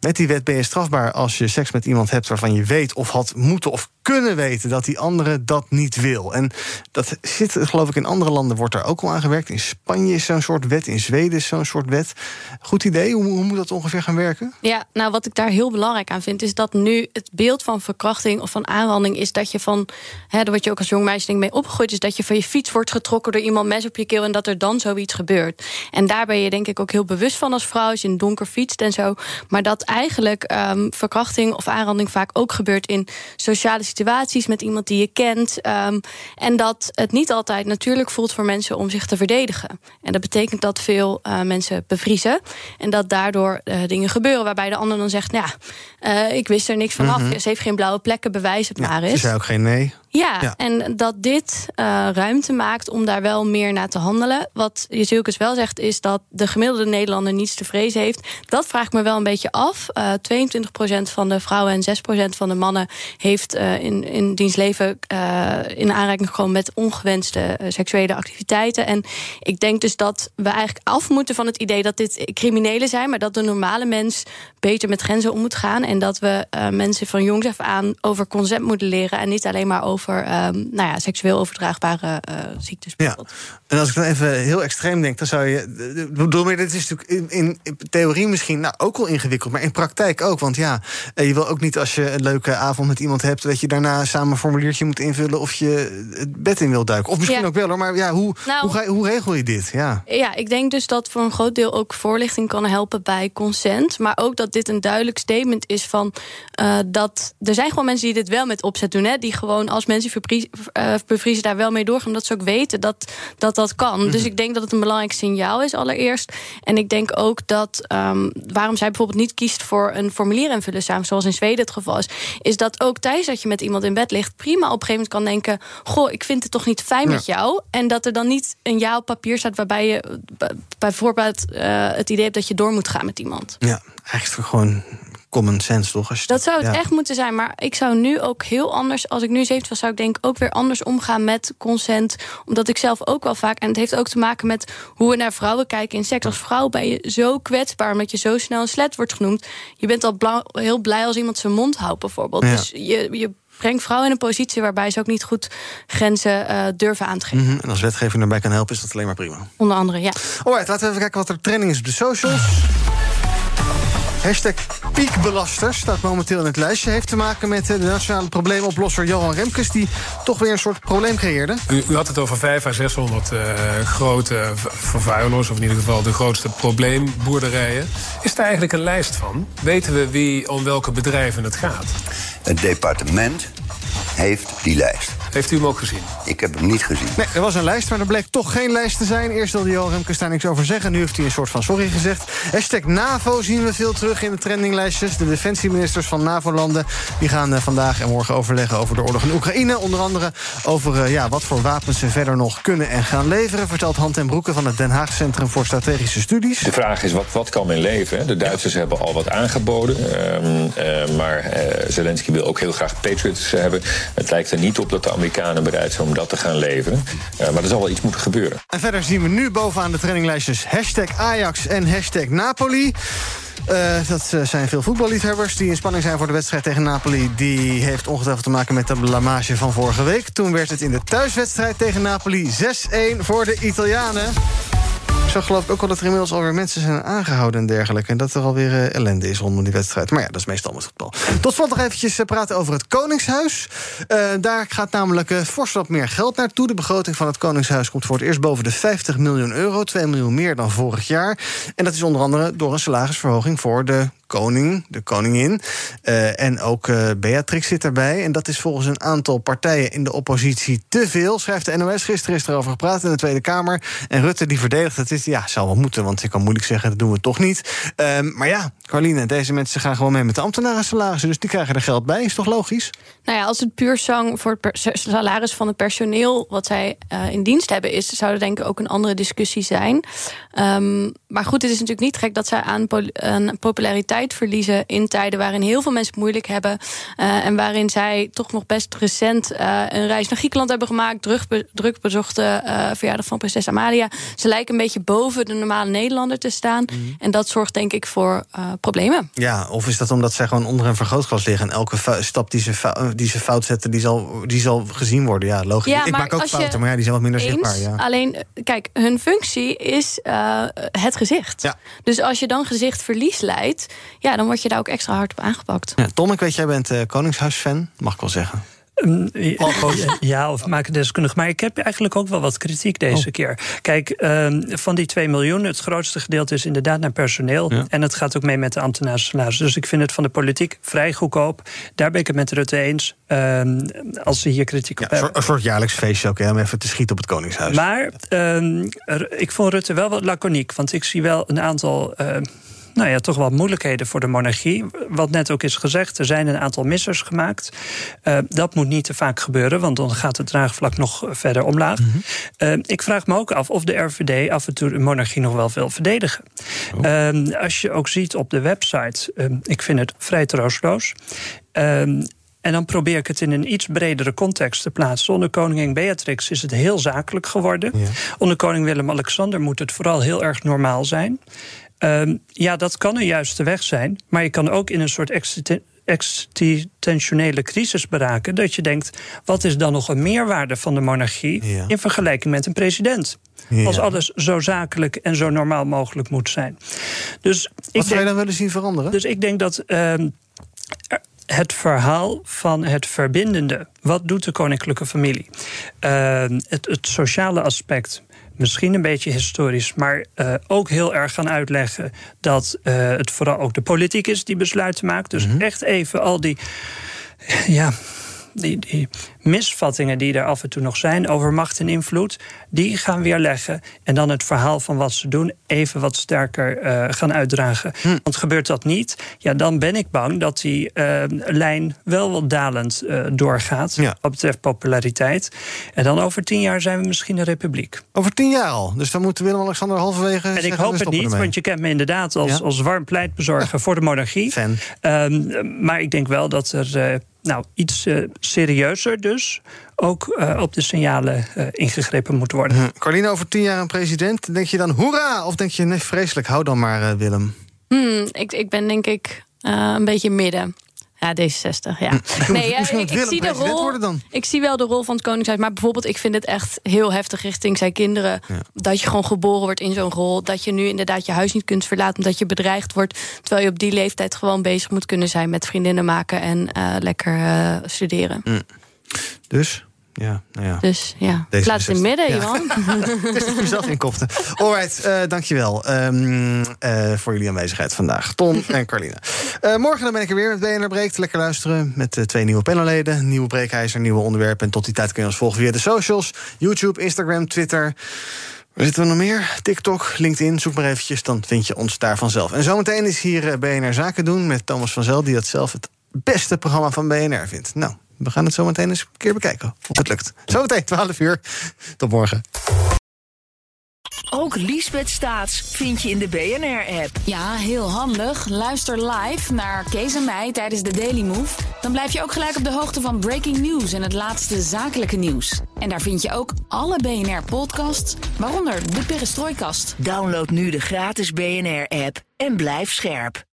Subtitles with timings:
[0.00, 2.94] Met die wet ben je strafbaar als je seks met iemand hebt waarvan je weet
[2.94, 6.34] of had moeten of kunnen weten dat die andere dat niet wil.
[6.34, 6.50] En
[6.90, 9.48] dat zit, geloof ik, in andere landen wordt er ook al aan gewerkt.
[9.48, 12.12] In Spanje is zo'n soort wet, in Zweden is zo'n soort wet.
[12.60, 14.54] Goed idee, hoe, hoe, moet dat ongeveer gaan werken?
[14.60, 17.80] Ja, nou wat ik daar heel belangrijk aan vind, is dat nu het beeld van
[17.80, 19.88] verkrachting of van aanranding is dat je van,
[20.28, 22.36] hè, daar word je ook als jong meisje denk mee opgegroeid, is dat je van
[22.36, 25.14] je fiets wordt getrokken door iemand mes op je keel en dat er dan zoiets
[25.14, 25.64] gebeurt.
[25.90, 28.16] En daar ben je denk ik ook heel bewust van als vrouw, als je in
[28.16, 29.14] donker fietst en zo.
[29.48, 33.94] Maar dat eigenlijk um, verkrachting of aanranding vaak ook gebeurt in sociale situaties
[34.46, 35.66] met iemand die je kent.
[35.66, 36.00] Um,
[36.34, 39.80] en dat het niet altijd natuurlijk voelt voor mensen om zich te verdedigen.
[40.02, 42.40] En dat betekent dat veel uh, mensen bevriezen.
[42.78, 45.46] En dat daardoor uh, dingen gebeuren waarbij de ander dan zegt: Nou
[46.00, 47.20] ja, uh, ik wist er niks van af.
[47.20, 47.38] Mhm.
[47.38, 49.20] Ze heeft geen blauwe plekken, bewijs het maar Ze eens.
[49.20, 49.94] zei ook geen nee.
[50.08, 50.54] Ja, Ja.
[50.56, 54.48] en dat dit uh, ruimte maakt om daar wel meer naar te handelen.
[54.52, 58.28] Wat Jezilkes wel zegt, is dat de gemiddelde Nederlander niets te vrezen heeft.
[58.44, 59.86] Dat vraag ik me wel een beetje af.
[59.98, 61.96] Uh, 22% van de vrouwen en
[62.30, 66.70] 6% van de mannen heeft uh, in, in diens leven uh, in aanraking gekomen met
[66.74, 68.86] ongewenste uh, seksuele activiteiten.
[68.86, 69.04] En
[69.40, 73.10] ik denk dus dat we eigenlijk af moeten van het idee dat dit criminelen zijn,
[73.10, 74.22] maar dat de normale mens
[74.60, 75.84] beter met grenzen om moet gaan.
[75.84, 79.46] En dat we uh, mensen van jongs af aan over consent moeten leren en niet
[79.46, 82.20] alleen maar over um, nou ja, seksueel overdraagbare
[82.58, 82.94] ziektes.
[82.96, 83.16] Ja,
[83.66, 86.08] en als ik dan even heel extreem denk, dan zou je.
[86.12, 89.70] Bedoel, maar dit is natuurlijk in, in, theorie misschien nou, ook wel ingewikkeld, maar in
[89.70, 90.38] praktijk ook.
[90.38, 90.82] Want ja,
[91.14, 93.66] eh, je wil ook niet als je een leuke avond met iemand hebt, dat je
[93.82, 97.12] daarna samen een formuliertje moet invullen of je het bed in wil duiken.
[97.12, 97.46] Of misschien Ja.
[97.46, 99.70] ook wel hoor, maar ja, hoe, Nou- hoe, ga je, hoe regel je dit?
[99.72, 100.02] Ja.
[100.06, 103.98] Ja, ik denk dus dat voor een groot deel ook voorlichting kan helpen bij consent.
[103.98, 106.12] Maar ook dat dit een duidelijk statement is van
[106.60, 109.04] uh, dat er zijn gewoon mensen die dit wel met opzet doen.
[109.04, 110.10] Hè, die gewoon als mensen
[110.78, 112.06] uh, bevriezen daar wel mee doorgaan.
[112.06, 114.00] Omdat ze ook weten dat dat, dat kan.
[114.00, 114.10] Mhm.
[114.10, 116.32] Dus ik denk dat het een belangrijk signaal is allereerst.
[116.62, 120.82] En ik denk ook dat um, waarom zij bijvoorbeeld niet kiest voor een formulier invullen
[120.82, 122.08] samen, zoals in Zweden het geval is,
[122.40, 124.92] is dat ook tijdens dat je met iemand in bed ligt, prima op een gegeven
[124.92, 127.14] moment kan denken: Goh, ik vind het toch niet fijn Ja.
[127.14, 127.60] met jou.
[127.70, 130.20] En dat er dan niet een ja op papier staat waarbij je
[130.78, 133.56] bijvoorbeeld uh, het idee hebt dat je door moet gaan met iemand.
[133.58, 134.82] ja, eigenlijk gewoon
[135.28, 136.10] common sense toch?
[136.10, 136.80] Als je Dat zou het ja.
[136.80, 137.34] echt moeten zijn.
[137.34, 140.18] Maar ik zou nu ook heel anders, als ik nu 70 was, zou ik denk
[140.20, 142.16] ook weer anders omgaan met consent.
[142.44, 145.16] Omdat ik zelf ook wel vaak, en het heeft ook te maken met hoe we
[145.16, 146.26] naar vrouwen kijken in seks.
[146.26, 149.46] Als vrouw ben je zo kwetsbaar omdat je zo snel een slet wordt genoemd.
[149.76, 152.42] Je bent al heel blij als iemand zijn mond houdt, bijvoorbeeld.
[152.42, 152.50] Ja.
[152.56, 155.48] Dus je, je brengt vrouwen in een positie waarbij ze ook niet goed
[155.86, 157.44] grenzen uh, durven aan te geven.
[157.46, 159.38] Mhm, En als wetgeving daarbij kan helpen, is dat alleen maar prima.
[159.56, 160.12] Onder andere, ja.
[160.42, 162.40] Alright, laten we even kijken wat er trending is op de socials.
[164.26, 164.54] Hashtag
[164.92, 166.90] piekbelasters staat momenteel in het lijstje.
[166.90, 169.70] Heeft te maken met eh, de nationale probleemoplosser Johan Remkes...
[169.70, 169.88] die
[170.24, 171.56] toch weer een soort probleem creëerde.
[171.70, 173.40] U, u had het over 500 à 600 uh,
[173.84, 177.88] grote vervuilers, of in ieder geval de grootste probleemboerderijen.
[178.22, 179.46] Is daar eigenlijk een lijst van?
[179.62, 181.86] Weten we wie om welke bedrijven het gaat?
[182.42, 183.48] Het departement
[184.16, 185.10] heeft die lijst.
[185.32, 185.98] Heeft u hem ook gezien?
[186.24, 187.08] Ik heb hem niet gezien.
[187.16, 189.30] Nee, er was een lijst, maar er bleek toch geen lijst te zijn.
[189.30, 190.92] Eerst wilde Johan Remkes daar niks over zeggen.
[190.92, 192.24] Nu heeft hij een soort van sorry gezegd.
[192.52, 195.16] Hashtag NAVO zien we veel terug in de trendinglijstjes.
[195.16, 196.86] De defensieministers van NAVO-landen
[197.18, 199.78] die gaan eh, vandaag en morgen overleggen over de oorlog in Oekraïne.
[199.78, 200.32] Onder andere
[200.64, 203.68] over eh, ja, wat voor wapens ze verder nog kunnen en gaan leveren.
[203.68, 206.58] Vertelt Hand en Broeke van het Den Haag Centrum voor Strategische Studies.
[206.58, 208.26] De vraag is, wat, wat kan men leveren?
[208.26, 209.96] De Duitsers hebben al wat aangeboden.
[209.96, 211.50] ehm, eh, maar
[211.88, 213.82] Zelensky wil ook heel graag Patriots hebben.
[214.14, 217.04] Het lijkt er niet op dat de Amerikanen bereid zijn om dat te gaan leveren.
[217.36, 218.58] Eh, maar er zal wel iets moeten gebeuren.
[218.68, 222.92] En verder zien we nu bovenaan de traininglijstjes hashtag Ajax en hashtag Napoli.
[223.70, 227.30] Uh, dat uh, zijn veel voetballiefhebbers die in spanning zijn voor de wedstrijd tegen Napoli.
[227.36, 230.28] Die heeft ongetwijfeld te maken met de blamage van vorige week.
[230.28, 234.32] Toen werd het in de thuiswedstrijd tegen Napoli 6-1 voor de Italianen.
[235.30, 238.10] Zag geloof ik ook al dat er inmiddels alweer mensen zijn aangehouden en dergelijke.
[238.10, 240.10] En dat er alweer uh, ellende is rondom die wedstrijd.
[240.10, 241.12] Maar ja, dat is meestal met voetbal.
[241.40, 243.68] Tot slot nog eventjes praten over het Koningshuis.
[244.08, 246.66] Uh, daar gaat namelijk uh, fors wat meer geld naartoe.
[246.66, 249.82] De begroting van het Koningshuis komt voor het eerst boven de 50 miljoen euro.
[249.82, 251.38] 2 miljoen meer dan vorig jaar.
[251.74, 255.60] En dat is onder andere door een salarisverhoging voor de koning, de koningin.
[256.02, 258.24] Uh, en ook uh, Beatrix zit daarbij.
[258.24, 262.04] En dat is volgens een aantal partijen in de oppositie te veel, schrijft de NOS.
[262.04, 263.82] Gisteren is erover gepraat in de Tweede Kamer.
[264.08, 265.10] En Rutte die verdedigt het.
[265.10, 267.92] Is, ja, zou wel moeten, want je kan moeilijk zeggen, dat doen we toch niet.
[267.96, 271.28] Uh, maar ja, Carline, deze mensen gaan gewoon mee met de ambtenaren salarissen.
[271.28, 272.22] Dus die krijgen er geld bij.
[272.22, 272.90] Is toch logisch?
[273.24, 276.46] Nou ja, als het puur zang voor het salaris van het personeel...
[276.48, 278.06] wat zij uh, in dienst hebben is...
[278.06, 280.04] zou er denk ik ook een andere discussie zijn.
[280.58, 284.84] Um, maar goed, het is natuurlijk niet gek dat zij aan, aan populariteit verliezen...
[284.86, 286.78] in tijden waarin heel veel mensen het moeilijk hebben...
[287.16, 289.58] Uh, en waarin zij toch nog best recent uh,
[289.88, 291.22] een reis naar Griekenland hebben gemaakt...
[291.22, 292.62] druk, be druk bezochte
[292.94, 294.08] verjaardag van prinses Amalia.
[294.34, 296.84] Ze lijken een beetje boven de normale Nederlander te staan.
[296.92, 297.16] Mm -hmm.
[297.18, 298.44] En dat zorgt denk ik voor
[298.80, 299.30] problemen.
[299.34, 301.68] Ja, of is dat omdat zij gewoon onder een vergrootglas liggen...
[301.68, 305.48] en elke stap die ze, die ze fout zetten, die zal, die zal gezien worden?
[305.48, 305.92] Ja, logisch.
[305.92, 307.78] Ja, ik maak ook fouten, maar ja, die zijn wat minder eens, zichtbaar.
[307.78, 308.04] Ja.
[308.04, 310.18] Alleen, kijk, hun functie is
[310.90, 311.62] het gezicht.
[311.62, 311.78] Ja.
[312.02, 313.86] Dus als je dan gezichtverlies leidt...
[314.18, 315.92] ja, dan word je daar ook extra hard op aangepakt.
[315.96, 318.62] Ja, Tom, ik weet, jij bent uh, Koningshuis-fan, mag ik wel zeggen.
[319.04, 319.30] Um,
[320.20, 321.36] ja, of maken deskundig.
[321.36, 323.32] Maar ik heb eigenlijk ook wel wat kritiek deze oh.
[323.32, 323.58] keer.
[323.82, 327.72] Kijk, um, van die 2 miljoen, het grootste gedeelte is inderdaad naar personeel.
[327.72, 327.84] Ja.
[327.88, 329.56] En het gaat ook mee met de ambtenaarssalaris.
[329.56, 331.62] Dus ik vind het van de politiek vrij goedkoop.
[331.94, 333.16] Daar ben ik het met Rutte eens.
[333.28, 333.86] Um,
[334.22, 335.36] als ze hier kritiek op ja, hebben.
[335.36, 337.76] Een soort jaarlijks feestje ook, hè, om even te schieten op het Koningshuis.
[337.76, 338.10] Maar
[339.36, 340.72] ik vond Rutte wel wat laconiek.
[340.72, 342.14] Want ik zie wel een aantal
[342.96, 344.84] nou ja, toch wel moeilijkheden voor de monarchie.
[345.08, 347.72] Wat net ook is gezegd, er zijn een aantal missers gemaakt.
[348.24, 351.98] Uh, dat moet niet te vaak gebeuren, want dan gaat het draagvlak nog verder omlaag.
[351.98, 352.68] Mm -hmm.
[352.68, 355.54] uh, ik vraag me ook af of de RVD af en toe de monarchie nog
[355.54, 356.44] wel wil verdedigen.
[356.94, 357.04] Oh.
[357.04, 359.32] Uh, als je ook ziet op de website,
[359.62, 361.14] ik vind het vrij troosteloos.
[362.66, 365.34] En dan probeer ik het in een iets bredere context te plaatsen.
[365.34, 367.92] Onder koningin Beatrix is het heel zakelijk geworden.
[367.94, 368.06] Ja.
[368.38, 371.40] Onder koning Willem-Alexander moet het vooral heel erg normaal zijn.
[371.98, 374.18] Um, ja, dat kan een juiste weg zijn.
[374.28, 375.30] Maar je kan ook in een soort
[376.04, 378.54] existentiële crisis beraken.
[378.54, 381.64] Dat je denkt, wat is dan nog een meerwaarde van de monarchie...
[381.64, 381.84] Ja.
[381.88, 383.38] in vergelijking met een president?
[383.68, 383.86] Ja.
[383.86, 386.78] Als alles zo zakelijk en zo normaal mogelijk moet zijn.
[387.40, 389.10] Dus wat ik zou denk, je dan willen zien veranderen?
[389.10, 389.82] Dus ik denk dat...
[389.86, 390.34] Um,
[391.46, 393.88] het verhaal van het verbindende.
[394.00, 395.48] Wat doet de koninklijke familie?
[396.00, 398.22] Uh, het, het sociale aspect
[398.58, 403.58] misschien een beetje historisch, maar uh, ook heel erg gaan uitleggen dat uh, het vooral
[403.58, 405.30] ook de politiek is die besluiten maakt.
[405.30, 405.60] Dus mm -hmm.
[405.60, 406.56] echt even al die.
[407.66, 407.92] Ja,
[408.60, 409.08] die, die
[409.40, 412.38] misvattingen die er af en toe nog zijn over macht en invloed,
[412.70, 413.80] die gaan weerleggen.
[414.02, 417.92] En dan het verhaal van wat ze doen even wat sterker uh, gaan uitdragen.
[418.00, 418.08] Hm.
[418.22, 422.50] Want gebeurt dat niet, ja, dan ben ik bang dat die uh, lijn wel wat
[422.50, 423.94] dalend uh, doorgaat.
[423.94, 424.16] Ja.
[424.20, 425.50] Wat betreft populariteit.
[425.94, 428.00] En dan over tien jaar zijn we misschien een republiek.
[428.12, 428.94] Over tien jaar al.
[428.96, 430.48] Dus dan moet Willem-Alexander halverwege.
[430.48, 431.38] En ik hoop het niet, ermee.
[431.38, 432.64] want je kent me inderdaad als, ja.
[432.64, 433.78] als warm pleitbezorger ja.
[433.78, 434.52] voor de monarchie.
[434.52, 434.76] Fan.
[435.00, 439.60] Um, maar ik denk wel dat er nou, iets uh, serieuzer dus
[439.96, 442.76] ook uh, op de signalen uh, ingegrepen moet worden.
[442.76, 442.98] Hm.
[442.98, 444.54] Carlino, over tien jaar een president.
[444.54, 445.46] Denk je dan hoera?
[445.46, 447.54] Of denk je nee, vreselijk, hou dan maar Willem?
[447.88, 450.74] Hmm, ik, ik ben denk ik een beetje midden.
[451.18, 452.20] Ja, D66, ja.
[452.48, 454.14] Nee, ja, ik, ik zie de rol.
[454.30, 455.58] Ik zie wel de rol van het Koningshuis.
[455.58, 458.40] Maar bijvoorbeeld, ik vind het echt heel heftig richting zijn kinderen.
[458.48, 458.60] Ja.
[458.74, 460.42] Dat je gewoon geboren wordt in zo'n rol.
[460.42, 463.18] Dat je nu inderdaad je huis niet kunt verlaten omdat je bedreigd wordt.
[463.40, 466.96] Terwijl je op die leeftijd gewoon bezig moet kunnen zijn met vriendinnen maken en uh,
[466.98, 468.40] lekker uh, studeren.
[468.44, 468.60] Mm.
[469.48, 469.85] Dus?
[470.18, 470.78] Ja, nou ja.
[470.80, 472.36] Dus ja, Deze plaats in het midden, ja.
[472.36, 472.70] Johan.
[473.22, 474.28] Het is dat je zelf inkopte.
[474.54, 478.34] Alright, uh, dankjewel um, uh, voor jullie aanwezigheid vandaag.
[478.34, 479.16] Tom en Carline.
[479.62, 481.18] Uh, morgen dan ben ik er weer met BNR Breekt.
[481.18, 483.28] Lekker luisteren met twee nieuwe panelleden.
[483.28, 484.66] Nieuwe breekijzer, nieuwe onderwerpen.
[484.66, 486.30] En tot die tijd kun je ons volgen via de socials.
[486.58, 487.94] YouTube, Instagram, Twitter.
[488.72, 489.58] Waar zitten we nog meer?
[489.62, 492.52] TikTok, LinkedIn, zoek maar eventjes, dan vind je ons daar vanzelf.
[492.52, 495.22] En zometeen is hier BNR Zaken doen met Thomas van Zel...
[495.22, 497.74] die dat zelf het beste programma van BNR vindt.
[497.74, 500.32] Nou, we gaan het zo meteen eens een keer bekijken of het lukt.
[500.44, 501.40] Zometeen 12 uur.
[501.96, 502.42] Tot morgen.
[504.30, 507.10] Ook Liesbeth Staats vind je in de BNR-app.
[507.24, 508.48] Ja, heel handig.
[508.48, 511.62] Luister live naar Kees en mij tijdens de Daily Move.
[511.80, 515.16] Dan blijf je ook gelijk op de hoogte van breaking news en het laatste zakelijke
[515.16, 515.60] nieuws.
[515.78, 519.94] En daar vind je ook alle BNR-podcasts, waaronder de Perestrooikast.
[519.98, 523.45] Download nu de gratis BNR-app en blijf scherp.